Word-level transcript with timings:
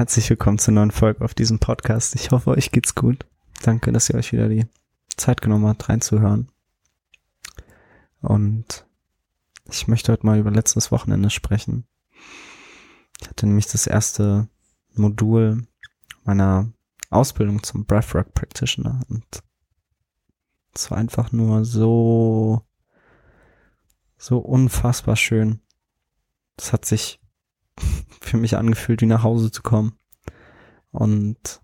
Herzlich 0.00 0.30
willkommen 0.30 0.58
zur 0.58 0.72
neuen 0.72 0.92
Folge 0.92 1.22
auf 1.22 1.34
diesem 1.34 1.58
Podcast. 1.58 2.14
Ich 2.14 2.30
hoffe, 2.30 2.52
euch 2.52 2.70
geht's 2.70 2.94
gut. 2.94 3.26
Danke, 3.62 3.92
dass 3.92 4.08
ihr 4.08 4.14
euch 4.14 4.32
wieder 4.32 4.48
die 4.48 4.66
Zeit 5.14 5.42
genommen 5.42 5.66
habt, 5.66 5.90
reinzuhören. 5.90 6.50
Und 8.22 8.86
ich 9.70 9.88
möchte 9.88 10.10
heute 10.10 10.24
mal 10.24 10.38
über 10.38 10.50
letztes 10.50 10.90
Wochenende 10.90 11.28
sprechen. 11.28 11.84
Ich 13.20 13.28
hatte 13.28 13.46
nämlich 13.46 13.66
das 13.66 13.86
erste 13.86 14.48
Modul 14.94 15.66
meiner 16.24 16.72
Ausbildung 17.10 17.62
zum 17.62 17.84
Breathwork 17.84 18.32
Practitioner 18.32 19.02
und 19.10 19.42
es 20.74 20.90
war 20.90 20.96
einfach 20.96 21.30
nur 21.30 21.66
so, 21.66 22.62
so 24.16 24.38
unfassbar 24.38 25.16
schön. 25.16 25.60
Es 26.56 26.72
hat 26.72 26.86
sich 26.86 27.19
für 28.20 28.36
mich 28.36 28.56
angefühlt, 28.56 29.00
wie 29.00 29.06
nach 29.06 29.22
Hause 29.22 29.50
zu 29.50 29.62
kommen. 29.62 29.98
Und 30.90 31.60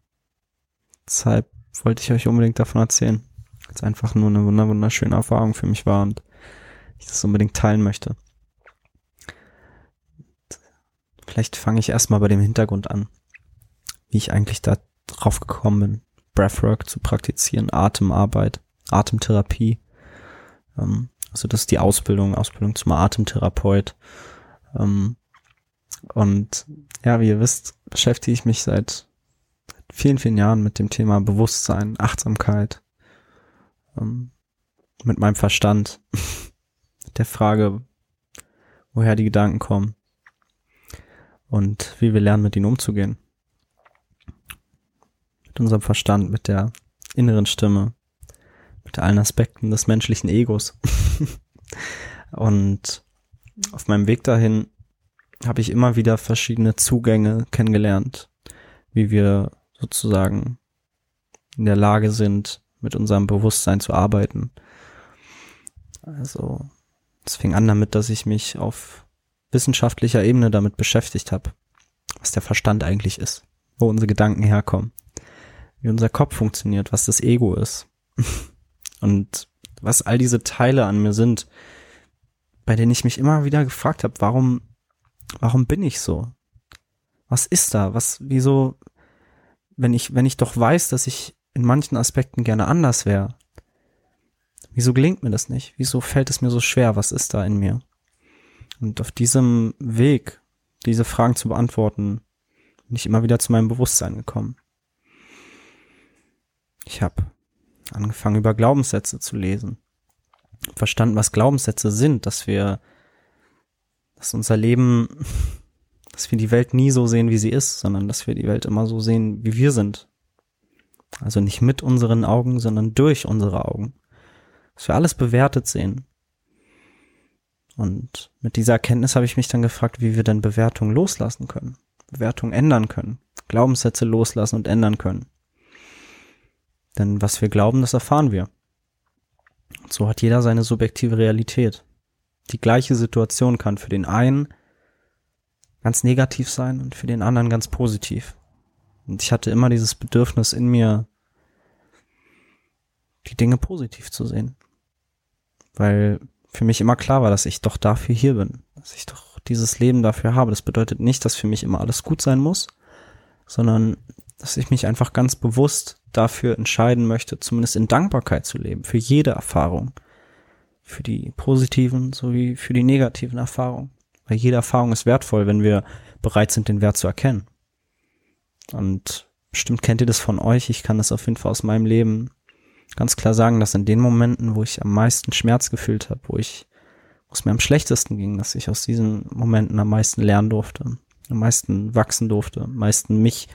deshalb 1.07 1.50
wollte 1.82 2.03
ich 2.03 2.13
euch 2.13 2.29
unbedingt 2.29 2.58
davon 2.58 2.80
erzählen. 2.80 3.26
Es 3.75 3.82
einfach 3.82 4.14
nur 4.14 4.29
eine 4.29 4.44
wunderschöne 4.44 5.16
Erfahrung 5.16 5.54
für 5.54 5.66
mich 5.66 5.86
war 5.86 6.03
und 6.03 6.22
ich 6.99 7.07
das 7.07 7.25
unbedingt 7.25 7.54
teilen 7.54 7.82
möchte. 7.82 8.16
Vielleicht 11.27 11.57
fange 11.57 11.80
ich 11.80 11.89
erstmal 11.89 12.21
bei 12.21 12.29
dem 12.29 12.41
Hintergrund 12.41 12.91
an, 12.91 13.08
wie 14.08 14.18
ich 14.18 14.32
eigentlich 14.32 14.63
da 14.63 14.79
drauf 15.07 15.41
gekommen 15.41 15.80
bin, 15.80 16.02
Breathwork 16.35 16.88
zu 16.88 17.00
praktizieren, 17.00 17.72
Atemarbeit, 17.72 18.61
Atemtherapie. 18.91 19.80
Ähm, 20.79 21.11
also 21.32 21.49
das 21.49 21.63
ist 21.63 21.71
die 21.72 21.79
Ausbildung, 21.79 22.35
Ausbildung 22.35 22.75
zum 22.77 22.93
Atemtherapeut. 22.93 23.96
Ähm, 24.79 25.16
und 26.14 26.67
ja, 27.04 27.21
wie 27.21 27.29
ihr 27.29 27.40
wisst, 27.40 27.75
beschäftige 27.90 28.32
ich 28.32 28.44
mich 28.44 28.63
seit 28.63 29.08
vielen, 29.90 30.18
vielen 30.18 30.36
Jahren 30.36 30.63
mit 30.63 30.79
dem 30.79 30.90
Thema 30.90 31.21
Bewusstsein, 31.21 31.94
Achtsamkeit, 31.99 32.83
ähm, 33.98 34.30
mit 35.05 35.19
meinem 35.19 35.36
Verstand, 35.36 36.00
mit 37.05 37.19
der 37.19 37.27
Frage, 37.27 37.83
woher 38.92 39.16
die 39.16 39.25
Gedanken 39.25 39.58
kommen 39.58 39.94
und 41.48 41.94
wie 42.00 42.12
wir 42.12 42.20
lernen, 42.20 42.42
mit 42.42 42.56
ihnen 42.56 42.66
umzugehen. 42.66 43.19
Mit 45.47 45.60
unserem 45.60 45.82
Verstand, 45.82 46.30
mit 46.30 46.48
der 46.48 46.72
inneren 47.14 47.47
Stimme, 47.47 47.94
mit 48.84 48.98
allen 48.98 49.19
Aspekten 49.19 49.70
des 49.70 49.86
menschlichen 49.86 50.28
Egos. 50.28 50.78
und 52.32 53.05
auf 53.72 53.88
meinem 53.88 54.06
Weg 54.06 54.22
dahin 54.25 54.69
habe 55.44 55.60
ich 55.60 55.70
immer 55.70 55.96
wieder 55.96 56.18
verschiedene 56.18 56.76
Zugänge 56.76 57.46
kennengelernt, 57.50 58.30
wie 58.92 59.10
wir 59.10 59.50
sozusagen 59.78 60.58
in 61.56 61.64
der 61.66 61.76
Lage 61.76 62.10
sind, 62.10 62.62
mit 62.80 62.94
unserem 62.94 63.26
Bewusstsein 63.26 63.80
zu 63.80 63.92
arbeiten. 63.92 64.50
Also 66.02 66.68
es 67.24 67.36
fing 67.36 67.54
an 67.54 67.66
damit, 67.66 67.94
dass 67.94 68.10
ich 68.10 68.26
mich 68.26 68.58
auf 68.58 69.06
wissenschaftlicher 69.50 70.22
Ebene 70.22 70.50
damit 70.50 70.76
beschäftigt 70.76 71.32
habe, 71.32 71.52
was 72.20 72.32
der 72.32 72.42
Verstand 72.42 72.84
eigentlich 72.84 73.18
ist, 73.18 73.42
wo 73.78 73.88
unsere 73.88 74.06
Gedanken 74.06 74.42
herkommen, 74.42 74.92
wie 75.80 75.88
unser 75.88 76.08
Kopf 76.08 76.36
funktioniert, 76.36 76.92
was 76.92 77.06
das 77.06 77.20
Ego 77.20 77.54
ist 77.54 77.88
und 79.00 79.48
was 79.80 80.02
all 80.02 80.18
diese 80.18 80.42
Teile 80.42 80.86
an 80.86 81.02
mir 81.02 81.12
sind, 81.12 81.46
bei 82.64 82.76
denen 82.76 82.92
ich 82.92 83.04
mich 83.04 83.18
immer 83.18 83.44
wieder 83.44 83.64
gefragt 83.64 84.04
habe, 84.04 84.14
warum 84.18 84.60
Warum 85.41 85.66
bin 85.66 85.82
ich 85.82 86.00
so? 86.00 86.32
Was 87.28 87.46
ist 87.46 87.74
da? 87.74 87.94
Was, 87.94 88.19
wieso, 88.20 88.78
wenn 89.77 89.94
ich, 89.94 90.14
wenn 90.14 90.27
ich 90.27 90.36
doch 90.36 90.56
weiß, 90.56 90.88
dass 90.88 91.06
ich 91.06 91.36
in 91.55 91.64
manchen 91.64 91.96
Aspekten 91.96 92.44
gerne 92.44 92.69
anders 92.69 93.06
wäre, 93.06 93.36
wieso 94.70 94.92
gelingt 94.92 95.22
mir 95.22 95.30
das 95.30 95.48
nicht? 95.48 95.74
Wieso 95.77 96.00
fällt 96.00 96.31
es 96.31 96.41
mir 96.41 96.50
so 96.50 96.60
schwer? 96.60 96.97
Was 96.97 97.12
ist 97.12 97.34
da 97.34 97.44
in 97.44 97.59
mir? 97.59 97.81
Und 98.81 99.00
auf 99.00 99.10
diesem 99.10 99.75
Weg, 99.78 100.41
diese 100.84 101.04
Fragen 101.04 101.34
zu 101.34 101.48
beantworten, 101.48 102.20
bin 102.87 102.97
ich 102.97 103.06
immer 103.06 103.22
wieder 103.22 103.38
zu 103.38 103.53
meinem 103.53 103.69
Bewusstsein 103.69 104.16
gekommen. 104.16 104.56
Ich 106.84 107.03
habe 107.03 107.26
angefangen, 107.91 108.37
über 108.37 108.54
Glaubenssätze 108.54 109.19
zu 109.19 109.37
lesen. 109.37 109.78
Verstanden, 110.76 111.16
was 111.16 111.32
Glaubenssätze 111.32 111.91
sind, 111.91 112.26
dass 112.26 112.47
wir 112.47 112.81
dass 114.26 114.34
unser 114.34 114.56
Leben, 114.56 115.09
dass 116.10 116.32
wir 116.32 116.38
die 116.38 116.50
Welt 116.50 116.75
nie 116.75 116.91
so 116.91 117.06
sehen, 117.06 117.31
wie 117.31 117.38
sie 117.38 117.50
ist, 117.50 117.78
sondern 117.78 118.09
dass 118.09 118.26
wir 118.26 118.34
die 118.34 118.48
Welt 118.48 118.64
immer 118.64 118.88
so 118.88 118.98
sehen, 118.98 119.44
wie 119.44 119.54
wir 119.54 119.70
sind. 119.70 120.09
Also 121.20 121.41
nicht 121.41 121.62
mit 121.62 121.81
unseren 121.81 122.25
Augen, 122.25 122.59
sondern 122.59 122.92
durch 122.92 123.25
unsere 123.26 123.66
Augen. 123.66 123.94
Dass 124.75 124.88
wir 124.88 124.97
alles 124.97 125.14
bewertet 125.14 125.69
sehen. 125.69 126.06
Und 127.76 128.32
mit 128.41 128.56
dieser 128.56 128.72
Erkenntnis 128.72 129.14
habe 129.14 129.26
ich 129.26 129.37
mich 129.37 129.47
dann 129.47 129.62
gefragt, 129.62 130.00
wie 130.00 130.16
wir 130.16 130.25
denn 130.25 130.41
Bewertungen 130.41 130.93
loslassen 130.93 131.47
können, 131.47 131.76
Bewertungen 132.10 132.53
ändern 132.53 132.88
können, 132.88 133.20
Glaubenssätze 133.47 134.06
loslassen 134.06 134.56
und 134.56 134.66
ändern 134.66 134.98
können. 134.98 135.26
Denn 136.98 137.22
was 137.22 137.41
wir 137.43 137.48
glauben, 137.48 137.82
das 137.82 137.94
erfahren 137.94 138.32
wir. 138.32 138.48
Und 139.84 139.93
so 139.93 140.08
hat 140.08 140.20
jeder 140.20 140.43
seine 140.43 140.64
subjektive 140.64 141.16
Realität 141.16 141.85
die 142.50 142.60
gleiche 142.60 142.94
Situation 142.94 143.58
kann 143.58 143.78
für 143.78 143.88
den 143.88 144.04
einen 144.04 144.48
ganz 145.82 146.04
negativ 146.04 146.50
sein 146.50 146.80
und 146.80 146.94
für 146.94 147.06
den 147.06 147.22
anderen 147.22 147.50
ganz 147.50 147.68
positiv. 147.68 148.36
Und 149.06 149.22
ich 149.22 149.32
hatte 149.32 149.50
immer 149.50 149.68
dieses 149.68 149.94
Bedürfnis 149.94 150.52
in 150.52 150.66
mir, 150.66 151.06
die 153.28 153.36
Dinge 153.36 153.56
positiv 153.56 154.10
zu 154.10 154.26
sehen. 154.26 154.56
Weil 155.74 156.20
für 156.48 156.64
mich 156.64 156.80
immer 156.80 156.96
klar 156.96 157.22
war, 157.22 157.30
dass 157.30 157.46
ich 157.46 157.60
doch 157.60 157.76
dafür 157.76 158.14
hier 158.14 158.34
bin, 158.34 158.62
dass 158.74 158.94
ich 158.94 159.06
doch 159.06 159.38
dieses 159.40 159.78
Leben 159.78 160.02
dafür 160.02 160.34
habe. 160.34 160.50
Das 160.50 160.62
bedeutet 160.62 161.00
nicht, 161.00 161.24
dass 161.24 161.36
für 161.36 161.46
mich 161.46 161.62
immer 161.62 161.80
alles 161.80 162.02
gut 162.02 162.22
sein 162.22 162.38
muss, 162.38 162.66
sondern 163.46 163.96
dass 164.38 164.56
ich 164.56 164.70
mich 164.70 164.86
einfach 164.86 165.12
ganz 165.12 165.36
bewusst 165.36 166.00
dafür 166.12 166.58
entscheiden 166.58 167.06
möchte, 167.06 167.38
zumindest 167.40 167.76
in 167.76 167.88
Dankbarkeit 167.88 168.44
zu 168.46 168.58
leben, 168.58 168.84
für 168.84 168.98
jede 168.98 169.30
Erfahrung, 169.30 169.92
für 170.86 171.02
die 171.02 171.32
positiven 171.36 172.12
sowie 172.12 172.54
für 172.54 172.72
die 172.72 172.84
negativen 172.84 173.38
Erfahrungen. 173.38 173.91
Weil 174.24 174.38
jede 174.38 174.56
Erfahrung 174.56 174.92
ist 174.92 175.04
wertvoll, 175.04 175.47
wenn 175.47 175.62
wir 175.62 175.84
bereit 176.22 176.52
sind, 176.52 176.69
den 176.69 176.80
Wert 176.80 176.97
zu 176.97 177.08
erkennen. 177.08 177.47
Und 178.72 179.28
bestimmt 179.50 179.82
kennt 179.82 180.00
ihr 180.00 180.06
das 180.06 180.20
von 180.20 180.38
euch. 180.38 180.70
Ich 180.70 180.82
kann 180.82 180.98
das 180.98 181.12
auf 181.12 181.26
jeden 181.26 181.36
Fall 181.36 181.50
aus 181.50 181.64
meinem 181.64 181.86
Leben 181.86 182.30
ganz 182.94 183.16
klar 183.16 183.34
sagen, 183.34 183.58
dass 183.58 183.75
in 183.75 183.84
den 183.84 184.00
Momenten, 184.00 184.54
wo 184.54 184.62
ich 184.62 184.80
am 184.80 184.92
meisten 184.92 185.32
Schmerz 185.32 185.70
gefühlt 185.70 186.08
habe, 186.08 186.20
wo 186.28 186.36
ich, 186.36 186.69
wo 187.28 187.32
es 187.32 187.44
mir 187.44 187.50
am 187.50 187.60
schlechtesten 187.60 188.16
ging, 188.16 188.38
dass 188.38 188.54
ich 188.54 188.70
aus 188.70 188.82
diesen 188.82 189.26
Momenten 189.30 189.78
am 189.80 189.88
meisten 189.88 190.22
lernen 190.22 190.50
durfte, 190.50 190.98
am 191.28 191.38
meisten 191.38 191.96
wachsen 191.96 192.28
durfte, 192.28 192.62
am 192.62 192.76
meisten 192.76 193.20
mich 193.22 193.48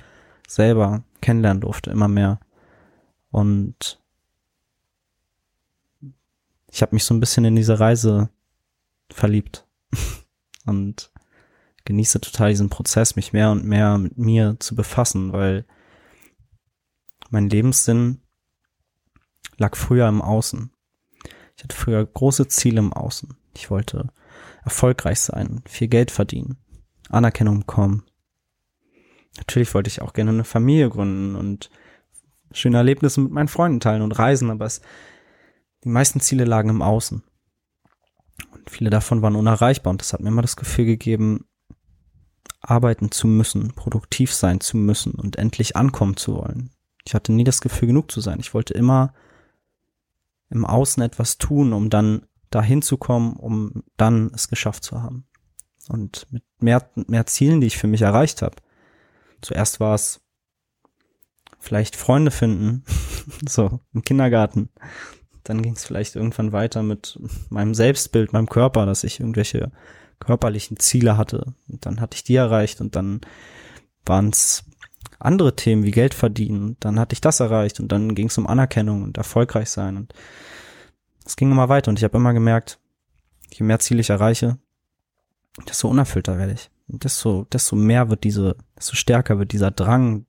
selber 0.48 1.04
kennenlernen 1.22 1.62
durfte, 1.62 1.92
immer 1.92 2.10
mehr. 2.10 2.42
Und 3.30 4.01
ich 6.72 6.82
habe 6.82 6.96
mich 6.96 7.04
so 7.04 7.14
ein 7.14 7.20
bisschen 7.20 7.46
in 7.46 7.56
diese 7.56 7.80
Reise 7.80 8.30
verliebt 9.12 9.68
und 10.66 11.12
genieße 11.86 12.22
total 12.22 12.50
diesen 12.50 12.70
Prozess, 12.70 13.16
mich 13.16 13.34
mehr 13.34 13.52
und 13.52 13.66
mehr 13.66 13.98
mit 13.98 14.18
mir 14.18 14.56
zu 14.60 14.76
befassen, 14.76 15.34
weil 15.34 15.66
mein 17.30 17.50
Lebenssinn 17.50 18.22
lag 19.58 19.76
früher 19.76 20.08
im 20.08 20.22
Außen. 20.22 20.72
Ich 21.56 21.64
hatte 21.64 21.76
früher 21.76 22.06
große 22.06 22.48
Ziele 22.48 22.80
im 22.80 22.94
Außen. 22.94 23.36
Ich 23.56 23.70
wollte 23.70 24.10
erfolgreich 24.64 25.20
sein, 25.20 25.62
viel 25.68 25.88
Geld 25.88 26.12
verdienen, 26.12 26.58
Anerkennung 27.10 27.60
bekommen. 27.60 28.04
Natürlich 29.38 29.74
wollte 29.74 29.90
ich 29.90 30.02
auch 30.02 30.14
gerne 30.14 30.32
eine 30.32 30.44
Familie 30.44 30.90
gründen 30.90 31.36
und 31.36 31.70
schöne 32.52 32.78
Erlebnisse 32.78 33.22
mit 33.22 33.32
meinen 33.32 33.48
Freunden 33.48 33.80
teilen 33.80 34.02
und 34.02 34.18
reisen, 34.18 34.50
aber 34.50 34.66
es 34.66 34.82
die 35.84 35.90
meisten 35.90 36.20
Ziele 36.20 36.46
lagen 36.46 36.70
im 36.70 36.82
Außen. 36.82 37.24
Und 38.52 38.70
viele 38.70 38.90
davon 38.90 39.22
waren 39.22 39.36
unerreichbar 39.36 39.92
und 39.92 40.02
das 40.02 40.14
hat 40.14 40.22
mir 40.22 40.30
immer 40.30 40.42
das 40.42 40.56
Gefühl 40.56 40.86
gegeben, 40.86 41.46
arbeiten 42.62 43.12
zu 43.12 43.28
müssen, 43.28 43.74
produktiv 43.74 44.34
sein 44.34 44.60
zu 44.60 44.78
müssen 44.78 45.14
und 45.14 45.38
endlich 45.38 45.76
ankommen 45.76 46.16
zu 46.16 46.36
wollen. 46.36 46.72
Ich 47.06 47.16
hatte 47.16 47.32
nie 47.32 47.44
das 47.44 47.62
Gefühl, 47.62 47.88
genug 47.88 48.12
zu 48.12 48.22
sein. 48.22 48.40
Ich 48.40 48.54
wollte 48.54 48.74
immer 48.74 49.14
im 50.50 50.66
Außen 50.66 51.02
etwas 51.02 51.38
tun, 51.38 51.74
um 51.74 51.90
dann 51.90 52.28
dahin 52.52 52.82
zu 52.82 52.98
kommen, 52.98 53.34
um 53.34 53.84
dann 53.98 54.32
es 54.36 54.48
geschafft 54.50 54.84
zu 54.84 55.02
haben. 55.02 55.26
Und 55.88 56.28
mit 56.30 56.44
mehr, 56.60 56.90
mehr 56.96 57.26
Zielen, 57.26 57.62
die 57.62 57.68
ich 57.68 57.78
für 57.78 57.88
mich 57.88 58.02
erreicht 58.02 58.42
habe. 58.44 58.58
Zuerst 59.42 59.80
war 59.80 59.96
es 59.96 60.22
vielleicht 61.58 61.96
Freunde 61.96 62.30
finden, 62.30 62.84
so 63.48 63.80
im 63.94 64.04
Kindergarten 64.04 64.70
dann 65.44 65.62
ging 65.62 65.74
es 65.74 65.86
vielleicht 65.86 66.16
irgendwann 66.16 66.52
weiter 66.52 66.84
mit 66.84 67.20
meinem 67.50 67.74
Selbstbild, 67.74 68.34
meinem 68.34 68.50
Körper, 68.50 68.86
dass 68.86 69.04
ich 69.04 69.20
irgendwelche 69.20 69.72
körperlichen 70.20 70.78
Ziele 70.78 71.18
hatte. 71.18 71.54
Und 71.68 71.86
dann 71.86 72.00
hatte 72.00 72.16
ich 72.16 72.24
die 72.24 72.36
erreicht 72.36 72.82
und 72.82 72.96
dann 72.96 73.22
waren 74.06 74.30
es 74.30 74.64
andere 75.20 75.56
Themen 75.56 75.84
wie 75.84 75.92
Geld 75.92 76.14
verdienen. 76.14 76.78
Dann 76.80 77.00
hatte 77.00 77.14
ich 77.14 77.22
das 77.22 77.40
erreicht 77.40 77.80
und 77.80 77.92
dann 77.92 78.16
ging 78.16 78.28
es 78.28 78.38
um 78.38 78.48
Anerkennung 78.48 79.04
und 79.04 79.18
erfolgreich 79.18 79.70
sein 79.70 79.98
und 79.98 80.14
es 81.26 81.36
ging 81.36 81.52
immer 81.52 81.70
weiter 81.70 81.90
und 81.90 82.00
ich 82.00 82.04
habe 82.04 82.18
immer 82.18 82.34
gemerkt, 82.34 82.80
je 83.52 83.66
mehr 83.66 83.80
Ziele 83.80 84.02
ich 84.02 84.10
erreiche, 84.10 84.58
desto 85.68 85.88
unerfüllter 85.88 86.38
werde 86.38 86.54
ich. 86.54 86.72
Und 86.88 87.04
desto, 87.04 87.46
desto 87.52 87.76
mehr 87.76 88.10
wird 88.10 88.24
diese, 88.24 88.58
desto 88.78 88.96
stärker 88.96 89.40
wird 89.40 89.52
dieser 89.52 89.72
Drang 89.72 90.26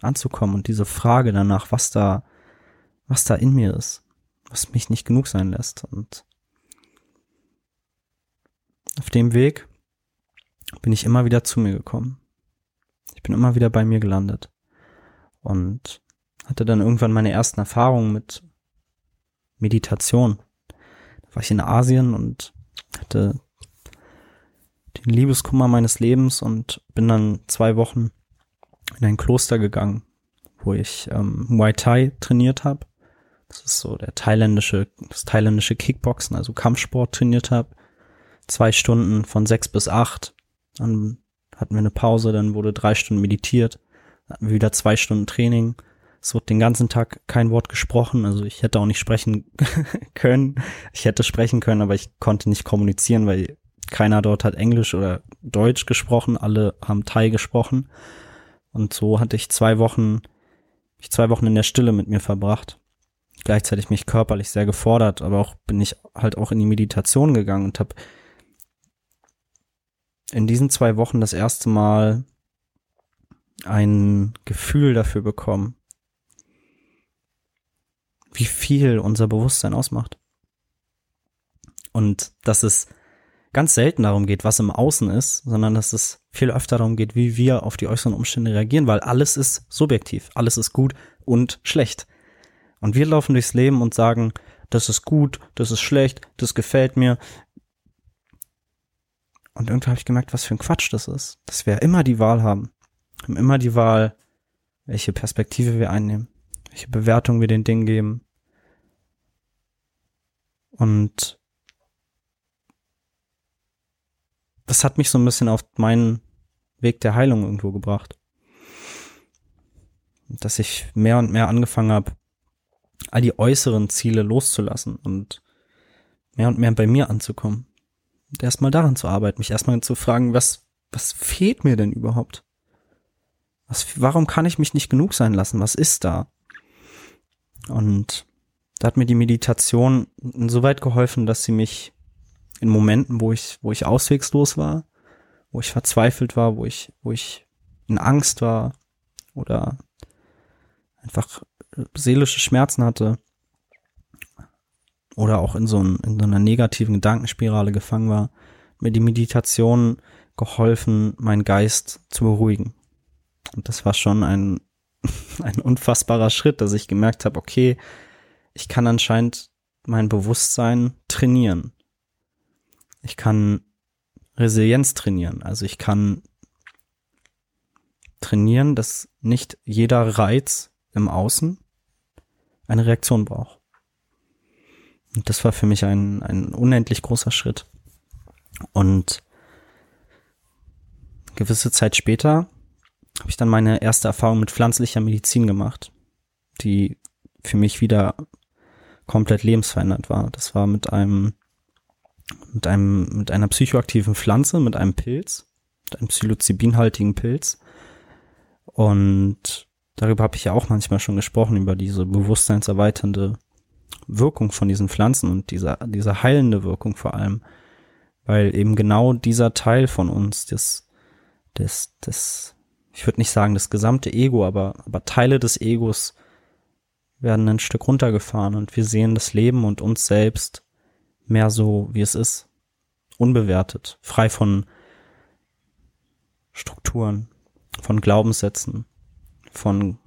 anzukommen 0.00 0.54
und 0.54 0.68
diese 0.68 0.84
Frage 0.84 1.32
danach, 1.32 1.72
was 1.72 1.90
da, 1.90 2.24
was 3.06 3.24
da 3.24 3.34
in 3.34 3.52
mir 3.52 3.74
ist, 3.76 4.02
was 4.50 4.72
mich 4.72 4.90
nicht 4.90 5.06
genug 5.06 5.28
sein 5.28 5.52
lässt. 5.52 5.84
Und 5.84 6.26
auf 8.98 9.08
dem 9.08 9.32
Weg 9.32 9.66
bin 10.82 10.92
ich 10.92 11.04
immer 11.04 11.24
wieder 11.24 11.42
zu 11.44 11.60
mir 11.60 11.72
gekommen. 11.72 12.20
Ich 13.14 13.22
bin 13.22 13.34
immer 13.34 13.54
wieder 13.54 13.70
bei 13.70 13.84
mir 13.84 14.00
gelandet 14.00 14.50
und 15.42 16.02
hatte 16.46 16.64
dann 16.64 16.80
irgendwann 16.80 17.12
meine 17.12 17.30
ersten 17.30 17.60
Erfahrungen 17.60 18.12
mit 18.12 18.42
Meditation. 19.58 20.42
Da 20.68 21.34
war 21.34 21.42
ich 21.42 21.50
in 21.50 21.60
Asien 21.60 22.14
und 22.14 22.52
hatte 22.98 23.40
den 24.96 25.14
Liebeskummer 25.14 25.68
meines 25.68 26.00
Lebens 26.00 26.42
und 26.42 26.82
bin 26.94 27.08
dann 27.08 27.40
zwei 27.46 27.76
Wochen 27.76 28.10
in 28.98 29.06
ein 29.06 29.16
Kloster 29.16 29.58
gegangen, 29.58 30.02
wo 30.58 30.74
ich 30.74 31.08
ähm, 31.12 31.46
Muay 31.48 31.72
Thai 31.72 32.12
trainiert 32.20 32.64
habe. 32.64 32.86
Das 33.50 33.62
ist 33.62 33.80
so 33.80 33.96
der 33.96 34.14
thailändische, 34.14 34.86
das 35.08 35.24
thailändische 35.24 35.74
Kickboxen, 35.74 36.36
also 36.36 36.52
Kampfsport 36.52 37.12
trainiert 37.12 37.50
habe. 37.50 37.68
Zwei 38.46 38.70
Stunden 38.72 39.24
von 39.24 39.44
sechs 39.44 39.68
bis 39.68 39.88
acht. 39.88 40.34
Dann 40.76 41.18
hatten 41.56 41.74
wir 41.74 41.80
eine 41.80 41.90
Pause, 41.90 42.32
dann 42.32 42.54
wurde 42.54 42.72
drei 42.72 42.94
Stunden 42.94 43.20
meditiert, 43.20 43.80
dann 44.26 44.36
hatten 44.36 44.46
wir 44.46 44.54
wieder 44.54 44.72
zwei 44.72 44.96
Stunden 44.96 45.26
Training. 45.26 45.74
Es 46.22 46.34
wurde 46.34 46.46
den 46.46 46.60
ganzen 46.60 46.88
Tag 46.88 47.20
kein 47.26 47.50
Wort 47.50 47.68
gesprochen, 47.68 48.24
also 48.24 48.44
ich 48.44 48.62
hätte 48.62 48.78
auch 48.78 48.86
nicht 48.86 48.98
sprechen 48.98 49.50
können. 50.14 50.54
Ich 50.92 51.04
hätte 51.04 51.22
sprechen 51.22 51.60
können, 51.60 51.82
aber 51.82 51.94
ich 51.94 52.18
konnte 52.18 52.48
nicht 52.48 52.64
kommunizieren, 52.64 53.26
weil 53.26 53.58
keiner 53.90 54.22
dort 54.22 54.44
hat 54.44 54.54
Englisch 54.54 54.94
oder 54.94 55.22
Deutsch 55.42 55.86
gesprochen, 55.86 56.36
alle 56.36 56.74
haben 56.84 57.04
Thai 57.04 57.28
gesprochen. 57.30 57.88
Und 58.72 58.94
so 58.94 59.18
hatte 59.18 59.34
ich 59.34 59.48
zwei 59.48 59.78
Wochen, 59.78 60.22
ich 60.98 61.10
zwei 61.10 61.28
Wochen 61.28 61.46
in 61.46 61.54
der 61.56 61.64
Stille 61.64 61.92
mit 61.92 62.06
mir 62.06 62.20
verbracht. 62.20 62.79
Gleichzeitig 63.44 63.90
mich 63.90 64.06
körperlich 64.06 64.50
sehr 64.50 64.66
gefordert, 64.66 65.22
aber 65.22 65.38
auch 65.38 65.54
bin 65.66 65.80
ich 65.80 65.96
halt 66.14 66.36
auch 66.36 66.52
in 66.52 66.58
die 66.58 66.66
Meditation 66.66 67.34
gegangen 67.34 67.64
und 67.64 67.80
habe 67.80 67.94
in 70.32 70.46
diesen 70.46 70.70
zwei 70.70 70.96
Wochen 70.96 71.20
das 71.20 71.32
erste 71.32 71.68
Mal 71.68 72.24
ein 73.64 74.34
Gefühl 74.44 74.94
dafür 74.94 75.22
bekommen, 75.22 75.76
wie 78.32 78.44
viel 78.44 78.98
unser 78.98 79.26
Bewusstsein 79.26 79.74
ausmacht. 79.74 80.18
Und 81.92 82.32
dass 82.42 82.62
es 82.62 82.86
ganz 83.52 83.74
selten 83.74 84.04
darum 84.04 84.26
geht, 84.26 84.44
was 84.44 84.60
im 84.60 84.70
Außen 84.70 85.10
ist, 85.10 85.38
sondern 85.38 85.74
dass 85.74 85.92
es 85.92 86.20
viel 86.30 86.50
öfter 86.50 86.78
darum 86.78 86.96
geht, 86.96 87.16
wie 87.16 87.36
wir 87.36 87.64
auf 87.64 87.76
die 87.76 87.88
äußeren 87.88 88.14
Umstände 88.14 88.54
reagieren, 88.54 88.86
weil 88.86 89.00
alles 89.00 89.36
ist 89.36 89.66
subjektiv, 89.68 90.30
alles 90.34 90.56
ist 90.56 90.72
gut 90.72 90.94
und 91.24 91.60
schlecht. 91.64 92.06
Und 92.80 92.94
wir 92.94 93.06
laufen 93.06 93.34
durchs 93.34 93.54
Leben 93.54 93.82
und 93.82 93.94
sagen, 93.94 94.32
das 94.70 94.88
ist 94.88 95.02
gut, 95.02 95.38
das 95.54 95.70
ist 95.70 95.80
schlecht, 95.80 96.20
das 96.36 96.54
gefällt 96.54 96.96
mir, 96.96 97.18
und 99.60 99.68
irgendwie 99.68 99.90
habe 99.90 99.98
ich 99.98 100.04
gemerkt, 100.04 100.32
was 100.32 100.44
für 100.44 100.54
ein 100.54 100.58
Quatsch 100.58 100.90
das 100.90 101.08
ist. 101.08 101.38
Dass 101.44 101.66
wir 101.66 101.82
immer 101.82 102.02
die 102.02 102.18
Wahl 102.18 102.42
haben. 102.42 102.72
Wir 103.18 103.28
haben 103.28 103.36
immer 103.36 103.58
die 103.58 103.74
Wahl, 103.74 104.16
welche 104.86 105.12
Perspektive 105.12 105.78
wir 105.78 105.90
einnehmen, 105.90 106.28
welche 106.70 106.88
Bewertung 106.88 107.40
wir 107.40 107.46
den 107.46 107.64
Dingen 107.64 107.84
geben. 107.84 108.24
Und 110.70 111.38
das 114.64 114.82
hat 114.82 114.96
mich 114.96 115.10
so 115.10 115.18
ein 115.18 115.24
bisschen 115.24 115.48
auf 115.48 115.60
meinen 115.76 116.22
Weg 116.78 117.00
der 117.00 117.14
Heilung 117.14 117.42
irgendwo 117.42 117.70
gebracht. 117.70 118.18
Dass 120.28 120.58
ich 120.58 120.86
mehr 120.94 121.18
und 121.18 121.30
mehr 121.32 121.48
angefangen 121.48 121.92
habe, 121.92 122.12
all 123.10 123.22
die 123.22 123.38
äußeren 123.38 123.88
Ziele 123.88 124.22
loszulassen 124.22 124.96
und 124.96 125.42
mehr 126.36 126.48
und 126.48 126.58
mehr 126.58 126.72
bei 126.72 126.86
mir 126.86 127.10
anzukommen 127.10 127.66
erstmal 128.38 128.70
daran 128.70 128.96
zu 128.96 129.08
arbeiten, 129.08 129.40
mich 129.40 129.50
erstmal 129.50 129.80
zu 129.80 129.94
fragen, 129.94 130.32
was, 130.32 130.66
was 130.92 131.12
fehlt 131.12 131.64
mir 131.64 131.76
denn 131.76 131.92
überhaupt? 131.92 132.44
Was, 133.66 134.00
warum 134.00 134.26
kann 134.26 134.46
ich 134.46 134.58
mich 134.58 134.74
nicht 134.74 134.88
genug 134.88 135.14
sein 135.14 135.34
lassen? 135.34 135.60
Was 135.60 135.74
ist 135.74 136.04
da? 136.04 136.30
Und 137.68 138.26
da 138.78 138.86
hat 138.86 138.96
mir 138.96 139.06
die 139.06 139.14
Meditation 139.14 140.06
insoweit 140.16 140.80
geholfen, 140.80 141.26
dass 141.26 141.44
sie 141.44 141.52
mich 141.52 141.92
in 142.60 142.68
Momenten, 142.68 143.20
wo 143.20 143.32
ich, 143.32 143.58
wo 143.62 143.72
ich 143.72 143.86
auswegslos 143.86 144.56
war, 144.56 144.84
wo 145.50 145.60
ich 145.60 145.70
verzweifelt 145.70 146.36
war, 146.36 146.56
wo 146.56 146.64
ich, 146.64 146.92
wo 147.02 147.12
ich 147.12 147.46
in 147.86 147.98
Angst 147.98 148.40
war 148.40 148.72
oder 149.34 149.78
einfach 151.02 151.42
seelische 151.94 152.40
Schmerzen 152.40 152.84
hatte, 152.84 153.18
oder 155.16 155.38
auch 155.38 155.54
in 155.54 155.66
so, 155.66 155.82
ein, 155.82 155.96
in 156.04 156.18
so 156.18 156.24
einer 156.24 156.38
negativen 156.38 156.94
Gedankenspirale 156.94 157.72
gefangen 157.72 158.08
war, 158.08 158.30
mir 158.78 158.90
die 158.90 159.00
Meditation 159.00 160.00
geholfen, 160.36 161.14
meinen 161.18 161.44
Geist 161.44 162.00
zu 162.08 162.24
beruhigen. 162.24 162.74
Und 163.54 163.68
das 163.68 163.84
war 163.84 163.94
schon 163.94 164.22
ein, 164.22 164.60
ein 165.42 165.60
unfassbarer 165.60 166.30
Schritt, 166.30 166.60
dass 166.60 166.72
ich 166.72 166.88
gemerkt 166.88 167.24
habe, 167.24 167.38
okay, 167.38 167.76
ich 168.54 168.68
kann 168.68 168.86
anscheinend 168.86 169.50
mein 169.86 170.08
Bewusstsein 170.08 170.94
trainieren. 171.08 171.72
Ich 173.02 173.16
kann 173.16 173.62
Resilienz 174.36 174.94
trainieren. 174.94 175.42
Also 175.42 175.64
ich 175.66 175.78
kann 175.78 176.22
trainieren, 178.20 178.74
dass 178.74 179.08
nicht 179.20 179.58
jeder 179.64 180.18
Reiz 180.18 180.70
im 180.92 181.08
Außen 181.08 181.58
eine 182.66 182.86
Reaktion 182.86 183.24
braucht. 183.24 183.60
Und 185.16 185.28
das 185.28 185.44
war 185.44 185.52
für 185.52 185.66
mich 185.66 185.84
ein, 185.84 186.22
ein 186.22 186.54
unendlich 186.54 187.02
großer 187.02 187.30
Schritt. 187.30 187.66
Und 188.72 189.22
gewisse 191.34 191.70
Zeit 191.70 191.96
später 191.96 192.48
habe 193.18 193.28
ich 193.28 193.36
dann 193.36 193.48
meine 193.48 193.82
erste 193.82 194.08
Erfahrung 194.08 194.40
mit 194.40 194.50
pflanzlicher 194.50 195.00
Medizin 195.00 195.46
gemacht, 195.46 195.92
die 196.60 196.98
für 197.42 197.56
mich 197.56 197.80
wieder 197.80 198.14
komplett 199.06 199.42
lebensverändert 199.42 200.10
war. 200.10 200.30
Das 200.30 200.54
war 200.54 200.66
mit 200.66 200.92
einem 200.92 201.34
mit 202.52 202.66
einem 202.68 203.08
mit 203.10 203.30
einer 203.32 203.48
psychoaktiven 203.48 204.14
Pflanze, 204.14 204.60
mit 204.60 204.76
einem 204.76 204.94
Pilz, 204.94 205.48
mit 205.84 205.98
einem 205.98 206.08
psilocybinhaltigen 206.08 207.14
Pilz. 207.16 207.58
Und 208.66 209.66
darüber 209.96 210.24
habe 210.24 210.36
ich 210.36 210.44
ja 210.44 210.52
auch 210.52 210.68
manchmal 210.68 211.00
schon 211.00 211.16
gesprochen 211.16 211.56
über 211.56 211.76
diese 211.76 212.06
bewusstseinserweiternde 212.06 213.34
Wirkung 214.06 214.52
von 214.52 214.68
diesen 214.68 214.88
Pflanzen 214.88 215.30
und 215.30 215.50
dieser, 215.50 215.76
dieser 215.86 216.22
heilende 216.22 216.62
Wirkung 216.62 216.96
vor 216.96 217.14
allem. 217.14 217.42
Weil 218.24 218.54
eben 218.54 218.76
genau 218.76 219.12
dieser 219.12 219.54
Teil 219.54 219.86
von 219.86 220.08
uns, 220.08 220.46
das, 220.46 220.88
das, 221.54 221.96
das, 222.00 222.54
ich 222.92 223.06
würde 223.06 223.20
nicht 223.20 223.30
sagen 223.30 223.54
das 223.54 223.70
gesamte 223.70 224.12
Ego, 224.12 224.46
aber, 224.46 224.74
aber 224.86 225.04
Teile 225.04 225.38
des 225.38 225.60
Egos 225.60 226.14
werden 227.18 227.48
ein 227.48 227.58
Stück 227.58 227.86
runtergefahren 227.86 228.54
und 228.54 228.76
wir 228.76 228.84
sehen 228.84 229.14
das 229.14 229.34
Leben 229.34 229.64
und 229.64 229.80
uns 229.80 230.06
selbst 230.06 230.64
mehr 231.26 231.50
so, 231.50 231.88
wie 231.92 232.00
es 232.00 232.14
ist. 232.14 232.48
Unbewertet, 233.18 233.98
frei 234.00 234.30
von 234.30 234.66
Strukturen, 236.52 237.28
von 237.82 238.00
Glaubenssätzen, 238.00 238.86
von 239.50 239.98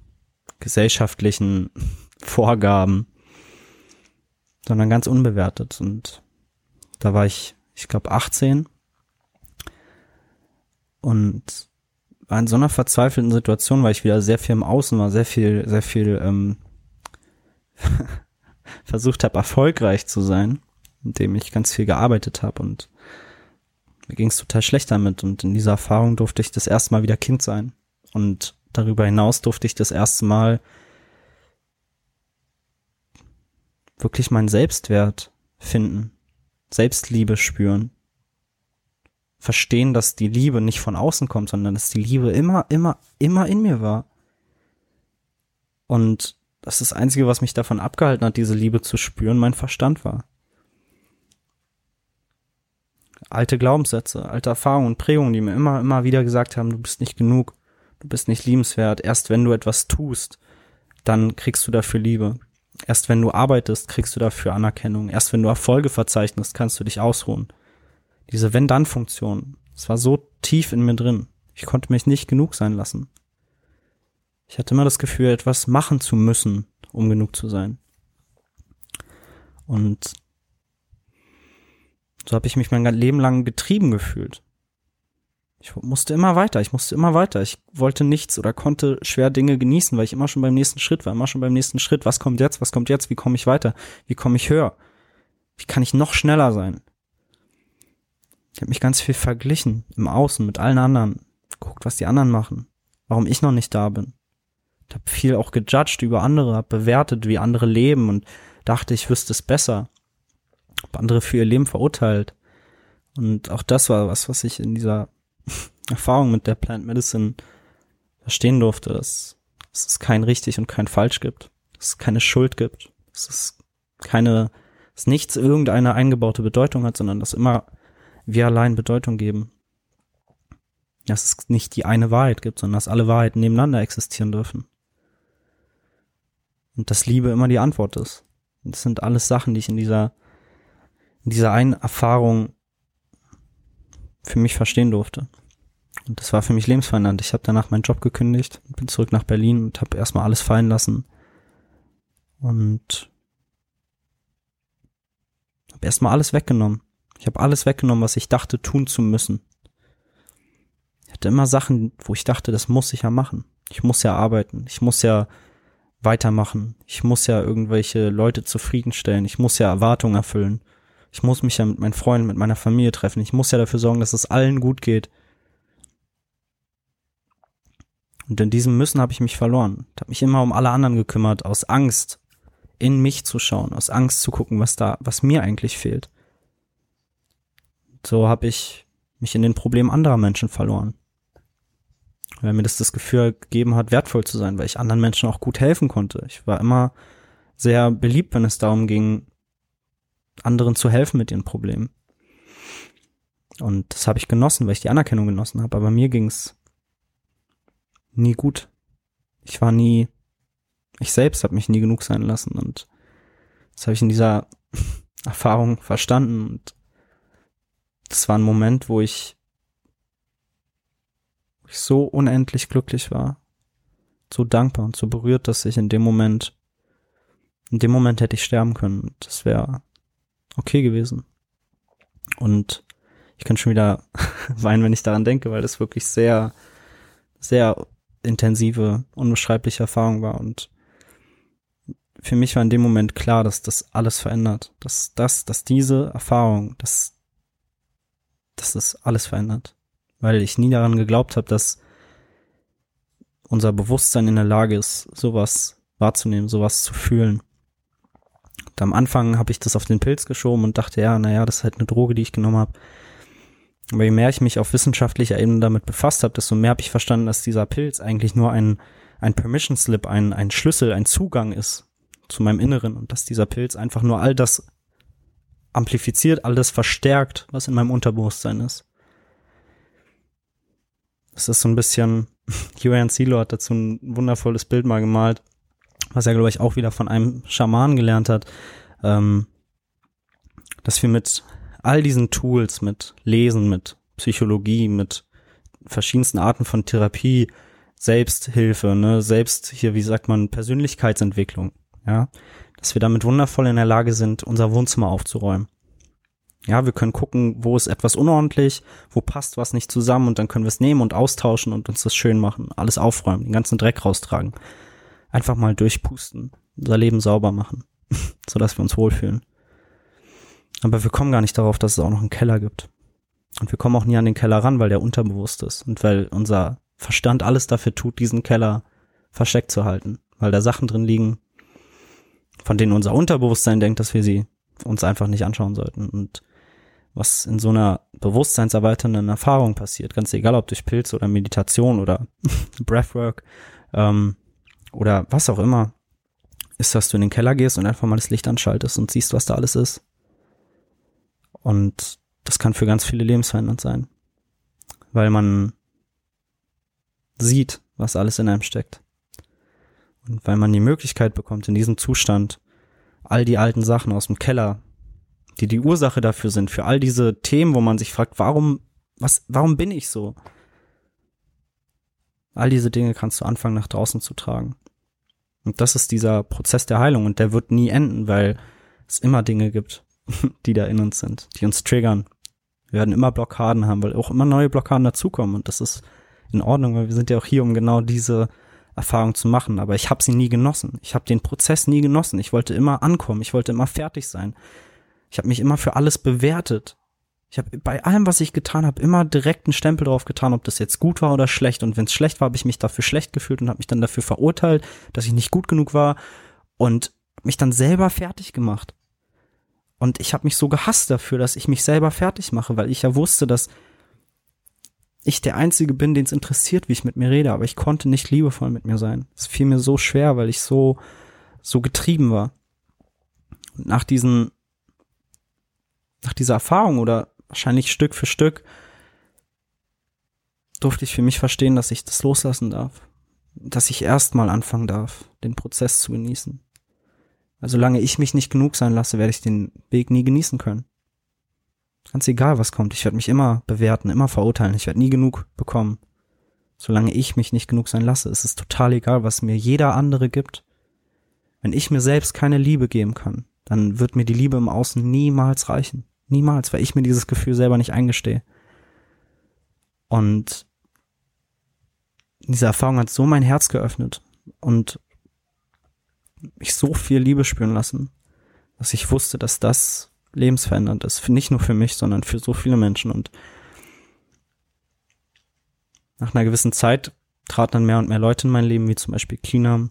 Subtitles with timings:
[0.60, 1.70] gesellschaftlichen
[2.22, 3.06] Vorgaben
[4.66, 5.80] sondern ganz unbewertet.
[5.80, 6.22] Und
[6.98, 8.68] da war ich, ich glaube, 18
[11.00, 11.68] und
[12.26, 15.26] war in so einer verzweifelten Situation, weil ich wieder sehr viel im Außen war, sehr
[15.26, 16.56] viel, sehr viel ähm,
[18.84, 20.60] versucht habe, erfolgreich zu sein,
[21.04, 22.88] indem ich ganz viel gearbeitet habe und
[24.08, 25.24] mir ging es total schlecht damit.
[25.24, 27.72] Und in dieser Erfahrung durfte ich das erste Mal wieder Kind sein.
[28.12, 30.60] Und darüber hinaus durfte ich das erste Mal
[33.98, 36.12] wirklich meinen Selbstwert finden,
[36.72, 37.90] Selbstliebe spüren,
[39.38, 43.46] verstehen, dass die Liebe nicht von außen kommt, sondern dass die Liebe immer, immer, immer
[43.46, 44.06] in mir war.
[45.86, 49.54] Und das ist das Einzige, was mich davon abgehalten hat, diese Liebe zu spüren, mein
[49.54, 50.24] Verstand war.
[53.30, 57.00] Alte Glaubenssätze, alte Erfahrungen und Prägungen, die mir immer, immer wieder gesagt haben, du bist
[57.00, 57.54] nicht genug,
[58.04, 59.00] du bist nicht liebenswert.
[59.00, 60.38] Erst wenn du etwas tust,
[61.04, 62.38] dann kriegst du dafür Liebe.
[62.86, 65.08] Erst wenn du arbeitest, kriegst du dafür Anerkennung.
[65.08, 67.48] Erst wenn du Erfolge verzeichnest, kannst du dich ausruhen.
[68.30, 71.28] Diese Wenn-Dann-Funktion, es war so tief in mir drin.
[71.54, 73.08] Ich konnte mich nicht genug sein lassen.
[74.48, 77.78] Ich hatte immer das Gefühl, etwas machen zu müssen, um genug zu sein.
[79.66, 80.12] Und
[82.28, 84.42] so habe ich mich mein Leben lang getrieben gefühlt.
[85.64, 87.40] Ich musste immer weiter, ich musste immer weiter.
[87.40, 91.06] Ich wollte nichts oder konnte schwer Dinge genießen, weil ich immer schon beim nächsten Schritt
[91.06, 92.04] war, immer schon beim nächsten Schritt.
[92.04, 92.60] Was kommt jetzt?
[92.60, 93.08] Was kommt jetzt?
[93.08, 93.74] Wie komme ich weiter?
[94.06, 94.76] Wie komme ich höher?
[95.56, 96.82] Wie kann ich noch schneller sein?
[98.52, 101.24] Ich habe mich ganz viel verglichen im Außen mit allen anderen,
[101.60, 102.66] guckt, was die anderen machen,
[103.08, 104.12] warum ich noch nicht da bin.
[104.90, 108.26] Ich habe viel auch gejudged über andere, habe bewertet, wie andere leben und
[108.66, 109.88] dachte, ich wüsste es besser.
[110.82, 112.34] Hab andere für ihr Leben verurteilt.
[113.16, 115.08] Und auch das war was, was ich in dieser
[115.90, 117.34] Erfahrung mit der Plant Medicine
[118.22, 119.36] verstehen durfte, dass,
[119.72, 123.58] dass es kein richtig und kein falsch gibt, dass es keine Schuld gibt, dass es
[123.98, 124.50] keine,
[124.94, 127.66] dass nichts irgendeine eingebaute Bedeutung hat, sondern dass immer
[128.26, 129.52] wir allein Bedeutung geben.
[131.06, 134.66] Dass es nicht die eine Wahrheit gibt, sondern dass alle Wahrheiten nebeneinander existieren dürfen.
[136.76, 138.24] Und dass Liebe immer die Antwort ist.
[138.62, 140.14] Das sind alles Sachen, die ich in dieser,
[141.24, 142.53] in dieser einen Erfahrung
[144.24, 145.28] für mich verstehen durfte.
[146.08, 147.20] Und das war für mich lebensverändernd.
[147.20, 150.68] Ich habe danach meinen Job gekündigt, bin zurück nach Berlin und habe erstmal alles fallen
[150.68, 151.04] lassen.
[152.40, 153.10] Und
[155.72, 156.82] habe erstmal alles weggenommen.
[157.18, 159.40] Ich habe alles weggenommen, was ich dachte tun zu müssen.
[161.06, 163.44] Ich hatte immer Sachen, wo ich dachte, das muss ich ja machen.
[163.70, 164.64] Ich muss ja arbeiten.
[164.68, 165.28] Ich muss ja
[166.00, 166.74] weitermachen.
[166.86, 169.24] Ich muss ja irgendwelche Leute zufriedenstellen.
[169.24, 170.60] Ich muss ja Erwartungen erfüllen.
[171.14, 173.20] Ich muss mich ja mit meinen Freunden, mit meiner Familie treffen.
[173.20, 175.08] Ich muss ja dafür sorgen, dass es allen gut geht.
[178.28, 179.86] Und in diesem Müssen habe ich mich verloren.
[179.94, 182.18] Ich habe mich immer um alle anderen gekümmert, aus Angst,
[182.80, 186.10] in mich zu schauen, aus Angst zu gucken, was da, was mir eigentlich fehlt.
[188.04, 188.84] So habe ich
[189.20, 190.94] mich in den Problemen anderer Menschen verloren.
[192.40, 195.38] Weil mir das das Gefühl gegeben hat, wertvoll zu sein, weil ich anderen Menschen auch
[195.38, 196.24] gut helfen konnte.
[196.26, 196.92] Ich war immer
[197.56, 199.28] sehr beliebt, wenn es darum ging,
[200.42, 201.90] anderen zu helfen mit ihren Problemen.
[203.60, 205.76] Und das habe ich genossen, weil ich die Anerkennung genossen habe.
[205.76, 206.56] Aber mir ging's
[208.12, 208.68] nie gut.
[209.42, 210.08] Ich war nie,
[210.98, 212.58] ich selbst habe mich nie genug sein lassen.
[212.58, 212.88] Und
[213.76, 214.48] das habe ich in dieser
[215.24, 216.46] Erfahrung verstanden.
[216.46, 216.74] Und
[218.08, 219.36] das war ein Moment, wo ich,
[221.62, 223.40] wo ich so unendlich glücklich war,
[224.32, 226.58] so dankbar und so berührt, dass ich in dem Moment,
[227.70, 229.14] in dem Moment hätte ich sterben können.
[229.20, 229.82] Das wäre
[230.56, 231.24] okay gewesen.
[232.38, 232.84] Und
[233.36, 234.04] ich kann schon wieder
[234.48, 236.52] weinen, wenn ich daran denke, weil das wirklich sehr,
[237.38, 237.86] sehr
[238.22, 240.40] intensive, unbeschreibliche Erfahrung war.
[240.40, 240.70] Und
[242.20, 244.72] für mich war in dem Moment klar, dass das alles verändert.
[244.80, 247.14] Dass das, dass diese Erfahrung, dass,
[248.56, 249.76] dass das alles verändert.
[250.20, 251.78] Weil ich nie daran geglaubt habe, dass
[253.48, 257.42] unser Bewusstsein in der Lage ist, sowas wahrzunehmen, sowas zu fühlen.
[258.74, 261.58] Und am Anfang habe ich das auf den Pilz geschoben und dachte, ja, naja, das
[261.58, 262.72] ist halt eine Droge, die ich genommen habe.
[263.92, 266.90] Aber je mehr ich mich auf wissenschaftlicher Ebene damit befasst habe, desto mehr habe ich
[266.90, 268.80] verstanden, dass dieser Pilz eigentlich nur ein,
[269.20, 271.86] ein Permission Slip, ein, ein Schlüssel, ein Zugang ist
[272.28, 274.66] zu meinem Inneren und dass dieser Pilz einfach nur all das
[275.72, 278.86] amplifiziert, all das verstärkt, was in meinem Unterbewusstsein ist.
[281.32, 282.26] Es ist so ein bisschen,
[282.80, 285.42] Julian Silo hat dazu ein wundervolles Bild mal gemalt
[286.14, 288.46] was er, glaube ich, auch wieder von einem Schaman gelernt hat,
[289.02, 289.46] ähm,
[290.82, 291.42] dass wir mit
[291.82, 295.24] all diesen Tools, mit Lesen, mit Psychologie, mit
[295.86, 297.48] verschiedensten Arten von Therapie,
[297.96, 301.72] Selbsthilfe, ne, selbst hier, wie sagt man, Persönlichkeitsentwicklung,
[302.06, 302.28] ja,
[302.78, 305.68] dass wir damit wundervoll in der Lage sind, unser Wohnzimmer aufzuräumen.
[306.66, 310.48] Ja, wir können gucken, wo ist etwas unordentlich, wo passt was nicht zusammen und dann
[310.48, 313.76] können wir es nehmen und austauschen und uns das schön machen, alles aufräumen, den ganzen
[313.76, 314.54] Dreck raustragen
[315.34, 317.84] einfach mal durchpusten, unser Leben sauber machen,
[318.48, 319.44] so dass wir uns wohlfühlen.
[320.82, 322.88] Aber wir kommen gar nicht darauf, dass es auch noch einen Keller gibt.
[323.60, 326.28] Und wir kommen auch nie an den Keller ran, weil der unterbewusst ist und weil
[326.28, 328.84] unser Verstand alles dafür tut, diesen Keller
[329.32, 331.38] versteckt zu halten, weil da Sachen drin liegen,
[332.64, 334.46] von denen unser Unterbewusstsein denkt, dass wir sie
[334.84, 336.08] uns einfach nicht anschauen sollten.
[336.08, 336.42] Und
[337.14, 342.26] was in so einer bewusstseinserweiternden Erfahrung passiert, ganz egal ob durch Pilz oder Meditation oder
[342.84, 343.42] Breathwork,
[343.92, 344.36] ähm,
[344.94, 345.92] oder was auch immer,
[346.78, 349.32] ist, dass du in den Keller gehst und einfach mal das Licht anschaltest und siehst,
[349.32, 350.02] was da alles ist.
[351.52, 354.08] Und das kann für ganz viele lebensverändernd sein,
[355.12, 355.72] weil man
[357.38, 359.00] sieht, was alles in einem steckt.
[360.28, 362.60] Und weil man die Möglichkeit bekommt, in diesem Zustand
[363.22, 364.80] all die alten Sachen aus dem Keller,
[365.60, 368.80] die die Ursache dafür sind, für all diese Themen, wo man sich fragt, warum,
[369.18, 370.34] was, warum bin ich so?
[372.54, 374.76] All diese Dinge kannst du anfangen, nach draußen zu tragen.
[375.64, 378.56] Und das ist dieser Prozess der Heilung und der wird nie enden, weil
[379.08, 380.04] es immer Dinge gibt,
[380.66, 382.26] die da in uns sind, die uns triggern.
[382.90, 386.02] Wir werden immer Blockaden haben, weil auch immer neue Blockaden dazukommen und das ist
[386.52, 388.48] in Ordnung, weil wir sind ja auch hier, um genau diese
[388.96, 389.78] Erfahrung zu machen.
[389.78, 390.98] Aber ich habe sie nie genossen.
[391.02, 392.38] Ich habe den Prozess nie genossen.
[392.38, 393.42] Ich wollte immer ankommen.
[393.42, 394.54] Ich wollte immer fertig sein.
[395.30, 396.96] Ich habe mich immer für alles bewertet.
[397.54, 400.64] Ich habe bei allem, was ich getan habe, immer direkt einen Stempel drauf getan, ob
[400.64, 401.84] das jetzt gut war oder schlecht.
[401.84, 404.00] Und wenn es schlecht war, habe ich mich dafür schlecht gefühlt und habe mich dann
[404.00, 406.16] dafür verurteilt, dass ich nicht gut genug war
[406.78, 407.12] und
[407.44, 408.96] mich dann selber fertig gemacht.
[409.98, 413.02] Und ich habe mich so gehasst dafür, dass ich mich selber fertig mache, weil ich
[413.02, 413.68] ja wusste, dass
[415.22, 418.08] ich der Einzige bin, den es interessiert, wie ich mit mir rede, aber ich konnte
[418.08, 419.26] nicht liebevoll mit mir sein.
[419.36, 420.98] Es fiel mir so schwer, weil ich so,
[421.62, 422.50] so getrieben war.
[423.78, 424.50] Und nach diesen,
[426.24, 428.64] nach dieser Erfahrung oder wahrscheinlich Stück für Stück
[430.80, 433.00] durfte ich für mich verstehen, dass ich das loslassen darf.
[433.54, 436.60] Dass ich erstmal anfangen darf, den Prozess zu genießen.
[437.60, 440.84] Also solange ich mich nicht genug sein lasse, werde ich den Weg nie genießen können.
[442.12, 442.92] Ganz egal, was kommt.
[442.92, 444.74] Ich werde mich immer bewerten, immer verurteilen.
[444.74, 445.98] Ich werde nie genug bekommen.
[446.76, 450.28] Solange ich mich nicht genug sein lasse, ist es total egal, was mir jeder andere
[450.28, 450.64] gibt.
[451.62, 455.10] Wenn ich mir selbst keine Liebe geben kann, dann wird mir die Liebe im Außen
[455.10, 456.04] niemals reichen.
[456.28, 458.42] Niemals, weil ich mir dieses Gefühl selber nicht eingestehe.
[460.08, 460.66] Und
[462.40, 464.22] diese Erfahrung hat so mein Herz geöffnet
[464.60, 465.00] und
[466.56, 468.10] mich so viel Liebe spüren lassen,
[468.78, 471.28] dass ich wusste, dass das lebensverändernd ist.
[471.28, 473.10] Nicht nur für mich, sondern für so viele Menschen.
[473.10, 473.30] Und
[476.18, 477.12] nach einer gewissen Zeit
[477.48, 479.88] traten dann mehr und mehr Leute in mein Leben, wie zum Beispiel Kina,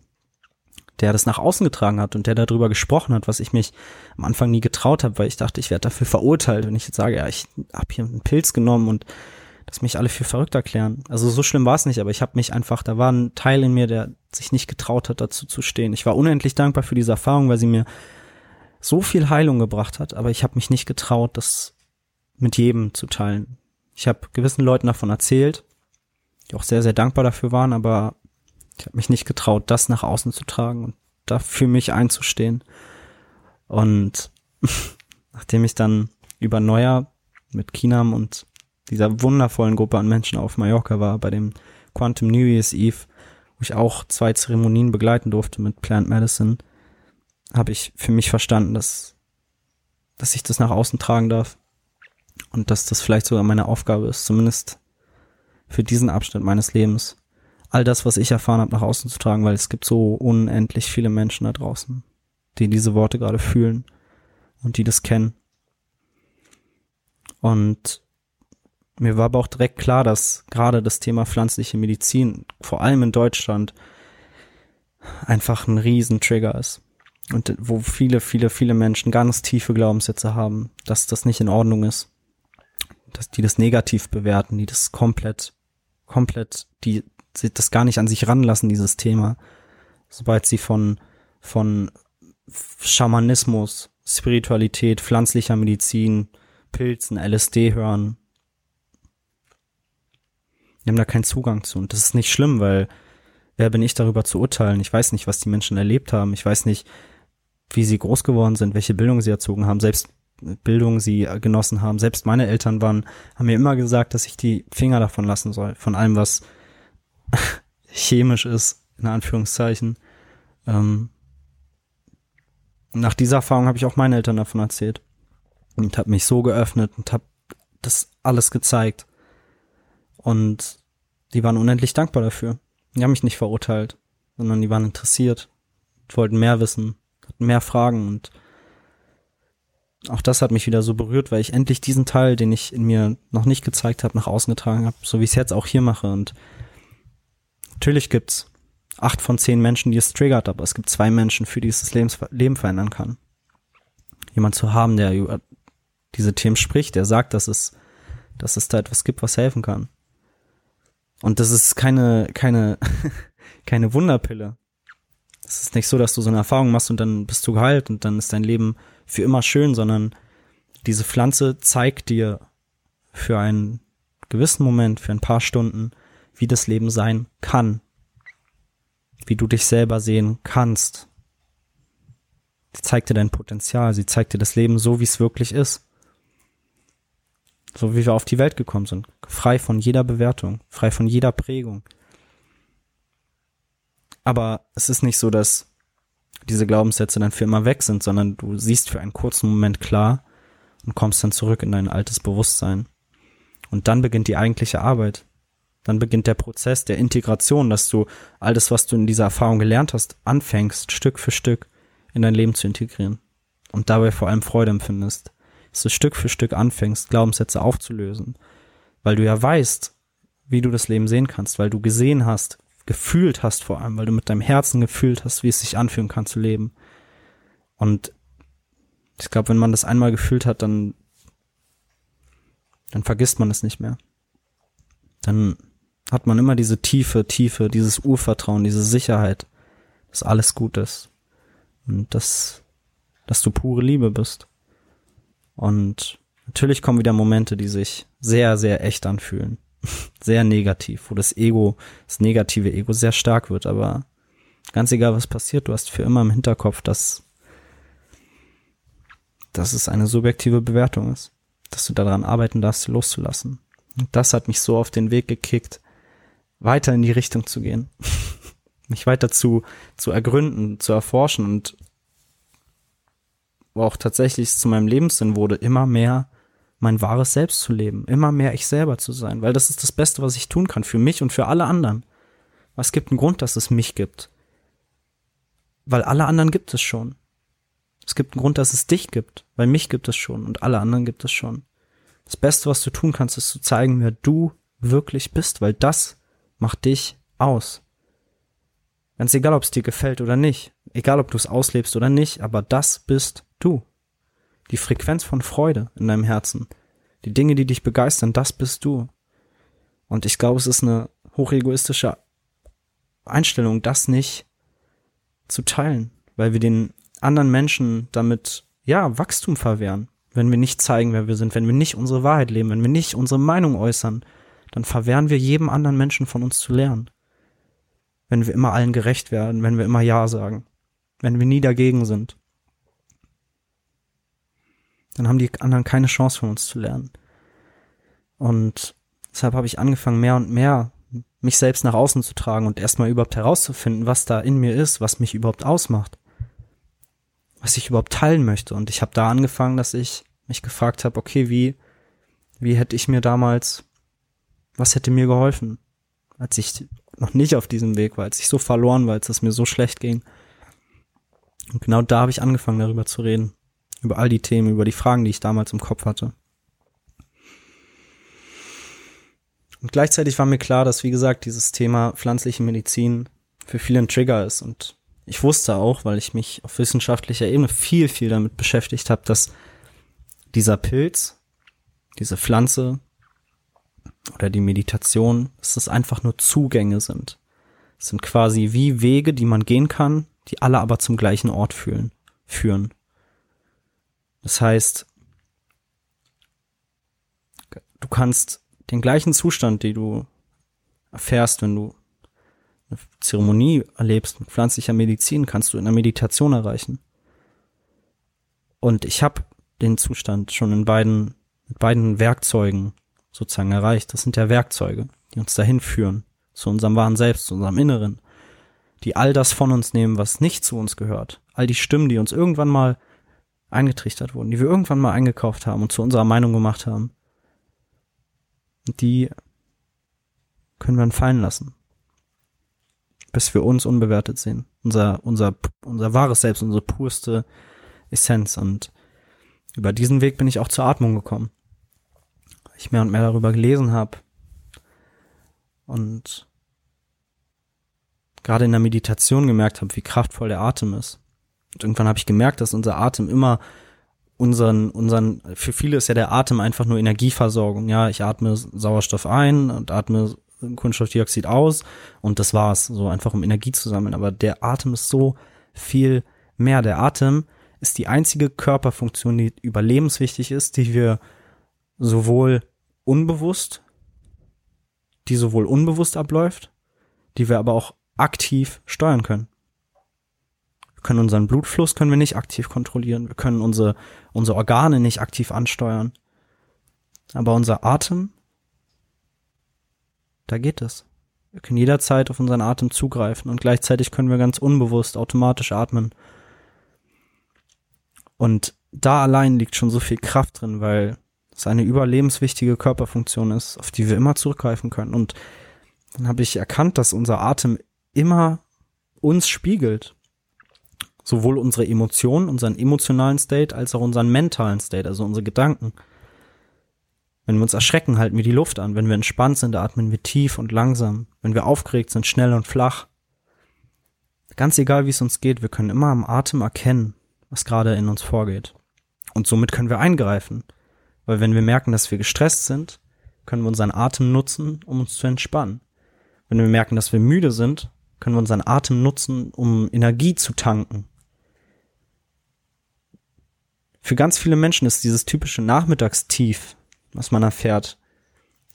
[0.99, 3.73] der das nach außen getragen hat und der darüber gesprochen hat, was ich mich
[4.17, 6.97] am Anfang nie getraut habe, weil ich dachte, ich werde dafür verurteilt, wenn ich jetzt
[6.97, 9.05] sage, ja, ich habe hier einen Pilz genommen und
[9.65, 11.03] dass mich alle für verrückt erklären.
[11.09, 13.63] Also so schlimm war es nicht, aber ich habe mich einfach, da war ein Teil
[13.63, 15.93] in mir, der sich nicht getraut hat, dazu zu stehen.
[15.93, 17.85] Ich war unendlich dankbar für diese Erfahrung, weil sie mir
[18.79, 21.73] so viel Heilung gebracht hat, aber ich habe mich nicht getraut, das
[22.37, 23.57] mit jedem zu teilen.
[23.95, 25.63] Ich habe gewissen Leuten davon erzählt,
[26.51, 28.15] die auch sehr, sehr dankbar dafür waren, aber
[28.77, 32.63] ich habe mich nicht getraut, das nach außen zu tragen und da für mich einzustehen.
[33.67, 34.31] Und
[35.33, 36.09] nachdem ich dann
[36.39, 37.11] über Neujahr
[37.51, 38.45] mit Kinam und
[38.89, 41.53] dieser wundervollen Gruppe an Menschen auf Mallorca war, bei dem
[41.93, 42.97] Quantum New Year's Eve,
[43.57, 46.57] wo ich auch zwei Zeremonien begleiten durfte mit Plant Medicine,
[47.53, 49.15] habe ich für mich verstanden, dass,
[50.17, 51.57] dass ich das nach außen tragen darf
[52.51, 54.79] und dass das vielleicht sogar meine Aufgabe ist, zumindest
[55.67, 57.17] für diesen Abschnitt meines Lebens,
[57.73, 60.91] all das, was ich erfahren habe, nach außen zu tragen, weil es gibt so unendlich
[60.91, 62.03] viele Menschen da draußen,
[62.59, 63.83] die diese Worte gerade fühlen
[64.61, 65.33] und die das kennen.
[67.41, 68.03] Und
[68.99, 73.11] mir war aber auch direkt klar, dass gerade das Thema pflanzliche Medizin, vor allem in
[73.11, 73.73] Deutschland,
[75.25, 76.83] einfach ein Riesentrigger ist
[77.33, 81.83] und wo viele, viele, viele Menschen ganz tiefe Glaubenssätze haben, dass das nicht in Ordnung
[81.85, 82.11] ist,
[83.13, 85.53] dass die das negativ bewerten, die das komplett,
[86.05, 89.37] komplett, die das gar nicht an sich ranlassen, dieses Thema,
[90.09, 90.99] sobald sie von,
[91.41, 91.91] von
[92.79, 96.27] Schamanismus, Spiritualität, pflanzlicher Medizin,
[96.71, 98.17] Pilzen, LSD hören.
[100.83, 101.79] Die haben da keinen Zugang zu.
[101.79, 102.87] Und das ist nicht schlimm, weil
[103.55, 104.81] wer bin ich darüber zu urteilen?
[104.81, 106.33] Ich weiß nicht, was die Menschen erlebt haben.
[106.33, 106.87] Ich weiß nicht,
[107.69, 110.09] wie sie groß geworden sind, welche Bildung sie erzogen haben, selbst
[110.41, 111.99] Bildung sie genossen haben.
[111.99, 115.75] Selbst meine Eltern waren, haben mir immer gesagt, dass ich die Finger davon lassen soll,
[115.75, 116.41] von allem, was
[117.87, 119.97] chemisch ist, in Anführungszeichen.
[120.67, 121.09] Ähm,
[122.93, 125.01] nach dieser Erfahrung habe ich auch meinen Eltern davon erzählt
[125.75, 127.23] und habe mich so geöffnet und habe
[127.81, 129.07] das alles gezeigt.
[130.17, 130.79] Und
[131.33, 132.59] die waren unendlich dankbar dafür.
[132.95, 133.97] Die haben mich nicht verurteilt,
[134.37, 135.49] sondern die waren interessiert,
[136.09, 136.95] wollten mehr wissen
[137.33, 138.31] hatten mehr Fragen und
[140.09, 142.83] auch das hat mich wieder so berührt, weil ich endlich diesen Teil, den ich in
[142.83, 145.65] mir noch nicht gezeigt habe, nach außen getragen habe, so wie ich es jetzt auch
[145.65, 146.11] hier mache.
[146.11, 146.33] Und
[147.83, 148.49] natürlich gibt's
[148.97, 151.81] acht von zehn Menschen, die es triggert, aber es gibt zwei Menschen, für die es
[151.81, 153.17] das Lebens Leben verändern kann.
[154.33, 155.41] Jemand zu haben, der über
[156.15, 157.75] diese Themen spricht, der sagt, dass es,
[158.37, 159.89] dass es da etwas gibt, was helfen kann.
[161.21, 162.77] Und das ist keine, keine,
[163.65, 164.55] keine Wunderpille.
[165.43, 167.89] Es ist nicht so, dass du so eine Erfahrung machst und dann bist du geheilt
[167.89, 170.15] und dann ist dein Leben für immer schön, sondern
[170.85, 172.39] diese Pflanze zeigt dir
[173.11, 173.81] für einen
[174.29, 175.91] gewissen Moment, für ein paar Stunden,
[176.35, 177.81] wie das Leben sein kann,
[179.25, 181.07] wie du dich selber sehen kannst.
[182.75, 185.87] Sie zeigt dir dein Potenzial, sie zeigt dir das Leben so, wie es wirklich ist.
[187.75, 191.31] So wie wir auf die Welt gekommen sind, frei von jeder Bewertung, frei von jeder
[191.31, 191.83] Prägung.
[194.23, 195.73] Aber es ist nicht so, dass
[196.47, 200.23] diese Glaubenssätze dann für immer weg sind, sondern du siehst für einen kurzen Moment klar
[200.85, 202.87] und kommst dann zurück in dein altes Bewusstsein.
[203.69, 205.25] Und dann beginnt die eigentliche Arbeit.
[205.83, 208.05] Dann beginnt der Prozess der Integration, dass du
[208.39, 211.67] alles, was du in dieser Erfahrung gelernt hast, anfängst, Stück für Stück
[212.13, 213.19] in dein Leben zu integrieren.
[213.71, 215.31] Und dabei vor allem Freude empfindest.
[215.71, 218.37] Dass du Stück für Stück anfängst, Glaubenssätze aufzulösen.
[219.01, 219.95] Weil du ja weißt,
[220.47, 224.05] wie du das Leben sehen kannst, weil du gesehen hast, gefühlt hast vor allem, weil
[224.05, 226.73] du mit deinem Herzen gefühlt hast, wie es sich anfühlen kann zu leben.
[227.75, 228.13] Und
[229.19, 230.93] ich glaube, wenn man das einmal gefühlt hat, dann,
[232.91, 233.97] dann vergisst man es nicht mehr.
[235.21, 235.57] Dann
[236.13, 239.45] hat man immer diese tiefe, tiefe, dieses Urvertrauen, diese Sicherheit,
[240.09, 241.09] dass alles gut ist.
[241.85, 242.63] Und dass,
[243.27, 244.47] dass du pure Liebe bist.
[245.55, 249.57] Und natürlich kommen wieder Momente, die sich sehr, sehr echt anfühlen
[250.23, 254.05] sehr negativ, wo das Ego, das negative Ego sehr stark wird, aber
[254.71, 257.23] ganz egal, was passiert, du hast für immer im Hinterkopf, dass,
[259.51, 261.31] dass es eine subjektive Bewertung ist,
[261.69, 263.59] dass du daran arbeiten darfst, loszulassen.
[263.97, 265.81] Und das hat mich so auf den Weg gekickt,
[266.63, 267.89] weiter in die Richtung zu gehen,
[268.87, 269.63] mich weiter zu,
[269.97, 271.77] zu ergründen, zu erforschen und
[273.75, 276.29] auch tatsächlich zu meinem Lebenssinn wurde, immer mehr
[276.79, 279.91] mein wahres Selbst zu leben, immer mehr ich selber zu sein, weil das ist das
[279.91, 282.05] Beste, was ich tun kann für mich und für alle anderen.
[282.75, 284.29] Was gibt einen Grund, dass es mich gibt?
[285.85, 287.15] Weil alle anderen gibt es schon.
[288.05, 290.79] Es gibt einen Grund, dass es dich gibt, weil mich gibt es schon und alle
[290.79, 291.63] anderen gibt es schon.
[292.25, 296.17] Das Beste, was du tun kannst, ist zu zeigen, wer du wirklich bist, weil das
[296.63, 297.81] macht dich aus.
[299.17, 302.39] Ganz egal, ob es dir gefällt oder nicht, egal, ob du es auslebst oder nicht,
[302.39, 303.83] aber das bist du
[304.71, 306.67] die Frequenz von Freude in deinem Herzen,
[307.25, 309.09] die Dinge, die dich begeistern, das bist du.
[310.07, 312.17] Und ich glaube, es ist eine hochegoistische
[313.25, 314.45] Einstellung, das nicht
[315.49, 320.07] zu teilen, weil wir den anderen Menschen damit, ja, Wachstum verwehren.
[320.31, 322.89] Wenn wir nicht zeigen, wer wir sind, wenn wir nicht unsere Wahrheit leben, wenn wir
[322.89, 324.23] nicht unsere Meinung äußern,
[324.73, 327.09] dann verwehren wir jedem anderen Menschen von uns zu lernen.
[328.27, 330.65] Wenn wir immer allen gerecht werden, wenn wir immer Ja sagen,
[331.21, 332.35] wenn wir nie dagegen sind
[335.15, 337.11] dann haben die anderen keine Chance von uns zu lernen.
[338.37, 338.95] Und
[339.31, 340.91] deshalb habe ich angefangen, mehr und mehr
[341.41, 345.01] mich selbst nach außen zu tragen und erstmal überhaupt herauszufinden, was da in mir ist,
[345.01, 346.17] was mich überhaupt ausmacht,
[347.59, 348.75] was ich überhaupt teilen möchte.
[348.75, 351.75] Und ich habe da angefangen, dass ich mich gefragt habe, okay, wie,
[352.59, 353.83] wie hätte ich mir damals,
[354.75, 355.79] was hätte mir geholfen,
[356.37, 359.41] als ich noch nicht auf diesem Weg war, als ich so verloren war, als es
[359.41, 360.23] mir so schlecht ging.
[361.71, 363.53] Und genau da habe ich angefangen, darüber zu reden
[364.03, 366.33] über all die Themen, über die Fragen, die ich damals im Kopf hatte.
[369.81, 373.27] Und gleichzeitig war mir klar, dass, wie gesagt, dieses Thema pflanzliche Medizin
[373.65, 374.61] für viele ein Trigger ist.
[374.61, 379.23] Und ich wusste auch, weil ich mich auf wissenschaftlicher Ebene viel, viel damit beschäftigt habe,
[379.25, 379.51] dass
[380.55, 381.41] dieser Pilz,
[382.19, 382.99] diese Pflanze
[384.33, 387.39] oder die Meditation, dass das einfach nur Zugänge sind.
[387.99, 391.73] Es sind quasi wie Wege, die man gehen kann, die alle aber zum gleichen Ort
[391.73, 392.11] fühlen,
[392.45, 392.93] führen.
[394.41, 395.05] Das heißt,
[397.99, 400.25] du kannst den gleichen Zustand, den du
[401.11, 401.95] erfährst, wenn du
[402.89, 406.99] eine Zeremonie erlebst mit pflanzlicher Medizin, kannst du in der Meditation erreichen.
[408.79, 409.45] Und ich habe
[409.81, 411.35] den Zustand schon in beiden,
[411.67, 412.93] mit beiden Werkzeugen
[413.33, 414.13] sozusagen erreicht.
[414.13, 418.21] Das sind ja Werkzeuge, die uns dahin führen, zu unserem wahren Selbst, zu unserem Inneren,
[419.03, 421.41] die all das von uns nehmen, was nicht zu uns gehört.
[421.53, 422.97] All die Stimmen, die uns irgendwann mal
[423.69, 427.11] eingetrichtert wurden, die wir irgendwann mal eingekauft haben und zu unserer Meinung gemacht haben.
[428.99, 429.29] Die
[430.79, 431.73] können wir fallen lassen.
[433.31, 434.65] Bis wir uns unbewertet sehen.
[434.83, 437.45] Unser, unser, unser wahres Selbst, unsere purste
[438.11, 438.57] Essenz.
[438.57, 438.91] Und
[439.75, 441.49] über diesen Weg bin ich auch zur Atmung gekommen.
[442.77, 444.17] Ich mehr und mehr darüber gelesen habe.
[445.85, 446.47] Und
[448.43, 451.19] gerade in der Meditation gemerkt habe, wie kraftvoll der Atem ist.
[451.73, 453.59] Und irgendwann habe ich gemerkt, dass unser Atem immer
[454.37, 457.87] unseren, unseren, für viele ist ja der Atem einfach nur Energieversorgung.
[457.89, 460.35] Ja, ich atme Sauerstoff ein und atme
[460.75, 461.83] Kohlenstoffdioxid aus
[462.21, 464.13] und das war's, so einfach um Energie zu sammeln.
[464.13, 465.35] Aber der Atem ist so
[465.73, 466.23] viel
[466.57, 466.81] mehr.
[466.81, 467.45] Der Atem
[467.79, 471.19] ist die einzige Körperfunktion, die überlebenswichtig ist, die wir
[472.03, 472.61] sowohl
[473.05, 473.81] unbewusst,
[475.27, 476.71] die sowohl unbewusst abläuft,
[477.37, 479.47] die wir aber auch aktiv steuern können.
[480.95, 483.27] Wir können unseren Blutfluss können wir nicht aktiv kontrollieren.
[483.27, 483.95] Wir können unsere,
[484.33, 486.13] unsere Organe nicht aktiv ansteuern.
[487.33, 488.31] Aber unser Atem,
[490.47, 491.05] da geht es.
[491.51, 496.13] Wir können jederzeit auf unseren Atem zugreifen und gleichzeitig können wir ganz unbewusst automatisch atmen.
[498.37, 501.17] Und da allein liegt schon so viel Kraft drin, weil
[501.55, 505.13] es eine überlebenswichtige Körperfunktion ist, auf die wir immer zurückgreifen können.
[505.13, 505.33] Und
[506.13, 507.77] dann habe ich erkannt, dass unser Atem
[508.13, 508.59] immer
[509.21, 510.15] uns spiegelt.
[511.23, 515.93] Sowohl unsere Emotionen, unseren emotionalen State, als auch unseren mentalen State, also unsere Gedanken.
[517.45, 518.95] Wenn wir uns erschrecken, halten wir die Luft an.
[518.95, 521.27] Wenn wir entspannt sind, atmen wir tief und langsam.
[521.41, 523.07] Wenn wir aufgeregt sind, schnell und flach.
[524.55, 527.15] Ganz egal, wie es uns geht, wir können immer am Atem erkennen,
[527.49, 528.75] was gerade in uns vorgeht.
[529.33, 530.63] Und somit können wir eingreifen.
[531.25, 532.99] Weil wenn wir merken, dass wir gestresst sind,
[533.45, 535.81] können wir unseren Atem nutzen, um uns zu entspannen.
[536.49, 540.53] Wenn wir merken, dass wir müde sind, können wir unseren Atem nutzen, um Energie zu
[540.53, 541.07] tanken.
[544.01, 546.75] Für ganz viele Menschen ist dieses typische Nachmittagstief
[547.13, 547.97] was man erfährt.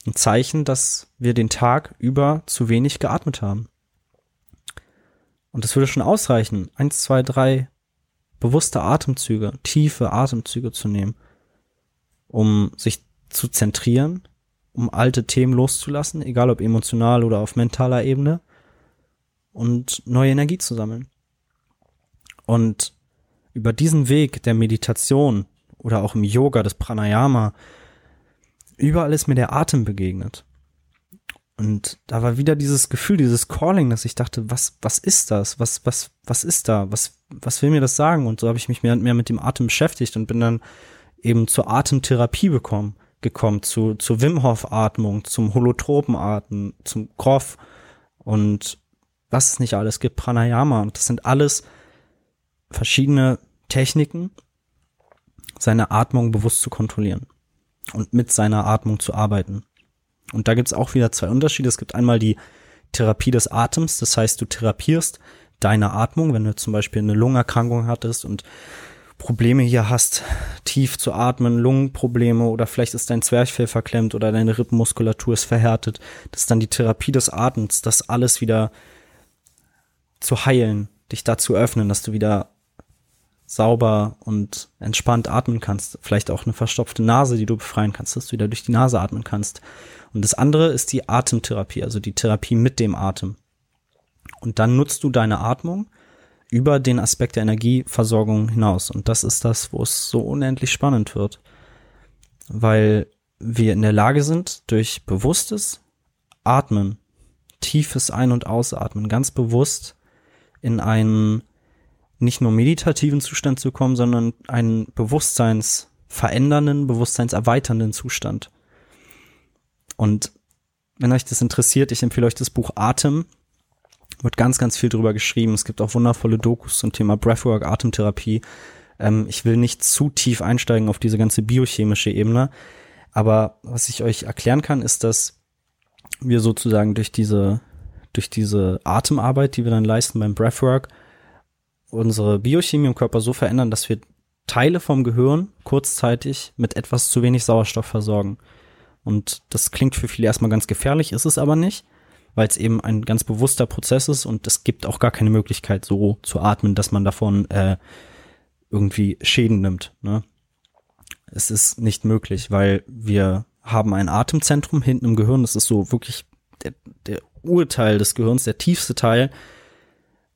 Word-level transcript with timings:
Ein 0.07 0.15
Zeichen, 0.15 0.65
dass 0.65 1.13
wir 1.19 1.35
den 1.35 1.49
Tag 1.49 1.95
über 1.99 2.43
zu 2.47 2.69
wenig 2.69 2.99
geatmet 2.99 3.43
haben. 3.43 3.69
Und 5.51 5.65
das 5.65 5.75
würde 5.77 5.87
schon 5.87 6.03
ausreichen, 6.03 6.71
eins, 6.75 7.03
zwei, 7.03 7.23
drei 7.23 7.69
bewusste 8.39 8.81
Atemzüge, 8.81 9.53
tiefe 9.63 10.13
Atemzüge 10.13 10.71
zu 10.73 10.89
nehmen, 10.89 11.17
um 12.29 12.71
sich 12.77 13.05
zu 13.29 13.49
zentrieren, 13.49 14.23
um 14.73 14.93
alte 14.93 15.27
Themen 15.27 15.53
loszulassen, 15.53 16.23
egal 16.23 16.51
ob 16.51 16.61
emotional 16.61 17.25
oder 17.25 17.39
auf 17.39 17.57
mentaler 17.57 18.05
Ebene, 18.05 18.41
und 19.53 20.03
neue 20.07 20.31
Energie 20.31 20.59
zu 20.59 20.75
sammeln. 20.75 21.09
Und 22.47 22.95
über 23.55 23.73
diesen 23.73 24.09
Weg 24.09 24.43
der 24.45 24.55
Meditation 24.55 25.47
oder 25.79 26.03
auch 26.03 26.15
im 26.15 26.23
Yoga, 26.23 26.63
des 26.63 26.75
Pranayama, 26.75 27.55
überall 28.77 29.13
ist 29.13 29.27
mir 29.27 29.35
der 29.35 29.53
Atem 29.53 29.85
begegnet. 29.85 30.45
Und 31.57 31.99
da 32.07 32.23
war 32.23 32.37
wieder 32.37 32.55
dieses 32.55 32.89
Gefühl, 32.89 33.17
dieses 33.17 33.49
Calling, 33.49 33.91
dass 33.91 34.05
ich 34.05 34.15
dachte, 34.15 34.49
was, 34.49 34.79
was 34.81 34.99
ist 34.99 35.33
das? 35.33 35.59
Was, 35.59 35.85
was, 35.85 36.13
was 36.25 36.45
ist 36.45 36.69
da? 36.69 36.87
Was, 36.93 37.19
was 37.31 37.61
will 37.61 37.71
mir 37.71 37.81
das 37.81 37.97
sagen? 37.97 38.29
Und 38.29 38.39
so 38.39 38.47
habe 38.47 38.59
ich 38.59 38.69
mich 38.69 38.85
mehr 38.85 38.93
und 38.93 39.03
mehr 39.03 39.15
mit 39.15 39.29
dem 39.29 39.41
Atem 39.41 39.67
beschäftigt 39.67 40.17
und 40.17 40.27
bin 40.27 40.39
dann 40.39 40.61
eben 41.23 41.49
zur 41.49 41.71
Atemtherapie 41.71 42.49
bekommen, 42.49 42.97
gekommen, 43.21 43.63
zu, 43.63 43.95
zur 43.95 44.21
Wim 44.21 44.43
Hof 44.43 44.73
Atmung, 44.73 45.25
zum 45.25 45.55
Holotropenatmen, 45.55 46.75
zum 46.85 47.09
Kroff 47.17 47.57
und 48.19 48.79
was 49.31 49.53
es 49.53 49.61
nicht 49.61 49.75
alles 49.75 50.01
gibt, 50.01 50.17
Pranayama. 50.17 50.81
Und 50.81 50.97
das 50.97 51.05
sind 51.05 51.27
alles 51.27 51.63
verschiedene 52.71 53.39
Techniken, 53.69 54.31
seine 55.59 55.91
Atmung 55.91 56.31
bewusst 56.31 56.61
zu 56.61 56.71
kontrollieren 56.71 57.27
und 57.93 58.15
mit 58.15 58.31
seiner 58.33 58.67
Atmung 58.67 59.01
zu 59.01 59.15
arbeiten. 59.15 59.65
Und 60.33 60.49
da 60.49 60.55
gibt's 60.55 60.73
auch 60.73 60.95
wieder 60.95 61.13
zwei 61.13 61.29
Unterschiede. 61.29 61.69
Es 61.69 61.79
gibt 61.79 61.95
einmal 61.95 62.19
die 62.19 62.37
Therapie 62.93 63.31
des 63.31 63.49
Atems, 63.49 63.99
das 63.99 64.17
heißt, 64.17 64.41
du 64.41 64.47
therapierst 64.47 65.19
deine 65.61 65.93
Atmung, 65.93 66.33
wenn 66.33 66.45
du 66.45 66.55
zum 66.55 66.73
Beispiel 66.73 67.03
eine 67.03 67.15
Lungenerkrankung 67.15 67.87
hattest 67.87 68.25
und 68.25 68.45
Probleme 69.19 69.65
hier 69.65 69.91
hast, 69.91 70.23
tief 70.65 70.97
zu 70.97 71.13
atmen, 71.13 71.59
Lungenprobleme 71.59 72.45
oder 72.45 72.67
vielleicht 72.67 72.95
ist 72.95 73.11
dein 73.11 73.21
Zwerchfell 73.21 73.67
verklemmt 73.67 74.15
oder 74.15 74.31
deine 74.31 74.57
Rippenmuskulatur 74.57 75.35
ist 75.35 75.45
verhärtet. 75.45 75.99
Das 76.31 76.43
ist 76.43 76.51
dann 76.51 76.61
die 76.61 76.69
Therapie 76.69 77.13
des 77.13 77.29
Atems, 77.29 77.83
das 77.83 78.09
alles 78.09 78.41
wieder 78.41 78.71
zu 80.21 80.47
heilen, 80.47 80.89
dich 81.11 81.25
dazu 81.25 81.55
öffnen, 81.55 81.89
dass 81.89 82.03
du 82.03 82.13
wieder 82.13 82.51
sauber 83.47 84.17
und 84.21 84.69
entspannt 84.79 85.27
atmen 85.29 85.59
kannst. 85.59 85.99
Vielleicht 86.03 86.31
auch 86.31 86.45
eine 86.45 86.53
verstopfte 86.53 87.03
Nase, 87.03 87.37
die 87.37 87.47
du 87.47 87.57
befreien 87.57 87.93
kannst, 87.93 88.15
dass 88.15 88.27
du 88.27 88.33
wieder 88.33 88.47
durch 88.47 88.63
die 88.63 88.73
Nase 88.73 89.01
atmen 89.01 89.25
kannst. 89.25 89.63
Und 90.13 90.23
das 90.23 90.35
andere 90.35 90.69
ist 90.69 90.93
die 90.93 91.09
Atemtherapie, 91.09 91.83
also 91.83 91.99
die 91.99 92.15
Therapie 92.15 92.55
mit 92.55 92.79
dem 92.79 92.95
Atem. 92.95 93.37
Und 94.41 94.59
dann 94.59 94.77
nutzt 94.77 95.03
du 95.03 95.11
deine 95.11 95.41
Atmung 95.41 95.89
über 96.51 96.81
den 96.81 96.99
Aspekt 96.99 97.37
der 97.37 97.43
Energieversorgung 97.43 98.49
hinaus. 98.49 98.91
Und 98.91 99.09
das 99.09 99.25
ist 99.25 99.45
das, 99.45 99.73
wo 99.73 99.83
es 99.83 100.09
so 100.09 100.21
unendlich 100.21 100.73
spannend 100.73 101.15
wird. 101.15 101.41
Weil 102.49 103.07
wir 103.39 103.73
in 103.73 103.83
der 103.83 103.93
Lage 103.93 104.23
sind, 104.23 104.71
durch 104.71 105.05
bewusstes 105.05 105.81
Atmen, 106.45 106.99
tiefes 107.61 108.11
Ein- 108.11 108.33
und 108.33 108.47
Ausatmen, 108.47 109.09
ganz 109.09 109.31
bewusst 109.31 109.97
in 110.63 110.81
einen 110.81 111.43
nicht 112.19 112.41
nur 112.41 112.51
meditativen 112.51 113.21
Zustand 113.21 113.61
zu 113.61 113.71
kommen, 113.71 113.95
sondern 113.95 114.33
einen 114.49 114.87
bewusstseinsverändernden, 114.95 116.87
bewusstseinserweiternden 116.87 117.93
Zustand. 117.93 118.51
Und 119.97 120.33
wenn 120.99 121.13
euch 121.13 121.25
das 121.25 121.43
interessiert, 121.43 121.93
ich 121.93 122.03
empfehle 122.03 122.27
euch 122.27 122.35
das 122.35 122.51
Buch 122.51 122.71
Atem. 122.75 123.27
Wird 124.23 124.37
ganz, 124.37 124.59
ganz 124.59 124.77
viel 124.77 124.89
drüber 124.89 125.13
geschrieben. 125.13 125.55
Es 125.55 125.65
gibt 125.65 125.81
auch 125.81 125.95
wundervolle 125.95 126.39
Dokus 126.39 126.79
zum 126.79 126.93
Thema 126.93 127.17
Breathwork, 127.17 127.65
Atemtherapie. 127.65 128.41
Ähm, 128.99 129.27
ich 129.29 129.45
will 129.45 129.57
nicht 129.57 129.85
zu 129.85 130.11
tief 130.11 130.43
einsteigen 130.43 130.89
auf 130.89 130.99
diese 130.99 131.19
ganze 131.19 131.43
biochemische 131.43 132.11
Ebene. 132.11 132.51
Aber 133.13 133.59
was 133.63 133.89
ich 133.89 134.03
euch 134.03 134.25
erklären 134.25 134.63
kann, 134.63 134.83
ist, 134.83 135.05
dass 135.05 135.41
wir 136.21 136.41
sozusagen 136.41 136.95
durch 136.95 137.13
diese, 137.13 137.61
durch 138.13 138.31
diese 138.31 138.81
Atemarbeit, 138.85 139.57
die 139.57 139.65
wir 139.65 139.71
dann 139.71 139.85
leisten 139.85 140.19
beim 140.19 140.35
Breathwork, 140.35 140.89
unsere 141.91 142.39
Biochemie 142.39 142.89
im 142.89 142.95
Körper 142.95 143.21
so 143.21 143.33
verändern, 143.33 143.71
dass 143.71 143.89
wir 143.89 143.99
Teile 144.47 144.81
vom 144.81 145.05
Gehirn 145.05 145.49
kurzzeitig 145.63 146.53
mit 146.57 146.77
etwas 146.77 147.09
zu 147.09 147.23
wenig 147.23 147.45
Sauerstoff 147.45 147.87
versorgen. 147.87 148.39
Und 149.05 149.43
das 149.51 149.71
klingt 149.71 149.95
für 149.95 150.09
viele 150.09 150.27
erstmal 150.27 150.51
ganz 150.51 150.67
gefährlich, 150.67 151.13
ist 151.13 151.25
es 151.25 151.39
aber 151.39 151.55
nicht, 151.55 151.85
weil 152.35 152.49
es 152.49 152.57
eben 152.57 152.81
ein 152.81 153.03
ganz 153.03 153.25
bewusster 153.25 153.67
Prozess 153.67 154.09
ist 154.09 154.27
und 154.27 154.47
es 154.47 154.65
gibt 154.65 154.87
auch 154.87 154.99
gar 154.99 155.11
keine 155.11 155.31
Möglichkeit, 155.31 155.85
so 155.85 156.19
zu 156.23 156.41
atmen, 156.41 156.75
dass 156.75 156.93
man 156.93 157.05
davon 157.05 157.51
äh, 157.51 157.77
irgendwie 158.71 159.19
Schäden 159.23 159.61
nimmt. 159.61 159.95
Ne? 160.03 160.23
Es 161.27 161.51
ist 161.51 161.81
nicht 161.81 162.05
möglich, 162.05 162.51
weil 162.51 162.85
wir 162.87 163.47
haben 163.63 163.95
ein 163.95 164.09
Atemzentrum 164.09 164.83
hinten 164.83 165.07
im 165.07 165.17
Gehirn, 165.17 165.43
das 165.43 165.57
ist 165.57 165.67
so 165.67 165.93
wirklich 165.93 166.25
der, 166.63 166.75
der 167.07 167.21
Urteil 167.43 167.99
des 167.99 168.15
Gehirns, 168.15 168.45
der 168.45 168.59
tiefste 168.59 168.95
Teil. 168.95 169.31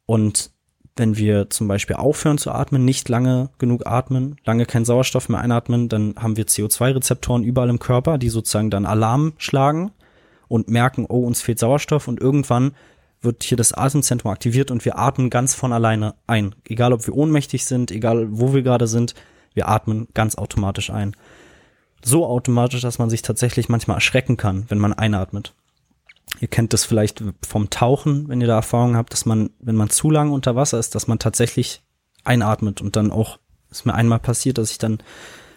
Und 0.06 0.50
wenn 0.96 1.16
wir 1.16 1.48
zum 1.48 1.68
Beispiel 1.68 1.96
aufhören 1.96 2.36
zu 2.36 2.50
atmen, 2.50 2.84
nicht 2.84 3.08
lange 3.08 3.50
genug 3.58 3.86
atmen, 3.86 4.36
lange 4.44 4.66
keinen 4.66 4.84
Sauerstoff 4.84 5.28
mehr 5.28 5.40
einatmen, 5.40 5.88
dann 5.88 6.14
haben 6.16 6.36
wir 6.36 6.46
CO2-Rezeptoren 6.46 7.44
überall 7.44 7.70
im 7.70 7.78
Körper, 7.78 8.18
die 8.18 8.28
sozusagen 8.28 8.70
dann 8.70 8.84
Alarm 8.84 9.32
schlagen 9.38 9.92
und 10.52 10.68
merken, 10.68 11.06
oh, 11.08 11.24
uns 11.24 11.40
fehlt 11.40 11.58
Sauerstoff 11.58 12.08
und 12.08 12.20
irgendwann 12.20 12.72
wird 13.22 13.42
hier 13.42 13.56
das 13.56 13.72
Atemzentrum 13.72 14.30
aktiviert 14.30 14.70
und 14.70 14.84
wir 14.84 14.98
atmen 14.98 15.30
ganz 15.30 15.54
von 15.54 15.72
alleine 15.72 16.14
ein. 16.26 16.54
Egal, 16.68 16.92
ob 16.92 17.06
wir 17.06 17.16
ohnmächtig 17.16 17.64
sind, 17.64 17.90
egal, 17.90 18.26
wo 18.30 18.52
wir 18.52 18.60
gerade 18.60 18.86
sind, 18.86 19.14
wir 19.54 19.68
atmen 19.68 20.08
ganz 20.12 20.34
automatisch 20.34 20.90
ein. 20.90 21.16
So 22.04 22.26
automatisch, 22.26 22.82
dass 22.82 22.98
man 22.98 23.08
sich 23.08 23.22
tatsächlich 23.22 23.70
manchmal 23.70 23.96
erschrecken 23.96 24.36
kann, 24.36 24.66
wenn 24.68 24.78
man 24.78 24.92
einatmet. 24.92 25.54
Ihr 26.38 26.48
kennt 26.48 26.74
das 26.74 26.84
vielleicht 26.84 27.24
vom 27.46 27.70
Tauchen, 27.70 28.28
wenn 28.28 28.42
ihr 28.42 28.46
da 28.46 28.56
Erfahrung 28.56 28.94
habt, 28.94 29.14
dass 29.14 29.24
man, 29.24 29.48
wenn 29.58 29.76
man 29.76 29.88
zu 29.88 30.10
lange 30.10 30.32
unter 30.32 30.54
Wasser 30.54 30.78
ist, 30.78 30.94
dass 30.94 31.06
man 31.06 31.18
tatsächlich 31.18 31.80
einatmet 32.24 32.82
und 32.82 32.96
dann 32.96 33.10
auch, 33.10 33.38
ist 33.70 33.86
mir 33.86 33.94
einmal 33.94 34.18
passiert, 34.18 34.58
dass 34.58 34.70
ich 34.70 34.78
dann 34.78 34.98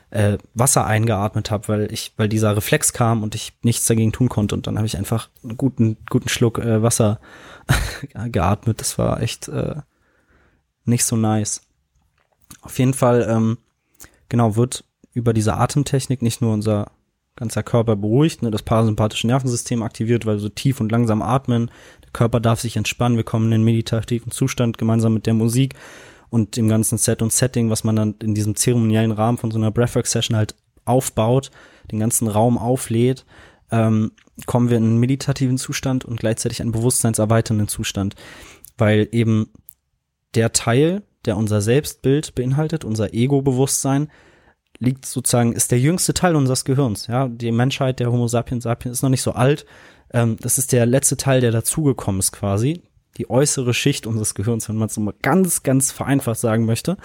äh, 0.10 0.38
Wasser 0.54 0.86
eingeatmet 0.86 1.52
habe, 1.52 1.68
weil 1.68 1.91
ich, 1.91 2.13
weil 2.18 2.30
dieser 2.30 2.56
Reflex 2.56 2.94
kam 2.94 3.24
und 3.24 3.36
ich 3.36 3.54
nichts 3.63 3.86
dagegen 3.86 4.12
tun 4.12 4.30
konnte. 4.30 4.56
Und 4.56 4.68
dann 4.68 4.78
habe 4.78 4.88
ich 4.88 4.98
einfach 4.98 5.30
einen 5.44 5.58
guten, 5.58 5.98
guten 6.10 6.30
Schluck 6.30 6.60
äh, 6.60 6.82
Wasser 6.82 7.20
geatmet. 8.32 8.80
Das 8.80 8.98
war 8.98 9.22
echt 9.22 9.48
äh, 9.48 9.76
nicht 10.86 11.06
so 11.06 11.15
nice. 11.15 11.62
Auf 12.62 12.80
jeden 12.80 12.94
Fall, 12.94 13.28
ähm, 13.30 13.58
genau, 14.30 14.56
wird 14.56 14.84
über 15.13 15.34
diese 15.34 15.56
Atemtechnik 15.56 16.22
nicht 16.22 16.41
nur 16.41 16.54
unser 16.54 16.91
ganzer 17.36 17.63
Körper 17.63 17.96
beruhigt, 17.96 18.44
ne, 18.44 18.52
das 18.52 18.63
parasympathische 18.63 19.28
Nervensystem 19.28 19.84
aktiviert, 19.84 20.26
weil 20.26 20.36
wir 20.36 20.39
so 20.39 20.50
tief 20.50 20.80
und 20.80 20.91
langsam 20.91 21.22
atmen. 21.22 21.70
Der 22.04 22.12
Körper 22.12 22.39
darf 22.39 22.62
sich 22.62 22.78
entspannen. 22.78 23.18
Wir 23.18 23.26
kommen 23.26 23.46
in 23.46 23.52
den 23.52 23.63
meditativen 23.63 24.32
Zustand 24.32 24.78
gemeinsam 24.78 25.13
mit 25.13 25.26
der 25.26 25.34
Musik 25.34 25.76
und 26.36 26.58
dem 26.58 26.67
ganzen 26.67 26.98
Set 26.98 27.21
und 27.21 27.32
Setting, 27.32 27.69
was 27.69 27.86
man 27.86 27.95
dann 27.95 28.15
in 28.21 28.36
diesem 28.36 28.58
zeremoniellen 28.58 29.13
Rahmen 29.13 29.38
von 29.38 29.52
so 29.52 29.58
einer 29.58 29.71
Breathwork-Session 29.71 30.36
halt 30.36 30.54
aufbaut, 30.84 31.50
den 31.89 32.00
ganzen 32.00 32.28
Raum 32.28 32.58
auflädt, 32.58 33.26
ähm, 33.71 34.12
kommen 34.45 34.69
wir 34.69 34.76
in 34.76 34.84
einen 34.84 35.00
meditativen 35.00 35.58
Zustand 35.58 36.04
und 36.04 36.19
gleichzeitig 36.19 36.62
einen 36.62 36.74
bewusstseinserweiternden 36.74 37.69
Zustand, 37.69 38.15
weil 38.78 39.08
eben 39.13 39.50
der 40.36 40.52
Teil, 40.52 41.04
der 41.24 41.38
unser 41.38 41.62
Selbstbild 41.62 42.36
beinhaltet, 42.36 42.84
unser 42.84 43.13
Ego-Bewusstsein, 43.13 44.12
liegt 44.78 45.06
sozusagen, 45.06 45.54
ist 45.54 45.71
der 45.71 45.80
jüngste 45.80 46.13
Teil 46.13 46.36
unseres 46.36 46.65
Gehirns. 46.65 47.08
Ja, 47.08 47.30
die 47.30 47.54
Menschheit, 47.54 48.02
der 48.02 48.12
Homo 48.12 48.28
sapiens 48.28 48.65
sapiens 48.65 48.98
ist 48.98 49.04
noch 49.04 49.10
nicht 49.10 49.21
so 49.21 49.32
alt. 49.32 49.65
Ähm, 50.12 50.36
das 50.41 50.58
ist 50.58 50.74
der 50.74 50.86
letzte 50.86 51.15
Teil, 51.15 51.39
der 51.39 51.52
dazugekommen 51.52 52.19
ist 52.19 52.34
quasi. 52.34 52.84
Die 53.17 53.30
äußere 53.30 53.73
Schicht 53.73 54.08
unseres 54.08 54.36
Gehirns, 54.36 54.69
wenn 54.69 54.78
man 54.78 54.89
es 54.89 54.97
mal 54.97 55.13
ganz, 55.21 55.63
ganz 55.63 55.91
vereinfacht 55.91 56.39
sagen 56.39 56.65
möchte. 56.65 56.97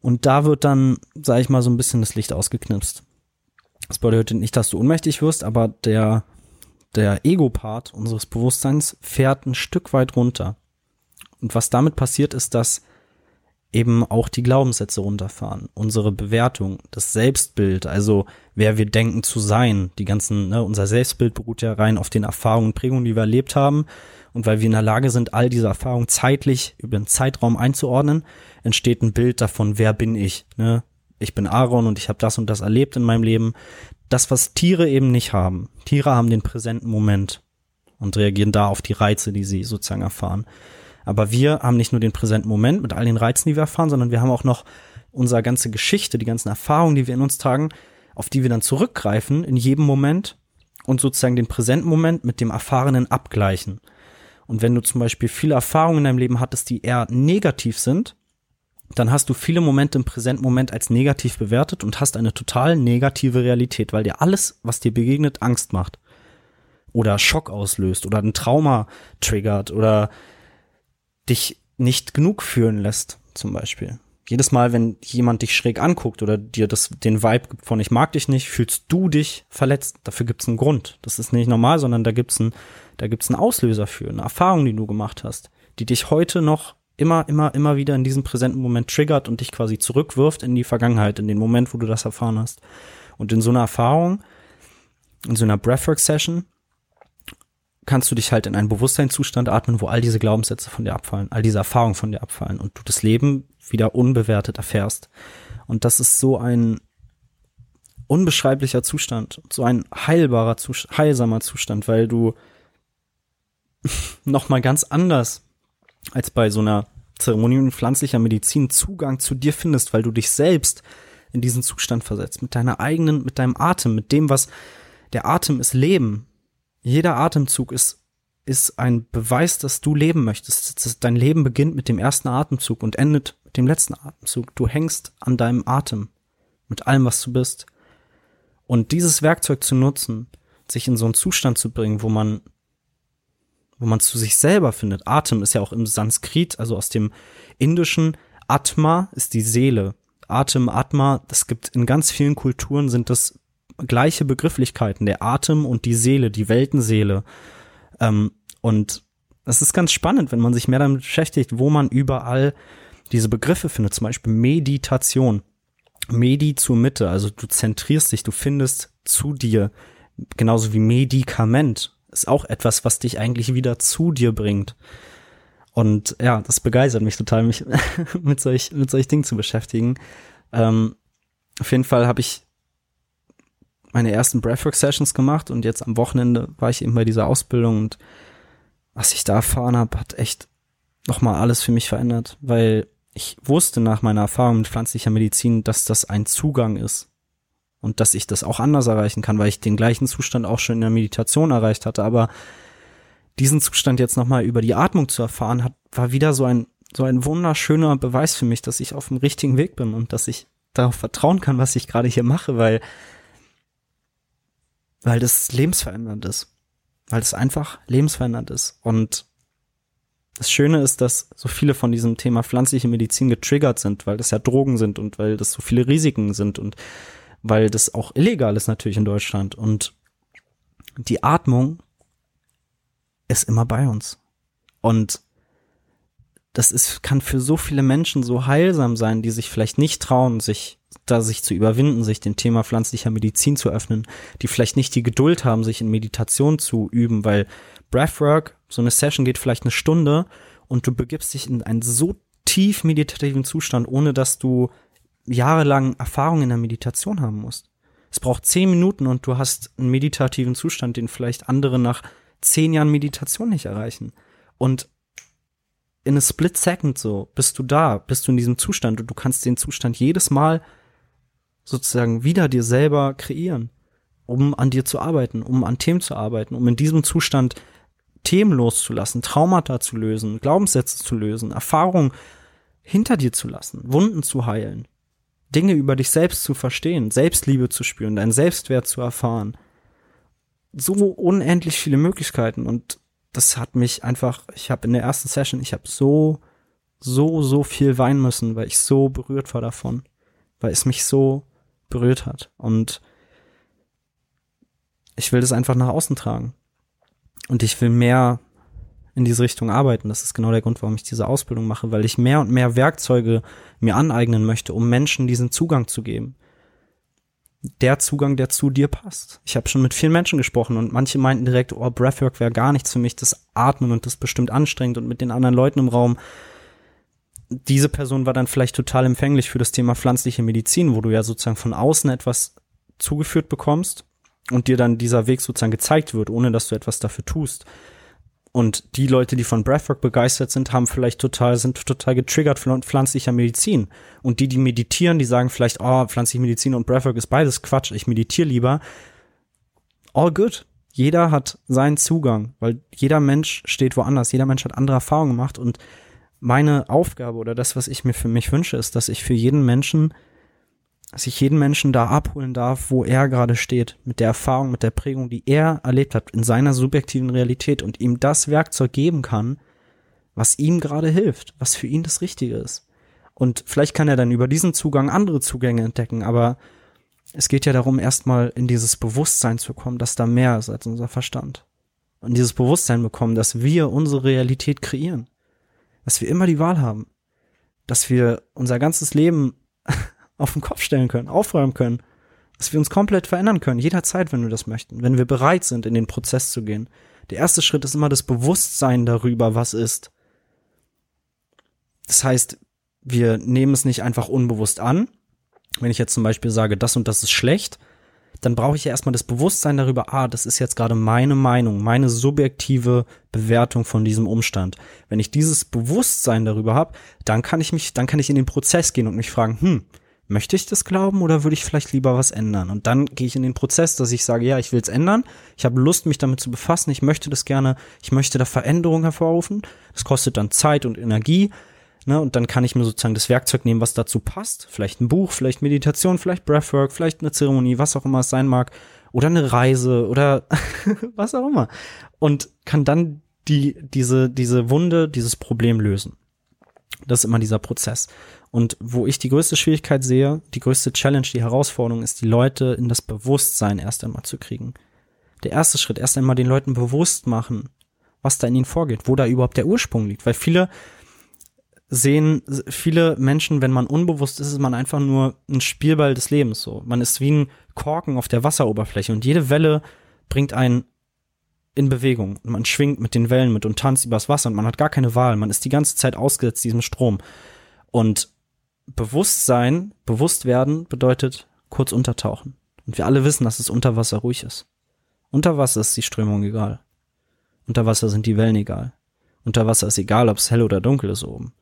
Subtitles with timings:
[0.00, 3.02] Und da wird dann, sage ich mal, so ein bisschen das Licht ausgeknipst.
[3.88, 6.24] Das bedeutet nicht, dass du ohnmächtig wirst, aber der,
[6.94, 10.56] der Ego-Part unseres Bewusstseins fährt ein Stück weit runter.
[11.40, 12.82] Und was damit passiert, ist, dass
[13.72, 19.90] eben auch die Glaubenssätze runterfahren, unsere Bewertung, das Selbstbild, also wer wir denken zu sein,
[19.98, 23.20] die ganzen, ne, unser Selbstbild beruht ja rein auf den Erfahrungen und Prägungen, die wir
[23.20, 23.86] erlebt haben.
[24.36, 28.22] Und weil wir in der Lage sind, all diese Erfahrungen zeitlich über einen Zeitraum einzuordnen,
[28.64, 30.44] entsteht ein Bild davon, wer bin ich.
[30.58, 30.82] Ne?
[31.18, 33.54] Ich bin Aaron und ich habe das und das erlebt in meinem Leben.
[34.10, 35.70] Das, was Tiere eben nicht haben.
[35.86, 37.42] Tiere haben den präsenten Moment
[37.98, 40.44] und reagieren da auf die Reize, die sie sozusagen erfahren.
[41.06, 43.88] Aber wir haben nicht nur den präsenten Moment mit all den Reizen, die wir erfahren,
[43.88, 44.66] sondern wir haben auch noch
[45.12, 47.70] unsere ganze Geschichte, die ganzen Erfahrungen, die wir in uns tragen,
[48.14, 50.36] auf die wir dann zurückgreifen in jedem Moment
[50.84, 53.80] und sozusagen den präsenten Moment mit dem Erfahrenen abgleichen.
[54.46, 58.16] Und wenn du zum Beispiel viele Erfahrungen in deinem Leben hattest, die eher negativ sind,
[58.94, 62.76] dann hast du viele Momente im präsenten Moment als negativ bewertet und hast eine total
[62.76, 65.98] negative Realität, weil dir alles, was dir begegnet, Angst macht.
[66.92, 68.86] Oder Schock auslöst oder ein Trauma
[69.20, 70.08] triggert oder
[71.28, 73.98] dich nicht genug fühlen lässt, zum Beispiel.
[74.28, 77.90] Jedes Mal, wenn jemand dich schräg anguckt oder dir das, den Vibe gibt von ich
[77.90, 79.98] mag dich nicht, fühlst du dich verletzt.
[80.04, 80.98] Dafür gibt's einen Grund.
[81.02, 82.52] Das ist nicht normal, sondern da gibt's einen,
[82.96, 86.74] da gibt's einen Auslöser für, eine Erfahrung, die du gemacht hast, die dich heute noch
[86.96, 90.64] immer, immer, immer wieder in diesem präsenten Moment triggert und dich quasi zurückwirft in die
[90.64, 92.60] Vergangenheit, in den Moment, wo du das erfahren hast.
[93.18, 94.22] Und in so einer Erfahrung,
[95.28, 96.44] in so einer Breathwork-Session,
[97.84, 101.30] kannst du dich halt in einen Bewusstseinszustand atmen, wo all diese Glaubenssätze von dir abfallen,
[101.30, 105.08] all diese Erfahrungen von dir abfallen und du das Leben wieder unbewertet erfährst.
[105.66, 106.80] Und das ist so ein
[108.08, 110.56] unbeschreiblicher Zustand, so ein heilbarer,
[110.96, 112.34] heilsamer Zustand, weil du
[114.24, 115.42] nochmal ganz anders
[116.12, 116.86] als bei so einer
[117.18, 120.82] Zeremonie in pflanzlicher Medizin Zugang zu dir findest, weil du dich selbst
[121.32, 124.48] in diesen Zustand versetzt, mit deiner eigenen, mit deinem Atem, mit dem, was
[125.12, 126.26] der Atem ist Leben.
[126.80, 128.02] Jeder Atemzug ist,
[128.44, 131.02] ist ein Beweis, dass du leben möchtest.
[131.04, 134.54] Dein Leben beginnt mit dem ersten Atemzug und endet mit dem letzten Atemzug.
[134.54, 136.10] Du hängst an deinem Atem
[136.68, 137.66] mit allem, was du bist.
[138.66, 140.28] Und dieses Werkzeug zu nutzen,
[140.70, 142.40] sich in so einen Zustand zu bringen, wo man,
[143.78, 145.06] wo man zu sich selber findet.
[145.06, 147.12] Atem ist ja auch im Sanskrit, also aus dem
[147.58, 148.16] Indischen.
[148.48, 149.94] Atma ist die Seele.
[150.28, 153.38] Atem, Atma, das gibt in ganz vielen Kulturen sind das
[153.78, 157.24] gleiche Begrifflichkeiten, der Atem und die Seele, die Weltenseele.
[158.00, 159.02] Ähm, und
[159.44, 162.54] es ist ganz spannend, wenn man sich mehr damit beschäftigt, wo man überall
[163.12, 165.42] diese Begriffe findet, zum Beispiel Meditation.
[166.08, 169.72] Medi zur Mitte, also du zentrierst dich, du findest zu dir,
[170.36, 174.76] genauso wie Medikament, ist auch etwas, was dich eigentlich wieder zu dir bringt.
[175.72, 177.64] Und ja, das begeistert mich total, mich
[178.22, 179.98] mit solch, mit solch Dingen zu beschäftigen.
[180.52, 180.96] Ähm,
[181.60, 182.46] auf jeden Fall habe ich
[183.92, 187.98] meine ersten Breathwork-Sessions gemacht und jetzt am Wochenende war ich eben bei dieser Ausbildung und
[188.94, 190.48] was ich da erfahren habe, hat echt
[191.06, 195.84] nochmal alles für mich verändert, weil ich wusste nach meiner Erfahrung mit pflanzlicher Medizin, dass
[195.84, 197.10] das ein Zugang ist
[197.86, 200.74] und dass ich das auch anders erreichen kann, weil ich den gleichen Zustand auch schon
[200.74, 202.28] in der Meditation erreicht hatte, aber
[203.38, 207.04] diesen Zustand jetzt nochmal über die Atmung zu erfahren, hat, war wieder so ein, so
[207.04, 210.48] ein wunderschöner Beweis für mich, dass ich auf dem richtigen Weg bin und dass ich
[210.74, 212.80] darauf vertrauen kann, was ich gerade hier mache, weil
[215.02, 216.52] weil das lebensverändernd ist.
[217.08, 218.80] Weil es einfach lebensverändernd ist.
[218.82, 219.26] Und
[220.36, 224.32] das Schöne ist, dass so viele von diesem Thema pflanzliche Medizin getriggert sind, weil das
[224.32, 226.74] ja Drogen sind und weil das so viele Risiken sind und
[227.48, 229.54] weil das auch illegal ist natürlich in Deutschland.
[229.54, 229.94] Und
[230.98, 231.82] die Atmung
[233.28, 234.18] ist immer bei uns.
[234.80, 235.20] Und
[236.52, 240.40] das ist, kann für so viele Menschen so heilsam sein, die sich vielleicht nicht trauen,
[240.40, 244.06] sich da sich zu überwinden, sich dem Thema pflanzlicher Medizin zu öffnen,
[244.40, 247.46] die vielleicht nicht die Geduld haben, sich in Meditation zu üben, weil
[247.90, 250.26] Breathwork, so eine Session geht vielleicht eine Stunde
[250.66, 252.16] und du begibst dich in einen so
[252.46, 254.70] tief meditativen Zustand, ohne dass du
[255.26, 257.70] jahrelang Erfahrung in der Meditation haben musst.
[258.10, 262.02] Es braucht zehn Minuten und du hast einen meditativen Zustand, den vielleicht andere nach
[262.40, 264.12] zehn Jahren Meditation nicht erreichen.
[264.58, 264.88] Und
[266.04, 269.14] in a split second so bist du da, bist du in diesem Zustand und du
[269.14, 270.62] kannst den Zustand jedes Mal
[271.64, 273.70] sozusagen wieder dir selber kreieren,
[274.24, 277.56] um an dir zu arbeiten, um an Themen zu arbeiten, um in diesem Zustand
[278.22, 282.12] Themen loszulassen, Traumata zu lösen, Glaubenssätze zu lösen, Erfahrungen
[282.82, 284.86] hinter dir zu lassen, Wunden zu heilen,
[285.50, 289.56] Dinge über dich selbst zu verstehen, Selbstliebe zu spüren, deinen Selbstwert zu erfahren.
[290.72, 292.98] So unendlich viele Möglichkeiten und
[293.32, 296.40] das hat mich einfach, ich habe in der ersten Session, ich habe so,
[297.00, 300.04] so, so viel weinen müssen, weil ich so berührt war davon,
[300.60, 301.46] weil es mich so
[301.90, 302.50] berührt hat.
[302.56, 303.02] Und
[305.16, 306.54] ich will das einfach nach außen tragen.
[307.48, 308.40] Und ich will mehr
[309.16, 310.08] in diese Richtung arbeiten.
[310.08, 312.76] Das ist genau der Grund, warum ich diese Ausbildung mache, weil ich mehr und mehr
[312.76, 313.42] Werkzeuge
[313.80, 316.36] mir aneignen möchte, um Menschen diesen Zugang zu geben
[317.80, 319.40] der Zugang, der zu dir passt.
[319.44, 322.72] Ich habe schon mit vielen Menschen gesprochen und manche meinten direkt, oh, Breathwork wäre gar
[322.72, 325.88] nichts für mich, das Atmen und das bestimmt anstrengend und mit den anderen Leuten im
[325.88, 326.18] Raum.
[327.48, 331.22] Diese Person war dann vielleicht total empfänglich für das Thema pflanzliche Medizin, wo du ja
[331.22, 332.56] sozusagen von außen etwas
[332.98, 334.04] zugeführt bekommst
[334.50, 337.64] und dir dann dieser Weg sozusagen gezeigt wird, ohne dass du etwas dafür tust.
[338.56, 342.82] Und die Leute, die von Breathwork begeistert sind, haben vielleicht total, sind total getriggert von
[342.82, 343.88] pflanzlicher Medizin.
[344.22, 347.90] Und die, die meditieren, die sagen vielleicht, oh, pflanzliche Medizin und Breathwork ist beides Quatsch,
[347.90, 348.80] ich meditiere lieber.
[350.14, 350.64] All good.
[350.90, 355.58] Jeder hat seinen Zugang, weil jeder Mensch steht woanders, jeder Mensch hat andere Erfahrungen gemacht
[355.58, 355.76] und
[356.40, 359.66] meine Aufgabe oder das, was ich mir für mich wünsche, ist, dass ich für jeden
[359.66, 360.14] Menschen
[361.10, 364.82] dass ich jeden Menschen da abholen darf, wo er gerade steht, mit der Erfahrung, mit
[364.82, 369.22] der Prägung, die er erlebt hat in seiner subjektiven Realität und ihm das Werkzeug geben
[369.22, 369.58] kann,
[370.34, 372.86] was ihm gerade hilft, was für ihn das Richtige ist.
[373.34, 376.58] Und vielleicht kann er dann über diesen Zugang andere Zugänge entdecken, aber
[377.32, 380.86] es geht ja darum, erstmal in dieses Bewusstsein zu kommen, dass da mehr ist als
[380.86, 381.66] unser Verstand.
[382.20, 385.28] Und dieses Bewusstsein bekommen, dass wir unsere Realität kreieren.
[386.04, 387.06] Dass wir immer die Wahl haben.
[387.86, 389.54] Dass wir unser ganzes Leben
[390.38, 392.02] auf den Kopf stellen können, aufräumen können,
[392.58, 395.86] dass wir uns komplett verändern können, jederzeit, wenn wir das möchten, wenn wir bereit sind,
[395.86, 396.88] in den Prozess zu gehen.
[397.30, 400.10] Der erste Schritt ist immer das Bewusstsein darüber, was ist.
[402.06, 402.58] Das heißt,
[403.02, 405.08] wir nehmen es nicht einfach unbewusst an.
[405.80, 407.78] Wenn ich jetzt zum Beispiel sage, das und das ist schlecht,
[408.40, 411.82] dann brauche ich ja erstmal das Bewusstsein darüber, ah, das ist jetzt gerade meine Meinung,
[411.82, 414.76] meine subjektive Bewertung von diesem Umstand.
[415.08, 418.46] Wenn ich dieses Bewusstsein darüber habe, dann kann ich mich, dann kann ich in den
[418.46, 419.84] Prozess gehen und mich fragen, hm,
[420.28, 422.70] möchte ich das glauben oder würde ich vielleicht lieber was ändern?
[422.70, 425.24] Und dann gehe ich in den Prozess, dass ich sage, ja, ich will es ändern,
[425.56, 429.04] ich habe Lust, mich damit zu befassen, ich möchte das gerne, ich möchte da Veränderungen
[429.04, 429.62] hervorrufen.
[429.92, 431.50] Das kostet dann Zeit und Energie.
[432.08, 434.68] Ne, und dann kann ich mir sozusagen das Werkzeug nehmen, was dazu passt.
[434.70, 438.46] Vielleicht ein Buch, vielleicht Meditation, vielleicht Breathwork, vielleicht eine Zeremonie, was auch immer es sein
[438.46, 438.70] mag.
[439.10, 440.46] Oder eine Reise oder
[441.16, 441.66] was auch immer.
[442.20, 446.16] Und kann dann die, diese, diese Wunde, dieses Problem lösen.
[447.06, 448.06] Das ist immer dieser Prozess.
[448.50, 452.76] Und wo ich die größte Schwierigkeit sehe, die größte Challenge, die Herausforderung ist, die Leute
[452.78, 454.74] in das Bewusstsein erst einmal zu kriegen.
[455.42, 457.68] Der erste Schritt, erst einmal den Leuten bewusst machen,
[458.22, 460.24] was da in ihnen vorgeht, wo da überhaupt der Ursprung liegt.
[460.24, 460.68] Weil viele
[461.88, 466.62] sehen, viele Menschen, wenn man unbewusst ist, ist man einfach nur ein Spielball des Lebens
[466.62, 466.82] so.
[466.84, 469.82] Man ist wie ein Korken auf der Wasseroberfläche und jede Welle
[470.28, 470.84] bringt einen
[471.74, 472.38] in Bewegung.
[472.42, 475.14] Man schwingt mit den Wellen mit und tanzt übers Wasser und man hat gar keine
[475.14, 475.36] Wahl.
[475.36, 477.18] Man ist die ganze Zeit ausgesetzt diesem Strom.
[477.90, 478.30] Und
[478.86, 482.56] Bewusstsein, bewusst werden bedeutet kurz untertauchen.
[482.86, 484.66] Und wir alle wissen, dass es unter Wasser ruhig ist.
[485.30, 486.80] Unter Wasser ist die Strömung egal.
[487.66, 488.92] Unter Wasser sind die Wellen egal.
[489.44, 491.52] Unter Wasser ist egal, ob es hell oder dunkel ist oben.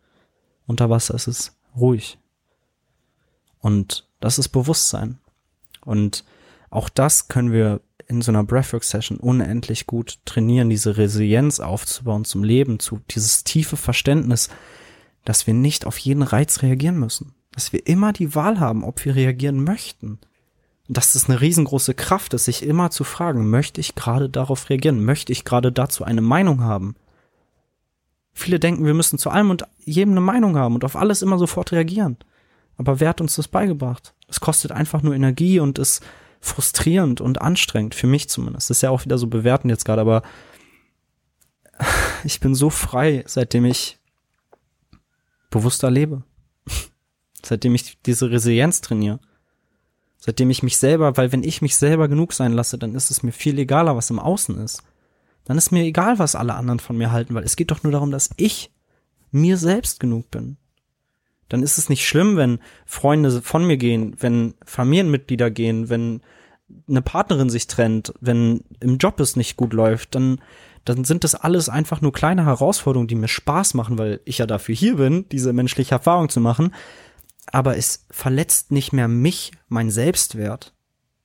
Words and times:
Unter 0.66 0.91
Wasser 0.91 1.14
ist 1.14 1.27
es 1.27 1.57
ruhig. 1.77 2.18
Und 3.59 4.07
das 4.20 4.39
ist 4.39 4.51
Bewusstsein. 4.51 5.18
Und 5.85 6.25
auch 6.70 6.89
das 6.89 7.29
können 7.29 7.53
wir 7.53 7.81
in 8.07 8.20
so 8.20 8.31
einer 8.31 8.45
Breathwork-Session 8.45 9.18
unendlich 9.18 9.87
gut 9.87 10.18
trainieren, 10.25 10.68
diese 10.68 10.97
Resilienz 10.97 11.61
aufzubauen 11.61 12.25
zum 12.25 12.45
Leben, 12.45 12.79
zu 12.79 13.01
dieses 13.11 13.45
tiefe 13.45 13.77
Verständnis, 13.77 14.51
dass 15.25 15.47
wir 15.47 15.55
nicht 15.55 15.87
auf 15.87 15.99
jeden 15.99 16.22
Reiz 16.22 16.62
reagieren 16.62 16.99
müssen. 16.99 17.35
Dass 17.53 17.72
wir 17.72 17.87
immer 17.87 18.12
die 18.12 18.35
Wahl 18.35 18.61
haben, 18.61 18.85
ob 18.85 19.05
wir 19.05 19.14
reagieren 19.14 19.62
möchten. 19.64 20.18
Und 20.89 20.97
dass 20.97 21.14
es 21.14 21.29
eine 21.29 21.41
riesengroße 21.41 21.95
Kraft 21.95 22.35
ist, 22.35 22.45
sich 22.45 22.62
immer 22.62 22.91
zu 22.91 23.05
fragen, 23.05 23.49
möchte 23.49 23.81
ich 23.81 23.95
gerade 23.95 24.29
darauf 24.29 24.68
reagieren? 24.68 25.05
Möchte 25.05 25.33
ich 25.33 25.45
gerade 25.45 25.72
dazu 25.72 26.05
eine 26.05 26.20
Meinung 26.20 26.62
haben? 26.62 26.97
Viele 28.35 28.59
denken, 28.59 28.85
wir 28.85 28.95
müssen 28.95 29.18
zu 29.18 29.31
allem 29.31 29.51
und 29.51 29.64
jedem 29.85 30.12
eine 30.12 30.20
Meinung 30.20 30.57
haben 30.57 30.75
und 30.75 30.85
auf 30.85 30.97
alles 30.97 31.22
immer 31.22 31.39
sofort 31.39 31.72
reagieren. 31.72 32.18
Aber 32.77 33.01
wer 33.01 33.11
hat 33.11 33.20
uns 33.20 33.37
das 33.37 33.49
beigebracht? 33.49 34.14
Es 34.29 34.41
kostet 34.41 34.72
einfach 34.72 35.03
nur 35.03 35.14
Energie 35.14 35.61
und 35.61 35.79
ist 35.79 36.03
frustrierend 36.41 37.20
und 37.20 37.41
anstrengend, 37.41 37.95
für 37.95 38.09
mich 38.09 38.29
zumindest. 38.29 38.68
Das 38.68 38.79
ist 38.79 38.83
ja 38.83 38.91
auch 38.91 39.05
wieder 39.05 39.16
so 39.16 39.29
bewertend 39.29 39.70
jetzt 39.70 39.85
gerade, 39.85 40.01
aber 40.01 40.22
ich 42.25 42.41
bin 42.41 42.55
so 42.55 42.68
frei, 42.68 43.25
seitdem 43.27 43.64
ich 43.64 43.99
bewusster 45.55 45.91
lebe. 45.91 46.25
Seitdem 47.43 47.75
ich 47.75 48.01
diese 48.03 48.31
Resilienz 48.31 48.81
trainiere. 48.81 49.21
Seitdem 50.19 50.51
ich 50.51 50.63
mich 50.63 50.79
selber, 50.79 51.17
weil 51.17 51.33
wenn 51.33 51.45
ich 51.45 51.63
mich 51.63 51.77
selber 51.77 52.09
genug 52.09 52.33
sein 52.33 52.53
lasse, 52.53 52.77
dann 52.77 52.95
ist 52.95 53.11
es 53.11 53.23
mir 53.23 53.33
viel 53.33 53.59
egaler, 53.59 53.97
was 53.97 54.11
im 54.11 54.19
Außen 54.19 54.59
ist. 54.59 54.83
Dann 55.45 55.59
ist 55.59 55.71
mir 55.71 55.85
egal, 55.85 56.19
was 56.19 56.35
alle 56.35 56.55
anderen 56.55 56.81
von 56.81 56.97
mir 56.97 57.13
halten, 57.13 57.35
weil 57.35 57.45
es 57.45 57.57
geht 57.57 57.71
doch 57.71 57.83
nur 57.83 57.93
darum, 57.93 58.11
dass 58.11 58.31
ich 58.37 58.73
mir 59.31 59.57
selbst 59.57 60.01
genug 60.01 60.31
bin. 60.31 60.57
Dann 61.49 61.63
ist 61.63 61.79
es 61.79 61.89
nicht 61.89 62.07
schlimm, 62.07 62.37
wenn 62.37 62.59
Freunde 62.87 63.43
von 63.43 63.67
mir 63.67 63.77
gehen, 63.77 64.17
wenn 64.19 64.55
Familienmitglieder 64.65 65.51
gehen, 65.51 65.91
wenn 65.91 66.23
eine 66.89 67.03
Partnerin 67.03 67.51
sich 67.51 67.67
trennt, 67.67 68.15
wenn 68.21 68.65
im 68.81 68.97
Job 68.97 69.21
es 69.21 69.37
nicht 69.37 69.57
gut 69.57 69.75
läuft, 69.75 70.15
dann, 70.15 70.41
dann 70.85 71.05
sind 71.05 71.24
das 71.24 71.35
alles 71.35 71.68
einfach 71.68 72.01
nur 72.01 72.12
kleine 72.12 72.45
Herausforderungen, 72.45 73.09
die 73.09 73.14
mir 73.14 73.28
Spaß 73.28 73.74
machen, 73.74 73.99
weil 73.99 74.20
ich 74.24 74.39
ja 74.39 74.47
dafür 74.47 74.74
hier 74.74 74.97
bin, 74.97 75.28
diese 75.30 75.53
menschliche 75.53 75.95
Erfahrung 75.95 76.28
zu 76.28 76.41
machen. 76.41 76.74
Aber 77.47 77.76
es 77.76 78.07
verletzt 78.11 78.70
nicht 78.70 78.93
mehr 78.93 79.09
mich, 79.09 79.53
mein 79.68 79.91
Selbstwert. 79.91 80.74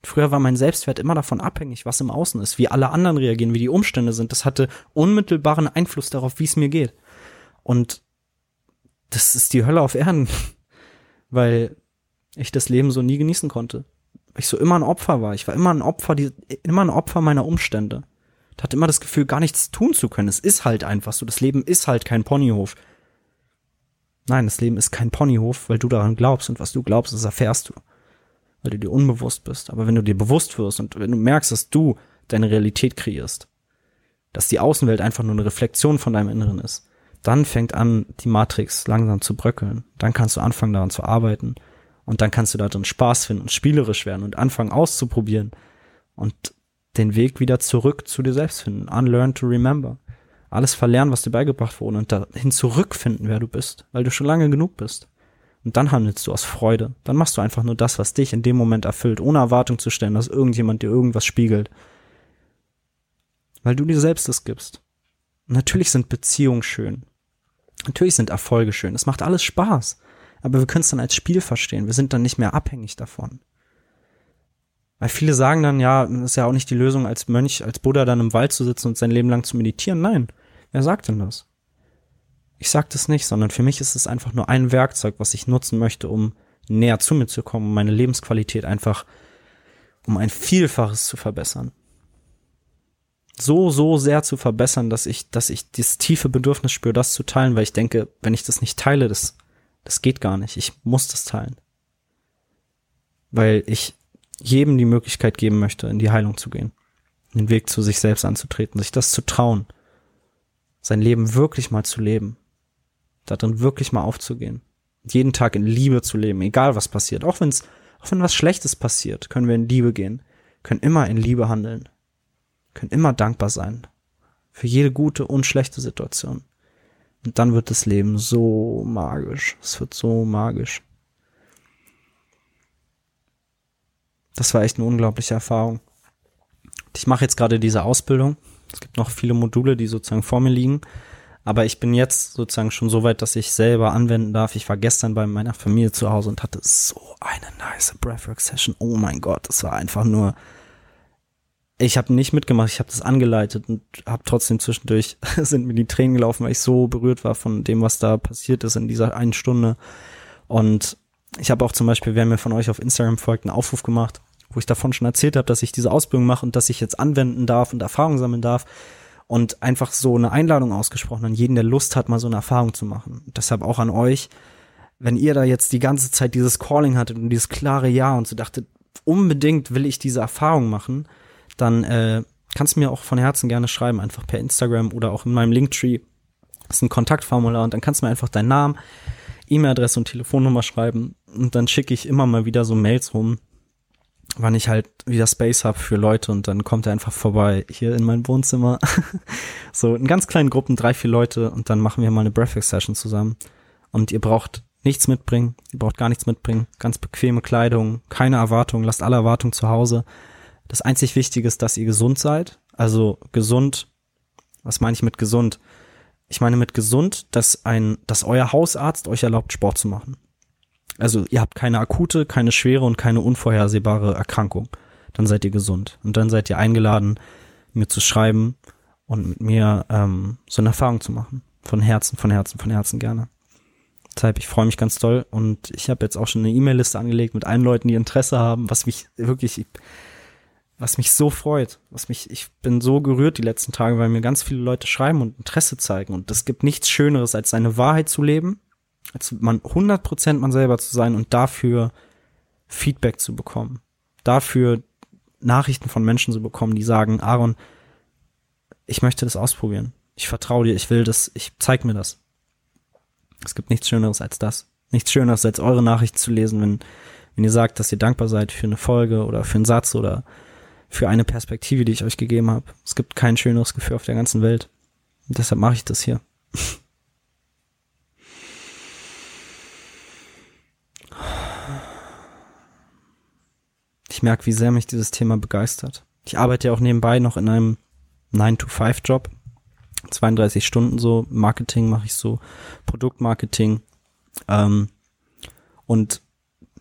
Früher 0.03 0.31
war 0.31 0.39
mein 0.39 0.55
Selbstwert 0.55 0.99
immer 0.99 1.15
davon 1.15 1.41
abhängig, 1.41 1.85
was 1.85 1.99
im 1.99 2.11
Außen 2.11 2.41
ist, 2.41 2.57
wie 2.57 2.69
alle 2.69 2.89
anderen 2.89 3.17
reagieren, 3.17 3.53
wie 3.53 3.59
die 3.59 3.69
Umstände 3.69 4.13
sind. 4.13 4.31
Das 4.31 4.45
hatte 4.45 4.69
unmittelbaren 4.93 5.67
Einfluss 5.67 6.09
darauf, 6.09 6.39
wie 6.39 6.45
es 6.45 6.55
mir 6.55 6.69
geht. 6.69 6.93
Und 7.63 8.01
das 9.09 9.35
ist 9.35 9.53
die 9.53 9.65
Hölle 9.65 9.81
auf 9.81 9.95
Erden, 9.95 10.29
weil 11.29 11.75
ich 12.35 12.51
das 12.51 12.69
Leben 12.69 12.91
so 12.91 13.01
nie 13.01 13.17
genießen 13.17 13.49
konnte 13.49 13.85
ich 14.39 14.47
so 14.47 14.57
immer 14.57 14.77
ein 14.77 14.83
Opfer 14.83 15.21
war. 15.21 15.33
Ich 15.35 15.47
war 15.47 15.55
immer 15.55 15.73
ein 15.73 15.81
Opfer, 15.81 16.15
die, 16.15 16.31
immer 16.63 16.83
ein 16.83 16.89
Opfer 16.89 17.21
meiner 17.21 17.45
Umstände. 17.45 18.03
Hatte 18.61 18.75
immer 18.75 18.87
das 18.87 19.01
Gefühl, 19.01 19.25
gar 19.25 19.39
nichts 19.39 19.71
tun 19.71 19.93
zu 19.93 20.09
können. 20.09 20.27
Es 20.27 20.39
ist 20.39 20.65
halt 20.65 20.83
einfach 20.83 21.13
so. 21.13 21.25
Das 21.25 21.41
Leben 21.41 21.63
ist 21.63 21.87
halt 21.87 22.05
kein 22.05 22.23
Ponyhof. 22.23 22.75
Nein, 24.27 24.45
das 24.45 24.61
Leben 24.61 24.77
ist 24.77 24.91
kein 24.91 25.11
Ponyhof, 25.11 25.69
weil 25.69 25.79
du 25.79 25.87
daran 25.87 26.15
glaubst 26.15 26.49
und 26.49 26.59
was 26.59 26.71
du 26.71 26.83
glaubst, 26.83 27.13
das 27.13 27.25
erfährst 27.25 27.69
du. 27.69 27.73
Weil 28.61 28.71
du 28.71 28.79
dir 28.79 28.91
unbewusst 28.91 29.43
bist. 29.43 29.69
Aber 29.69 29.87
wenn 29.87 29.95
du 29.95 30.03
dir 30.03 30.17
bewusst 30.17 30.57
wirst 30.59 30.79
und 30.79 30.99
wenn 30.99 31.11
du 31.11 31.17
merkst, 31.17 31.51
dass 31.51 31.69
du 31.69 31.95
deine 32.27 32.51
Realität 32.51 32.95
kreierst, 32.95 33.47
dass 34.33 34.47
die 34.47 34.59
Außenwelt 34.59 35.01
einfach 35.01 35.23
nur 35.23 35.33
eine 35.33 35.45
Reflexion 35.45 35.97
von 35.97 36.13
deinem 36.13 36.29
Inneren 36.29 36.59
ist, 36.59 36.87
dann 37.23 37.45
fängt 37.45 37.73
an, 37.73 38.05
die 38.19 38.29
Matrix 38.29 38.87
langsam 38.87 39.21
zu 39.21 39.35
bröckeln. 39.35 39.83
Dann 39.97 40.13
kannst 40.13 40.37
du 40.37 40.41
anfangen, 40.41 40.73
daran 40.73 40.89
zu 40.89 41.03
arbeiten 41.03 41.55
und 42.05 42.21
dann 42.21 42.31
kannst 42.31 42.53
du 42.53 42.57
da 42.57 42.69
drin 42.69 42.85
Spaß 42.85 43.25
finden 43.25 43.43
und 43.43 43.51
spielerisch 43.51 44.05
werden 44.05 44.23
und 44.23 44.37
anfangen 44.37 44.71
auszuprobieren 44.71 45.51
und 46.15 46.53
den 46.97 47.15
Weg 47.15 47.39
wieder 47.39 47.59
zurück 47.59 48.07
zu 48.07 48.21
dir 48.23 48.33
selbst 48.33 48.61
finden. 48.63 48.89
Unlearn 48.89 49.33
to 49.33 49.47
remember. 49.47 49.97
Alles 50.49 50.73
verlernen, 50.73 51.11
was 51.11 51.21
dir 51.21 51.29
beigebracht 51.29 51.79
wurde 51.79 51.97
und 51.97 52.11
dahin 52.11 52.51
zurückfinden, 52.51 53.27
wer 53.27 53.39
du 53.39 53.47
bist, 53.47 53.85
weil 53.91 54.03
du 54.03 54.11
schon 54.11 54.27
lange 54.27 54.49
genug 54.49 54.77
bist. 54.77 55.07
Und 55.63 55.77
dann 55.77 55.91
handelst 55.91 56.25
du 56.25 56.31
aus 56.31 56.43
Freude. 56.43 56.95
Dann 57.03 57.15
machst 57.15 57.37
du 57.37 57.41
einfach 57.41 57.63
nur 57.63 57.75
das, 57.75 57.99
was 57.99 58.13
dich 58.13 58.33
in 58.33 58.41
dem 58.41 58.55
Moment 58.55 58.85
erfüllt, 58.85 59.19
ohne 59.19 59.39
Erwartung 59.39 59.77
zu 59.77 59.89
stellen, 59.89 60.15
dass 60.15 60.27
irgendjemand 60.27 60.81
dir 60.81 60.89
irgendwas 60.89 61.25
spiegelt. 61.25 61.69
Weil 63.61 63.75
du 63.75 63.85
dir 63.85 63.99
selbst 63.99 64.27
das 64.27 64.45
gibst. 64.45 64.81
Und 65.47 65.55
natürlich 65.55 65.91
sind 65.91 66.09
Beziehungen 66.09 66.63
schön. 66.63 67.03
Natürlich 67.85 68.15
sind 68.15 68.29
Erfolge 68.29 68.73
schön. 68.73 68.95
Es 68.95 69.05
macht 69.05 69.21
alles 69.21 69.43
Spaß 69.43 69.99
aber 70.41 70.59
wir 70.59 70.67
können 70.67 70.81
es 70.81 70.89
dann 70.89 70.99
als 70.99 71.15
Spiel 71.15 71.41
verstehen. 71.41 71.85
Wir 71.85 71.93
sind 71.93 72.13
dann 72.13 72.21
nicht 72.21 72.37
mehr 72.37 72.53
abhängig 72.53 72.95
davon. 72.95 73.39
Weil 74.99 75.09
viele 75.09 75.33
sagen 75.33 75.63
dann, 75.63 75.79
ja, 75.79 76.05
das 76.05 76.31
ist 76.31 76.35
ja 76.35 76.45
auch 76.45 76.51
nicht 76.51 76.69
die 76.69 76.75
Lösung, 76.75 77.07
als 77.07 77.27
Mönch, 77.27 77.63
als 77.63 77.79
Buddha 77.79 78.05
dann 78.05 78.19
im 78.19 78.33
Wald 78.33 78.51
zu 78.51 78.65
sitzen 78.65 78.89
und 78.89 78.97
sein 78.97 79.11
Leben 79.11 79.29
lang 79.29 79.43
zu 79.43 79.57
meditieren. 79.57 80.01
Nein. 80.01 80.27
Wer 80.71 80.83
sagt 80.83 81.07
denn 81.07 81.19
das? 81.19 81.47
Ich 82.57 82.69
sag 82.69 82.89
das 82.89 83.07
nicht, 83.07 83.25
sondern 83.25 83.49
für 83.49 83.63
mich 83.63 83.79
ist 83.79 83.95
es 83.95 84.07
einfach 84.07 84.33
nur 84.33 84.49
ein 84.49 84.71
Werkzeug, 84.71 85.15
was 85.17 85.33
ich 85.33 85.47
nutzen 85.47 85.79
möchte, 85.79 86.09
um 86.09 86.33
näher 86.67 86.99
zu 86.99 87.15
mir 87.15 87.27
zu 87.27 87.41
kommen, 87.41 87.67
um 87.67 87.73
meine 87.73 87.91
Lebensqualität 87.91 88.65
einfach 88.65 89.05
um 90.05 90.17
ein 90.17 90.29
Vielfaches 90.29 91.07
zu 91.07 91.15
verbessern. 91.17 91.71
So, 93.39 93.69
so 93.69 93.97
sehr 93.97 94.21
zu 94.21 94.35
verbessern, 94.35 94.89
dass 94.89 95.05
ich, 95.05 95.29
dass 95.29 95.49
ich 95.49 95.71
das 95.71 95.97
tiefe 95.97 96.27
Bedürfnis 96.27 96.73
spüre, 96.73 96.93
das 96.93 97.13
zu 97.13 97.23
teilen, 97.23 97.55
weil 97.55 97.63
ich 97.63 97.73
denke, 97.73 98.09
wenn 98.21 98.33
ich 98.33 98.43
das 98.43 98.59
nicht 98.59 98.77
teile, 98.77 99.07
das 99.07 99.37
das 99.83 100.01
geht 100.01 100.21
gar 100.21 100.37
nicht. 100.37 100.57
Ich 100.57 100.73
muss 100.83 101.07
das 101.07 101.25
teilen. 101.25 101.55
Weil 103.31 103.63
ich 103.65 103.95
jedem 104.41 104.77
die 104.77 104.85
Möglichkeit 104.85 105.37
geben 105.37 105.59
möchte, 105.59 105.87
in 105.87 105.99
die 105.99 106.11
Heilung 106.11 106.37
zu 106.37 106.49
gehen. 106.49 106.71
Den 107.33 107.49
Weg 107.49 107.69
zu 107.69 107.81
sich 107.81 107.99
selbst 107.99 108.25
anzutreten, 108.25 108.79
sich 108.79 108.91
das 108.91 109.11
zu 109.11 109.25
trauen. 109.25 109.67
Sein 110.81 111.01
Leben 111.01 111.33
wirklich 111.35 111.71
mal 111.71 111.83
zu 111.83 112.01
leben. 112.01 112.37
Darin 113.25 113.59
wirklich 113.59 113.91
mal 113.91 114.01
aufzugehen. 114.01 114.61
Jeden 115.03 115.33
Tag 115.33 115.55
in 115.55 115.65
Liebe 115.65 116.01
zu 116.01 116.17
leben, 116.17 116.41
egal 116.41 116.75
was 116.75 116.87
passiert. 116.87 117.23
Auch 117.23 117.39
wenn's, 117.39 117.63
auch 117.99 118.11
wenn 118.11 118.21
was 118.21 118.33
Schlechtes 118.33 118.75
passiert, 118.75 119.29
können 119.29 119.47
wir 119.47 119.55
in 119.55 119.69
Liebe 119.69 119.93
gehen. 119.93 120.21
Können 120.63 120.81
immer 120.81 121.07
in 121.07 121.17
Liebe 121.17 121.47
handeln. 121.47 121.87
Können 122.73 122.91
immer 122.91 123.13
dankbar 123.13 123.49
sein. 123.49 123.87
Für 124.51 124.67
jede 124.67 124.91
gute 124.91 125.27
und 125.27 125.45
schlechte 125.45 125.81
Situation. 125.81 126.43
Und 127.25 127.37
dann 127.37 127.53
wird 127.53 127.69
das 127.69 127.85
Leben 127.85 128.17
so 128.17 128.83
magisch. 128.85 129.57
Es 129.61 129.79
wird 129.79 129.93
so 129.93 130.25
magisch. 130.25 130.81
Das 134.39 134.53
war 134.53 134.63
echt 134.63 134.77
eine 134.77 134.87
unglaubliche 134.87 135.33
Erfahrung. 135.33 135.79
Ich 136.95 137.07
mache 137.07 137.25
jetzt 137.25 137.37
gerade 137.37 137.59
diese 137.59 137.83
Ausbildung. 137.83 138.37
Es 138.71 138.79
gibt 138.79 138.97
noch 138.97 139.09
viele 139.09 139.33
Module, 139.33 139.75
die 139.75 139.87
sozusagen 139.87 140.23
vor 140.23 140.39
mir 140.39 140.49
liegen. 140.49 140.81
Aber 141.43 141.65
ich 141.65 141.79
bin 141.79 141.93
jetzt 141.93 142.33
sozusagen 142.33 142.71
schon 142.71 142.89
so 142.89 143.03
weit, 143.03 143.21
dass 143.21 143.35
ich 143.35 143.51
selber 143.51 143.91
anwenden 143.91 144.33
darf. 144.33 144.55
Ich 144.55 144.69
war 144.69 144.77
gestern 144.77 145.13
bei 145.13 145.27
meiner 145.27 145.53
Familie 145.53 145.91
zu 145.91 146.09
Hause 146.09 146.29
und 146.29 146.41
hatte 146.41 146.59
so 146.61 146.99
eine 147.19 147.47
nice 147.57 147.95
Breathwork 147.99 148.39
Session. 148.39 148.75
Oh 148.79 148.95
mein 148.95 149.21
Gott, 149.21 149.47
das 149.49 149.63
war 149.63 149.73
einfach 149.73 150.03
nur 150.03 150.35
ich 151.81 151.97
habe 151.97 152.13
nicht 152.13 152.33
mitgemacht, 152.33 152.69
ich 152.69 152.79
habe 152.79 152.89
das 152.89 153.01
angeleitet 153.01 153.69
und 153.69 153.81
habe 154.05 154.23
trotzdem 154.25 154.59
zwischendurch 154.59 155.17
sind 155.37 155.65
mir 155.65 155.73
die 155.73 155.85
Tränen 155.85 156.13
gelaufen, 156.15 156.43
weil 156.43 156.51
ich 156.51 156.59
so 156.59 156.87
berührt 156.87 157.23
war 157.23 157.35
von 157.35 157.63
dem, 157.63 157.81
was 157.81 157.99
da 157.99 158.17
passiert 158.17 158.63
ist 158.63 158.75
in 158.75 158.87
dieser 158.87 159.15
einen 159.15 159.33
Stunde. 159.33 159.77
Und 160.47 160.97
ich 161.39 161.51
habe 161.51 161.63
auch 161.63 161.71
zum 161.71 161.87
Beispiel, 161.87 162.15
wer 162.15 162.25
mir 162.25 162.37
von 162.37 162.51
euch 162.51 162.69
auf 162.69 162.79
Instagram 162.79 163.17
folgt, 163.17 163.45
einen 163.45 163.55
Aufruf 163.55 163.83
gemacht, 163.83 164.21
wo 164.49 164.59
ich 164.59 164.65
davon 164.65 164.93
schon 164.93 165.05
erzählt 165.05 165.35
habe, 165.35 165.45
dass 165.45 165.63
ich 165.63 165.71
diese 165.71 165.91
Ausbildung 165.91 166.25
mache 166.25 166.45
und 166.45 166.55
dass 166.55 166.69
ich 166.69 166.79
jetzt 166.79 166.99
anwenden 166.99 167.45
darf 167.45 167.73
und 167.73 167.81
Erfahrung 167.81 168.17
sammeln 168.17 168.41
darf 168.41 168.65
und 169.27 169.61
einfach 169.61 169.91
so 169.91 170.15
eine 170.15 170.31
Einladung 170.31 170.73
ausgesprochen 170.73 171.25
an 171.25 171.33
jeden, 171.33 171.55
der 171.55 171.63
Lust 171.63 171.95
hat, 171.95 172.09
mal 172.09 172.19
so 172.19 172.27
eine 172.27 172.37
Erfahrung 172.37 172.73
zu 172.73 172.85
machen. 172.85 173.21
Deshalb 173.35 173.61
auch 173.61 173.77
an 173.77 173.91
euch, 173.91 174.29
wenn 174.97 175.17
ihr 175.17 175.33
da 175.33 175.43
jetzt 175.43 175.71
die 175.71 175.79
ganze 175.79 176.11
Zeit 176.11 176.33
dieses 176.33 176.57
Calling 176.59 176.97
hattet 176.97 177.17
und 177.17 177.29
dieses 177.29 177.47
klare 177.47 177.87
Ja 177.87 178.17
und 178.17 178.27
so 178.27 178.35
dachtet, 178.35 178.67
unbedingt 179.03 179.73
will 179.73 179.85
ich 179.85 179.99
diese 179.99 180.19
Erfahrung 180.19 180.69
machen, 180.69 181.07
dann 181.57 181.83
äh, 181.83 182.23
kannst 182.55 182.75
du 182.75 182.79
mir 182.79 182.91
auch 182.91 183.03
von 183.03 183.17
Herzen 183.17 183.49
gerne 183.49 183.67
schreiben, 183.67 183.99
einfach 183.99 184.25
per 184.25 184.39
Instagram 184.39 184.91
oder 184.93 185.11
auch 185.11 185.25
in 185.25 185.31
meinem 185.31 185.51
Linktree. 185.51 185.99
Das 186.67 186.77
ist 186.77 186.81
ein 186.81 186.89
Kontaktformular 186.89 187.63
und 187.63 187.73
dann 187.73 187.81
kannst 187.81 188.01
du 188.01 188.05
mir 188.05 188.09
einfach 188.09 188.29
deinen 188.29 188.47
Namen, 188.47 188.77
E-Mail-Adresse 189.47 189.99
und 189.99 190.07
Telefonnummer 190.07 190.63
schreiben 190.63 191.15
und 191.33 191.55
dann 191.55 191.67
schicke 191.67 191.93
ich 191.93 192.07
immer 192.07 192.25
mal 192.25 192.45
wieder 192.45 192.65
so 192.65 192.75
Mails 192.75 193.13
rum, 193.13 193.37
wann 194.37 194.55
ich 194.55 194.69
halt 194.69 194.89
wieder 195.05 195.27
Space 195.27 195.65
habe 195.65 195.79
für 195.79 195.95
Leute 195.95 196.31
und 196.31 196.47
dann 196.47 196.63
kommt 196.63 196.85
er 196.85 196.91
einfach 196.91 197.11
vorbei 197.11 197.65
hier 197.69 197.95
in 197.95 198.03
mein 198.03 198.27
Wohnzimmer. 198.27 198.79
so 199.73 199.95
in 199.95 200.07
ganz 200.07 200.27
kleinen 200.27 200.49
Gruppen, 200.49 200.75
drei, 200.75 200.93
vier 200.93 201.09
Leute 201.09 201.51
und 201.51 201.69
dann 201.69 201.79
machen 201.79 202.03
wir 202.03 202.11
mal 202.11 202.21
eine 202.21 202.31
Breakfast-Session 202.31 202.95
zusammen. 202.95 203.37
Und 203.91 204.11
ihr 204.11 204.21
braucht 204.21 204.63
nichts 204.83 205.07
mitbringen, 205.07 205.55
ihr 205.73 205.79
braucht 205.79 205.97
gar 205.97 206.09
nichts 206.09 206.25
mitbringen, 206.25 206.67
ganz 206.77 206.97
bequeme 206.97 207.41
Kleidung, 207.41 208.01
keine 208.09 208.37
Erwartungen, 208.37 208.83
lasst 208.83 209.03
alle 209.03 209.17
Erwartungen 209.17 209.53
zu 209.53 209.67
Hause 209.67 210.05
das 210.69 210.81
einzig 210.81 211.17
Wichtige 211.17 211.47
ist, 211.47 211.61
dass 211.61 211.75
ihr 211.75 211.85
gesund 211.85 212.17
seid. 212.17 212.59
Also 212.71 213.19
gesund, 213.33 213.91
was 214.63 214.79
meine 214.79 214.93
ich 214.93 215.03
mit 215.03 215.17
gesund? 215.17 215.59
Ich 216.29 216.39
meine 216.39 216.55
mit 216.55 216.73
gesund, 216.73 217.35
dass 217.35 217.65
ein, 217.65 217.97
dass 218.07 218.23
euer 218.23 218.53
Hausarzt 218.53 219.09
euch 219.09 219.23
erlaubt, 219.23 219.51
Sport 219.51 219.79
zu 219.79 219.89
machen. 219.89 220.15
Also 220.99 221.25
ihr 221.29 221.41
habt 221.41 221.55
keine 221.55 221.79
akute, 221.79 222.25
keine 222.25 222.51
schwere 222.51 222.85
und 222.85 222.97
keine 222.97 223.21
unvorhersehbare 223.21 224.13
Erkrankung. 224.13 224.67
Dann 225.13 225.25
seid 225.25 225.45
ihr 225.45 225.51
gesund. 225.51 225.97
Und 226.03 226.17
dann 226.17 226.29
seid 226.29 226.49
ihr 226.49 226.57
eingeladen, 226.57 227.19
mir 227.73 227.87
zu 227.87 228.01
schreiben 228.01 228.55
und 229.05 229.27
mit 229.27 229.41
mir 229.41 229.85
ähm, 229.89 230.37
so 230.47 230.61
eine 230.61 230.69
Erfahrung 230.69 231.01
zu 231.01 231.11
machen. 231.11 231.41
Von 231.63 231.81
Herzen, 231.81 232.17
von 232.17 232.31
Herzen, 232.31 232.59
von 232.59 232.71
Herzen 232.71 232.99
gerne. 232.99 233.27
Deshalb, 234.15 234.37
ich 234.37 234.47
freue 234.47 234.65
mich 234.65 234.77
ganz 234.77 234.95
toll 234.95 235.25
und 235.29 235.71
ich 235.71 235.89
habe 235.89 236.05
jetzt 236.05 236.17
auch 236.17 236.27
schon 236.27 236.41
eine 236.41 236.53
E-Mail-Liste 236.53 236.99
angelegt 236.99 237.33
mit 237.33 237.45
allen 237.45 237.63
Leuten, 237.63 237.87
die 237.87 237.93
Interesse 237.93 238.37
haben, 238.37 238.69
was 238.69 238.85
mich 238.85 239.07
wirklich, 239.15 239.59
ich, 239.59 239.67
was 240.77 240.97
mich 240.97 241.11
so 241.11 241.29
freut, 241.29 241.79
was 241.89 242.09
mich, 242.09 242.29
ich 242.29 242.47
bin 242.61 242.81
so 242.81 243.01
gerührt 243.01 243.37
die 243.37 243.43
letzten 243.43 243.71
Tage, 243.71 243.97
weil 243.97 244.09
mir 244.09 244.21
ganz 244.21 244.43
viele 244.43 244.61
Leute 244.61 244.87
schreiben 244.87 245.21
und 245.21 245.37
Interesse 245.37 245.77
zeigen 245.77 246.13
und 246.13 246.31
es 246.31 246.43
gibt 246.43 246.63
nichts 246.63 246.89
Schöneres, 246.89 247.35
als 247.35 247.51
seine 247.51 247.77
Wahrheit 247.77 248.09
zu 248.09 248.21
leben, 248.21 248.59
man 249.39 249.59
100% 249.59 250.33
man 250.33 250.51
selber 250.51 250.77
zu 250.77 250.93
sein 250.95 251.15
und 251.15 251.33
dafür 251.33 251.91
Feedback 252.67 253.19
zu 253.19 253.35
bekommen, 253.35 253.81
dafür 254.23 254.83
Nachrichten 255.39 255.89
von 255.89 256.03
Menschen 256.03 256.33
zu 256.33 256.41
bekommen, 256.41 256.75
die 256.75 256.83
sagen, 256.83 257.21
Aaron, 257.21 257.55
ich 258.85 259.01
möchte 259.01 259.25
das 259.25 259.35
ausprobieren, 259.35 259.93
ich 260.15 260.27
vertraue 260.27 260.65
dir, 260.65 260.75
ich 260.75 260.89
will 260.89 261.03
das, 261.03 261.31
ich 261.33 261.53
zeig 261.59 261.85
mir 261.85 261.93
das. 261.93 262.19
Es 263.45 263.55
gibt 263.55 263.69
nichts 263.69 263.87
Schöneres 263.87 264.21
als 264.21 264.37
das. 264.37 264.69
Nichts 264.91 265.11
Schöneres 265.11 265.45
als 265.45 265.59
eure 265.59 265.83
Nachricht 265.83 266.17
zu 266.17 266.31
lesen, 266.31 266.61
wenn, 266.61 266.79
wenn 267.35 267.43
ihr 267.43 267.51
sagt, 267.51 267.79
dass 267.79 267.91
ihr 267.91 267.97
dankbar 267.97 268.27
seid 268.27 268.51
für 268.51 268.67
eine 268.67 268.77
Folge 268.77 269.25
oder 269.25 269.43
für 269.43 269.55
einen 269.55 269.65
Satz 269.65 269.95
oder 269.95 270.23
für 270.89 271.07
eine 271.07 271.23
Perspektive, 271.23 271.85
die 271.85 271.91
ich 271.91 272.03
euch 272.03 272.17
gegeben 272.17 272.49
habe. 272.49 272.65
Es 272.83 272.95
gibt 272.95 273.15
kein 273.15 273.37
schöneres 273.37 273.73
Gefühl 273.73 273.95
auf 273.95 274.05
der 274.05 274.15
ganzen 274.15 274.41
Welt. 274.41 274.69
Und 275.27 275.37
deshalb 275.37 275.61
mache 275.61 275.75
ich 275.75 275.85
das 275.85 276.01
hier. 276.01 276.19
Ich 284.19 284.23
merke, 284.23 284.45
wie 284.47 284.51
sehr 284.51 284.71
mich 284.71 284.85
dieses 284.85 285.11
Thema 285.11 285.37
begeistert. 285.37 286.03
Ich 286.25 286.37
arbeite 286.37 286.67
ja 286.67 286.73
auch 286.73 286.81
nebenbei 286.81 287.19
noch 287.19 287.37
in 287.37 287.47
einem 287.47 287.77
9-to-5-Job. 288.33 289.29
32 290.11 290.65
Stunden 290.65 290.99
so. 290.99 291.25
Marketing 291.29 291.89
mache 291.89 292.07
ich 292.07 292.13
so. 292.13 292.41
Produktmarketing. 292.85 293.79
Ähm, 294.49 294.89
und 295.85 296.21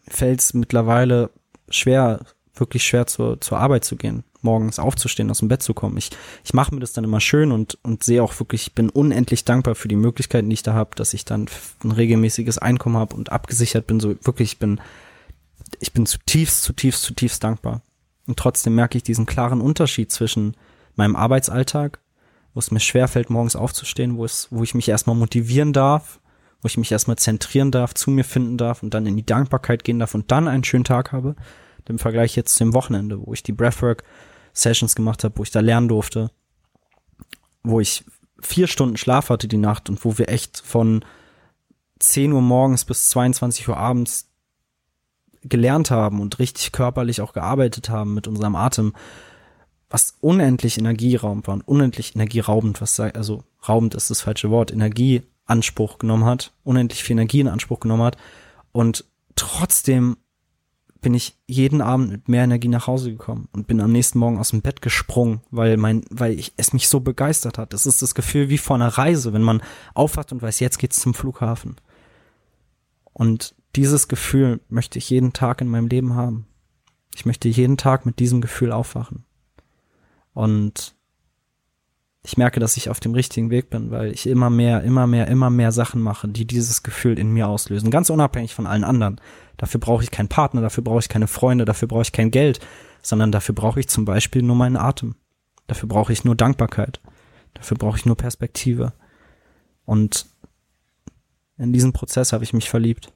fällt 0.08 0.40
es 0.40 0.52
mittlerweile 0.52 1.30
schwer, 1.68 2.22
wirklich 2.56 2.84
schwer 2.84 3.06
zur, 3.06 3.40
zur 3.40 3.60
Arbeit 3.60 3.84
zu 3.84 3.94
gehen, 3.94 4.24
morgens 4.42 4.80
aufzustehen, 4.80 5.30
aus 5.30 5.38
dem 5.38 5.46
Bett 5.46 5.62
zu 5.62 5.74
kommen. 5.74 5.96
Ich, 5.96 6.10
ich 6.44 6.54
mache 6.54 6.74
mir 6.74 6.80
das 6.80 6.92
dann 6.92 7.04
immer 7.04 7.20
schön 7.20 7.52
und, 7.52 7.78
und 7.84 8.02
sehe 8.02 8.20
auch 8.20 8.40
wirklich, 8.40 8.62
ich 8.62 8.74
bin 8.74 8.90
unendlich 8.90 9.44
dankbar 9.44 9.76
für 9.76 9.86
die 9.86 9.94
Möglichkeiten, 9.94 10.50
die 10.50 10.54
ich 10.54 10.64
da 10.64 10.74
habe, 10.74 10.96
dass 10.96 11.14
ich 11.14 11.24
dann 11.24 11.48
ein 11.84 11.92
regelmäßiges 11.92 12.58
Einkommen 12.58 12.96
habe 12.96 13.14
und 13.14 13.30
abgesichert 13.30 13.86
bin. 13.86 14.00
So 14.00 14.16
wirklich, 14.24 14.54
ich 14.54 14.58
bin, 14.58 14.80
ich 15.80 15.92
bin 15.92 16.06
zutiefst, 16.06 16.62
zutiefst, 16.62 17.02
zutiefst 17.02 17.42
dankbar. 17.42 17.82
Und 18.26 18.38
trotzdem 18.38 18.74
merke 18.74 18.98
ich 18.98 19.04
diesen 19.04 19.26
klaren 19.26 19.60
Unterschied 19.60 20.12
zwischen 20.12 20.56
meinem 20.96 21.16
Arbeitsalltag, 21.16 22.00
wo 22.54 22.60
es 22.60 22.70
mir 22.70 22.80
schwerfällt, 22.80 23.30
morgens 23.30 23.56
aufzustehen, 23.56 24.16
wo 24.16 24.24
es, 24.24 24.48
wo 24.50 24.62
ich 24.62 24.74
mich 24.74 24.88
erstmal 24.88 25.16
motivieren 25.16 25.72
darf, 25.72 26.20
wo 26.60 26.66
ich 26.66 26.76
mich 26.76 26.92
erstmal 26.92 27.16
zentrieren 27.16 27.70
darf, 27.70 27.94
zu 27.94 28.10
mir 28.10 28.24
finden 28.24 28.58
darf 28.58 28.82
und 28.82 28.94
dann 28.94 29.06
in 29.06 29.16
die 29.16 29.26
Dankbarkeit 29.26 29.84
gehen 29.84 29.98
darf 29.98 30.14
und 30.14 30.30
dann 30.30 30.48
einen 30.48 30.64
schönen 30.64 30.84
Tag 30.84 31.12
habe 31.12 31.36
im 31.88 31.98
Vergleich 31.98 32.36
jetzt 32.36 32.54
zu 32.54 32.64
dem 32.64 32.74
Wochenende, 32.74 33.26
wo 33.26 33.32
ich 33.32 33.42
die 33.42 33.52
Breathwork 33.52 34.04
Sessions 34.52 34.94
gemacht 34.94 35.24
habe, 35.24 35.38
wo 35.38 35.42
ich 35.42 35.50
da 35.50 35.60
lernen 35.60 35.88
durfte, 35.88 36.30
wo 37.62 37.80
ich 37.80 38.04
vier 38.40 38.66
Stunden 38.66 38.96
Schlaf 38.96 39.30
hatte 39.30 39.48
die 39.48 39.56
Nacht 39.56 39.88
und 39.88 40.04
wo 40.04 40.18
wir 40.18 40.28
echt 40.28 40.60
von 40.60 41.04
10 41.98 42.32
Uhr 42.32 42.42
morgens 42.42 42.84
bis 42.84 43.08
22 43.08 43.68
Uhr 43.68 43.76
abends 43.76 44.30
gelernt 45.42 45.90
haben 45.90 46.20
und 46.20 46.38
richtig 46.38 46.72
körperlich 46.72 47.20
auch 47.20 47.32
gearbeitet 47.32 47.88
haben 47.90 48.14
mit 48.14 48.26
unserem 48.26 48.56
Atem, 48.56 48.94
was 49.90 50.16
unendlich 50.20 50.78
energieraubend 50.78 51.46
war 51.46 51.54
und 51.54 51.66
unendlich 51.66 52.14
energieraubend, 52.14 52.80
was 52.80 52.96
sei, 52.96 53.14
also 53.14 53.44
raubend 53.66 53.94
ist 53.94 54.10
das 54.10 54.20
falsche 54.20 54.50
Wort, 54.50 54.70
Energieanspruch 54.70 55.98
genommen 55.98 56.24
hat, 56.24 56.52
unendlich 56.64 57.02
viel 57.02 57.14
Energie 57.14 57.40
in 57.40 57.48
Anspruch 57.48 57.80
genommen 57.80 58.02
hat 58.02 58.16
und 58.72 59.04
trotzdem 59.34 60.16
bin 61.00 61.14
ich 61.14 61.36
jeden 61.46 61.80
Abend 61.80 62.10
mit 62.10 62.28
mehr 62.28 62.44
Energie 62.44 62.68
nach 62.68 62.86
Hause 62.86 63.12
gekommen 63.12 63.48
und 63.52 63.66
bin 63.66 63.80
am 63.80 63.92
nächsten 63.92 64.18
Morgen 64.18 64.38
aus 64.38 64.50
dem 64.50 64.62
Bett 64.62 64.82
gesprungen, 64.82 65.42
weil 65.50 65.76
mein, 65.76 66.04
weil 66.10 66.38
ich 66.38 66.52
es 66.56 66.72
mich 66.72 66.88
so 66.88 67.00
begeistert 67.00 67.56
hat. 67.56 67.72
Das 67.72 67.86
ist 67.86 68.02
das 68.02 68.14
Gefühl 68.14 68.48
wie 68.48 68.58
vor 68.58 68.76
einer 68.76 68.88
Reise, 68.88 69.32
wenn 69.32 69.42
man 69.42 69.62
aufwacht 69.94 70.32
und 70.32 70.42
weiß, 70.42 70.58
jetzt 70.60 70.78
geht's 70.78 71.00
zum 71.00 71.14
Flughafen. 71.14 71.76
Und 73.12 73.54
dieses 73.78 74.08
Gefühl 74.08 74.60
möchte 74.68 74.98
ich 74.98 75.08
jeden 75.08 75.32
Tag 75.32 75.60
in 75.60 75.68
meinem 75.68 75.86
Leben 75.86 76.14
haben. 76.14 76.46
Ich 77.14 77.24
möchte 77.26 77.48
jeden 77.48 77.76
Tag 77.76 78.06
mit 78.06 78.18
diesem 78.18 78.40
Gefühl 78.40 78.72
aufwachen. 78.72 79.24
Und 80.34 80.96
ich 82.24 82.36
merke, 82.36 82.58
dass 82.58 82.76
ich 82.76 82.90
auf 82.90 82.98
dem 82.98 83.14
richtigen 83.14 83.50
Weg 83.50 83.70
bin, 83.70 83.92
weil 83.92 84.10
ich 84.10 84.26
immer 84.26 84.50
mehr, 84.50 84.82
immer 84.82 85.06
mehr, 85.06 85.28
immer 85.28 85.48
mehr 85.48 85.70
Sachen 85.70 86.02
mache, 86.02 86.26
die 86.26 86.44
dieses 86.44 86.82
Gefühl 86.82 87.20
in 87.20 87.32
mir 87.32 87.46
auslösen. 87.46 87.92
Ganz 87.92 88.10
unabhängig 88.10 88.52
von 88.52 88.66
allen 88.66 88.82
anderen. 88.82 89.20
Dafür 89.56 89.78
brauche 89.78 90.02
ich 90.02 90.10
keinen 90.10 90.28
Partner, 90.28 90.60
dafür 90.60 90.82
brauche 90.82 90.98
ich 90.98 91.08
keine 91.08 91.28
Freunde, 91.28 91.64
dafür 91.64 91.86
brauche 91.86 92.02
ich 92.02 92.12
kein 92.12 92.32
Geld, 92.32 92.58
sondern 93.00 93.30
dafür 93.30 93.54
brauche 93.54 93.78
ich 93.78 93.88
zum 93.88 94.04
Beispiel 94.04 94.42
nur 94.42 94.56
meinen 94.56 94.76
Atem. 94.76 95.14
Dafür 95.68 95.88
brauche 95.88 96.12
ich 96.12 96.24
nur 96.24 96.34
Dankbarkeit. 96.34 97.00
Dafür 97.54 97.76
brauche 97.76 97.96
ich 97.96 98.06
nur 98.06 98.16
Perspektive. 98.16 98.92
Und 99.84 100.26
in 101.56 101.72
diesen 101.72 101.92
Prozess 101.92 102.32
habe 102.32 102.42
ich 102.42 102.52
mich 102.52 102.68
verliebt. 102.68 103.12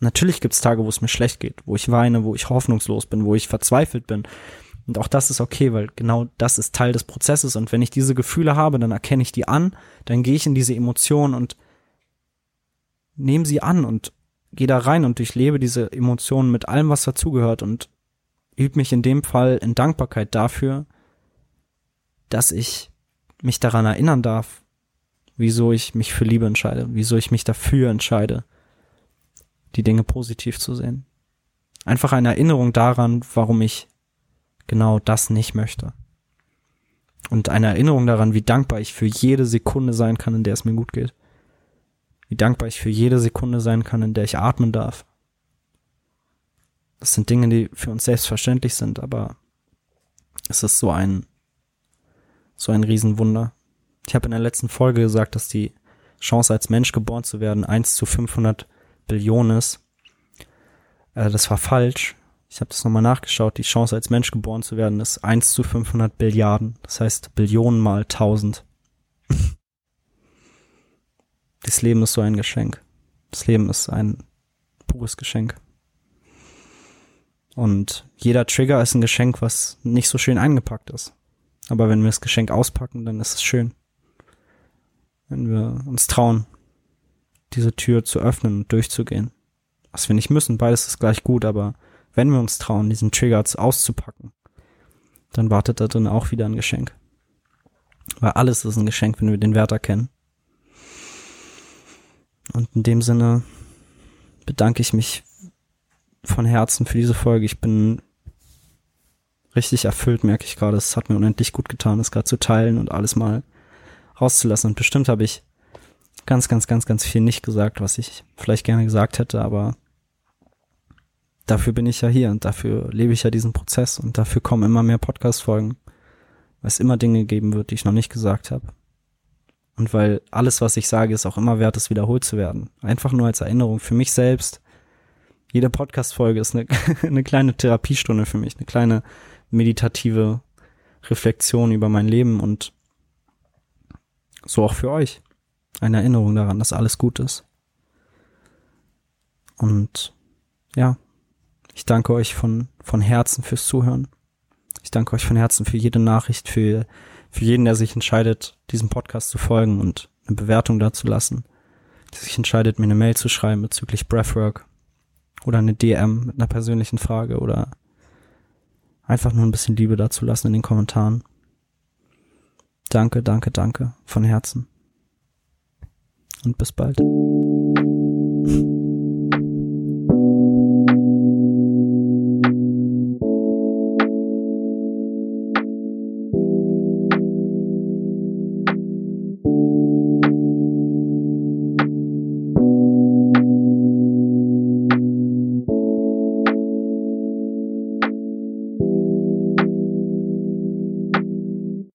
Natürlich 0.00 0.40
gibt 0.40 0.54
es 0.54 0.60
Tage, 0.60 0.84
wo 0.84 0.88
es 0.88 1.00
mir 1.00 1.08
schlecht 1.08 1.40
geht, 1.40 1.60
wo 1.64 1.76
ich 1.76 1.90
weine, 1.90 2.24
wo 2.24 2.34
ich 2.34 2.50
hoffnungslos 2.50 3.06
bin, 3.06 3.24
wo 3.24 3.34
ich 3.34 3.48
verzweifelt 3.48 4.06
bin. 4.06 4.24
Und 4.86 4.98
auch 4.98 5.08
das 5.08 5.30
ist 5.30 5.40
okay, 5.40 5.72
weil 5.72 5.88
genau 5.96 6.26
das 6.36 6.58
ist 6.58 6.74
Teil 6.74 6.92
des 6.92 7.04
Prozesses. 7.04 7.56
Und 7.56 7.72
wenn 7.72 7.80
ich 7.80 7.90
diese 7.90 8.14
Gefühle 8.14 8.56
habe, 8.56 8.78
dann 8.78 8.90
erkenne 8.90 9.22
ich 9.22 9.32
die 9.32 9.48
an, 9.48 9.74
dann 10.04 10.22
gehe 10.22 10.34
ich 10.34 10.46
in 10.46 10.54
diese 10.54 10.74
Emotionen 10.74 11.34
und 11.34 11.56
nehme 13.16 13.46
sie 13.46 13.62
an 13.62 13.84
und 13.84 14.12
gehe 14.52 14.66
da 14.66 14.78
rein 14.78 15.04
und 15.04 15.18
durchlebe 15.18 15.58
diese 15.58 15.90
Emotionen 15.92 16.50
mit 16.50 16.68
allem, 16.68 16.88
was 16.88 17.04
dazugehört 17.04 17.62
und 17.62 17.88
übe 18.56 18.78
mich 18.78 18.92
in 18.92 19.02
dem 19.02 19.22
Fall 19.22 19.58
in 19.62 19.74
Dankbarkeit 19.74 20.34
dafür, 20.34 20.86
dass 22.28 22.52
ich 22.52 22.90
mich 23.42 23.60
daran 23.60 23.86
erinnern 23.86 24.22
darf, 24.22 24.62
wieso 25.36 25.72
ich 25.72 25.94
mich 25.94 26.14
für 26.14 26.24
Liebe 26.24 26.46
entscheide, 26.46 26.86
wieso 26.90 27.16
ich 27.16 27.30
mich 27.30 27.44
dafür 27.44 27.90
entscheide, 27.90 28.44
die 29.76 29.82
Dinge 29.82 30.04
positiv 30.04 30.58
zu 30.58 30.74
sehen. 30.74 31.04
Einfach 31.84 32.12
eine 32.12 32.28
Erinnerung 32.28 32.72
daran, 32.72 33.22
warum 33.34 33.60
ich 33.60 33.88
genau 34.66 34.98
das 34.98 35.30
nicht 35.30 35.54
möchte. 35.54 35.92
Und 37.30 37.48
eine 37.48 37.68
Erinnerung 37.68 38.06
daran, 38.06 38.34
wie 38.34 38.42
dankbar 38.42 38.80
ich 38.80 38.92
für 38.92 39.06
jede 39.06 39.46
Sekunde 39.46 39.92
sein 39.92 40.18
kann, 40.18 40.34
in 40.34 40.44
der 40.44 40.54
es 40.54 40.64
mir 40.64 40.74
gut 40.74 40.92
geht 40.92 41.14
wie 42.28 42.36
dankbar 42.36 42.68
ich 42.68 42.80
für 42.80 42.90
jede 42.90 43.18
Sekunde 43.18 43.60
sein 43.60 43.84
kann, 43.84 44.02
in 44.02 44.14
der 44.14 44.24
ich 44.24 44.38
atmen 44.38 44.72
darf. 44.72 45.04
Das 47.00 47.14
sind 47.14 47.28
Dinge, 47.28 47.48
die 47.48 47.70
für 47.72 47.90
uns 47.90 48.04
selbstverständlich 48.04 48.74
sind, 48.74 48.98
aber 48.98 49.36
es 50.48 50.62
ist 50.62 50.78
so 50.78 50.90
ein, 50.90 51.26
so 52.56 52.72
ein 52.72 52.84
Riesenwunder. 52.84 53.52
Ich 54.06 54.14
habe 54.14 54.26
in 54.26 54.30
der 54.30 54.40
letzten 54.40 54.68
Folge 54.68 55.02
gesagt, 55.02 55.34
dass 55.34 55.48
die 55.48 55.74
Chance 56.20 56.52
als 56.52 56.70
Mensch 56.70 56.92
geboren 56.92 57.24
zu 57.24 57.40
werden 57.40 57.64
1 57.64 57.94
zu 57.94 58.06
500 58.06 58.66
Billionen 59.06 59.58
ist. 59.58 59.80
Äh, 61.14 61.30
das 61.30 61.50
war 61.50 61.58
falsch. 61.58 62.16
Ich 62.48 62.60
habe 62.60 62.68
das 62.68 62.84
nochmal 62.84 63.02
nachgeschaut. 63.02 63.58
Die 63.58 63.62
Chance 63.62 63.96
als 63.96 64.10
Mensch 64.10 64.30
geboren 64.30 64.62
zu 64.62 64.76
werden 64.76 65.00
ist 65.00 65.24
1 65.24 65.52
zu 65.52 65.62
500 65.62 66.16
Billiarden. 66.16 66.78
Das 66.82 67.00
heißt 67.00 67.34
Billionen 67.34 67.80
mal 67.80 68.02
1000. 68.02 68.64
Das 71.66 71.80
Leben 71.80 72.02
ist 72.02 72.12
so 72.12 72.20
ein 72.20 72.36
Geschenk. 72.36 72.82
Das 73.30 73.46
Leben 73.46 73.70
ist 73.70 73.88
ein 73.88 74.18
pures 74.86 75.16
Geschenk. 75.16 75.56
Und 77.54 78.06
jeder 78.16 78.44
Trigger 78.44 78.82
ist 78.82 78.94
ein 78.94 79.00
Geschenk, 79.00 79.40
was 79.40 79.78
nicht 79.82 80.10
so 80.10 80.18
schön 80.18 80.36
eingepackt 80.36 80.90
ist. 80.90 81.14
Aber 81.70 81.88
wenn 81.88 82.00
wir 82.02 82.08
das 82.08 82.20
Geschenk 82.20 82.50
auspacken, 82.50 83.06
dann 83.06 83.18
ist 83.18 83.34
es 83.34 83.42
schön. 83.42 83.72
Wenn 85.28 85.48
wir 85.48 85.80
uns 85.86 86.06
trauen, 86.06 86.46
diese 87.54 87.74
Tür 87.74 88.04
zu 88.04 88.18
öffnen 88.18 88.58
und 88.58 88.72
durchzugehen. 88.72 89.30
Was 89.92 90.08
wir 90.08 90.14
nicht 90.14 90.30
müssen, 90.30 90.58
beides 90.58 90.86
ist 90.86 90.98
gleich 90.98 91.22
gut, 91.22 91.44
aber 91.44 91.74
wenn 92.14 92.30
wir 92.30 92.40
uns 92.40 92.58
trauen, 92.58 92.90
diesen 92.90 93.10
Trigger 93.10 93.42
auszupacken, 93.56 94.32
dann 95.32 95.50
wartet 95.50 95.80
da 95.80 95.88
drin 95.88 96.06
auch 96.06 96.30
wieder 96.30 96.46
ein 96.46 96.56
Geschenk. 96.56 96.94
Weil 98.20 98.32
alles 98.32 98.64
ist 98.64 98.76
ein 98.76 98.86
Geschenk, 98.86 99.20
wenn 99.20 99.30
wir 99.30 99.38
den 99.38 99.54
Wert 99.54 99.72
erkennen. 99.72 100.08
Und 102.52 102.68
in 102.74 102.82
dem 102.82 103.02
Sinne 103.02 103.42
bedanke 104.46 104.80
ich 104.80 104.92
mich 104.92 105.24
von 106.22 106.44
Herzen 106.44 106.86
für 106.86 106.98
diese 106.98 107.14
Folge. 107.14 107.46
Ich 107.46 107.60
bin 107.60 108.02
richtig 109.56 109.84
erfüllt, 109.84 110.24
merke 110.24 110.44
ich 110.44 110.56
gerade. 110.56 110.76
Es 110.76 110.96
hat 110.96 111.08
mir 111.08 111.16
unendlich 111.16 111.52
gut 111.52 111.68
getan, 111.68 112.00
es 112.00 112.10
gerade 112.10 112.24
zu 112.24 112.38
teilen 112.38 112.78
und 112.78 112.92
alles 112.92 113.16
mal 113.16 113.42
rauszulassen. 114.20 114.70
Und 114.70 114.76
bestimmt 114.76 115.08
habe 115.08 115.24
ich 115.24 115.42
ganz, 116.26 116.48
ganz, 116.48 116.66
ganz, 116.66 116.86
ganz 116.86 117.04
viel 117.04 117.20
nicht 117.20 117.42
gesagt, 117.42 117.80
was 117.80 117.98
ich 117.98 118.24
vielleicht 118.36 118.64
gerne 118.64 118.84
gesagt 118.84 119.18
hätte, 119.18 119.42
aber 119.42 119.76
dafür 121.46 121.72
bin 121.72 121.86
ich 121.86 122.00
ja 122.00 122.08
hier 122.08 122.30
und 122.30 122.44
dafür 122.44 122.90
lebe 122.92 123.12
ich 123.12 123.22
ja 123.22 123.30
diesen 123.30 123.52
Prozess 123.52 123.98
und 123.98 124.18
dafür 124.18 124.42
kommen 124.42 124.62
immer 124.62 124.82
mehr 124.82 124.98
Podcast-Folgen, 124.98 125.76
weil 126.62 126.68
es 126.68 126.80
immer 126.80 126.96
Dinge 126.96 127.24
geben 127.24 127.52
wird, 127.52 127.70
die 127.70 127.74
ich 127.74 127.84
noch 127.84 127.92
nicht 127.92 128.10
gesagt 128.10 128.50
habe. 128.50 128.68
Und 129.76 129.92
weil 129.92 130.22
alles, 130.30 130.60
was 130.60 130.76
ich 130.76 130.88
sage, 130.88 131.14
ist 131.14 131.26
auch 131.26 131.36
immer 131.36 131.58
wert, 131.58 131.76
es 131.76 131.90
wiederholt 131.90 132.24
zu 132.24 132.36
werden. 132.36 132.70
Einfach 132.80 133.12
nur 133.12 133.26
als 133.26 133.40
Erinnerung 133.40 133.80
für 133.80 133.94
mich 133.94 134.12
selbst. 134.12 134.60
Jede 135.52 135.68
Podcast-Folge 135.68 136.40
ist 136.40 136.54
eine, 136.54 136.66
eine 137.02 137.24
kleine 137.24 137.54
Therapiestunde 137.54 138.24
für 138.24 138.38
mich, 138.38 138.56
eine 138.56 138.66
kleine 138.66 139.02
meditative 139.50 140.40
Reflexion 141.10 141.72
über 141.72 141.88
mein 141.88 142.08
Leben 142.08 142.40
und 142.40 142.72
so 144.46 144.64
auch 144.64 144.74
für 144.74 144.90
euch. 144.90 145.22
Eine 145.80 145.98
Erinnerung 145.98 146.34
daran, 146.34 146.58
dass 146.58 146.72
alles 146.72 146.98
gut 146.98 147.18
ist. 147.18 147.44
Und 149.56 150.14
ja, 150.76 150.96
ich 151.74 151.84
danke 151.84 152.12
euch 152.12 152.34
von, 152.34 152.68
von 152.82 153.00
Herzen 153.00 153.42
fürs 153.42 153.66
Zuhören. 153.66 154.08
Ich 154.82 154.90
danke 154.90 155.14
euch 155.14 155.24
von 155.24 155.36
Herzen 155.36 155.64
für 155.64 155.76
jede 155.76 155.98
Nachricht, 155.98 156.48
für 156.48 156.86
für 157.34 157.44
jeden, 157.44 157.64
der 157.64 157.74
sich 157.74 157.94
entscheidet, 157.94 158.56
diesem 158.70 158.88
Podcast 158.88 159.30
zu 159.30 159.38
folgen 159.38 159.80
und 159.80 160.08
eine 160.26 160.36
Bewertung 160.36 160.78
dazu 160.78 161.08
lassen. 161.08 161.44
sich 162.14 162.36
entscheidet, 162.36 162.78
mir 162.78 162.84
eine 162.84 162.94
Mail 162.94 163.16
zu 163.16 163.28
schreiben 163.28 163.60
bezüglich 163.60 164.06
Breathwork 164.06 164.66
oder 165.44 165.58
eine 165.58 165.74
DM 165.74 166.26
mit 166.26 166.36
einer 166.36 166.46
persönlichen 166.46 166.98
Frage 166.98 167.40
oder 167.40 167.72
einfach 169.02 169.32
nur 169.32 169.44
ein 169.44 169.50
bisschen 169.50 169.74
Liebe 169.74 169.96
dazu 169.96 170.24
lassen 170.24 170.46
in 170.46 170.52
den 170.52 170.62
Kommentaren. 170.62 171.24
Danke, 172.88 173.20
danke, 173.20 173.50
danke 173.50 173.94
von 174.06 174.22
Herzen. 174.22 174.68
Und 176.44 176.58
bis 176.58 176.72
bald. 176.72 176.98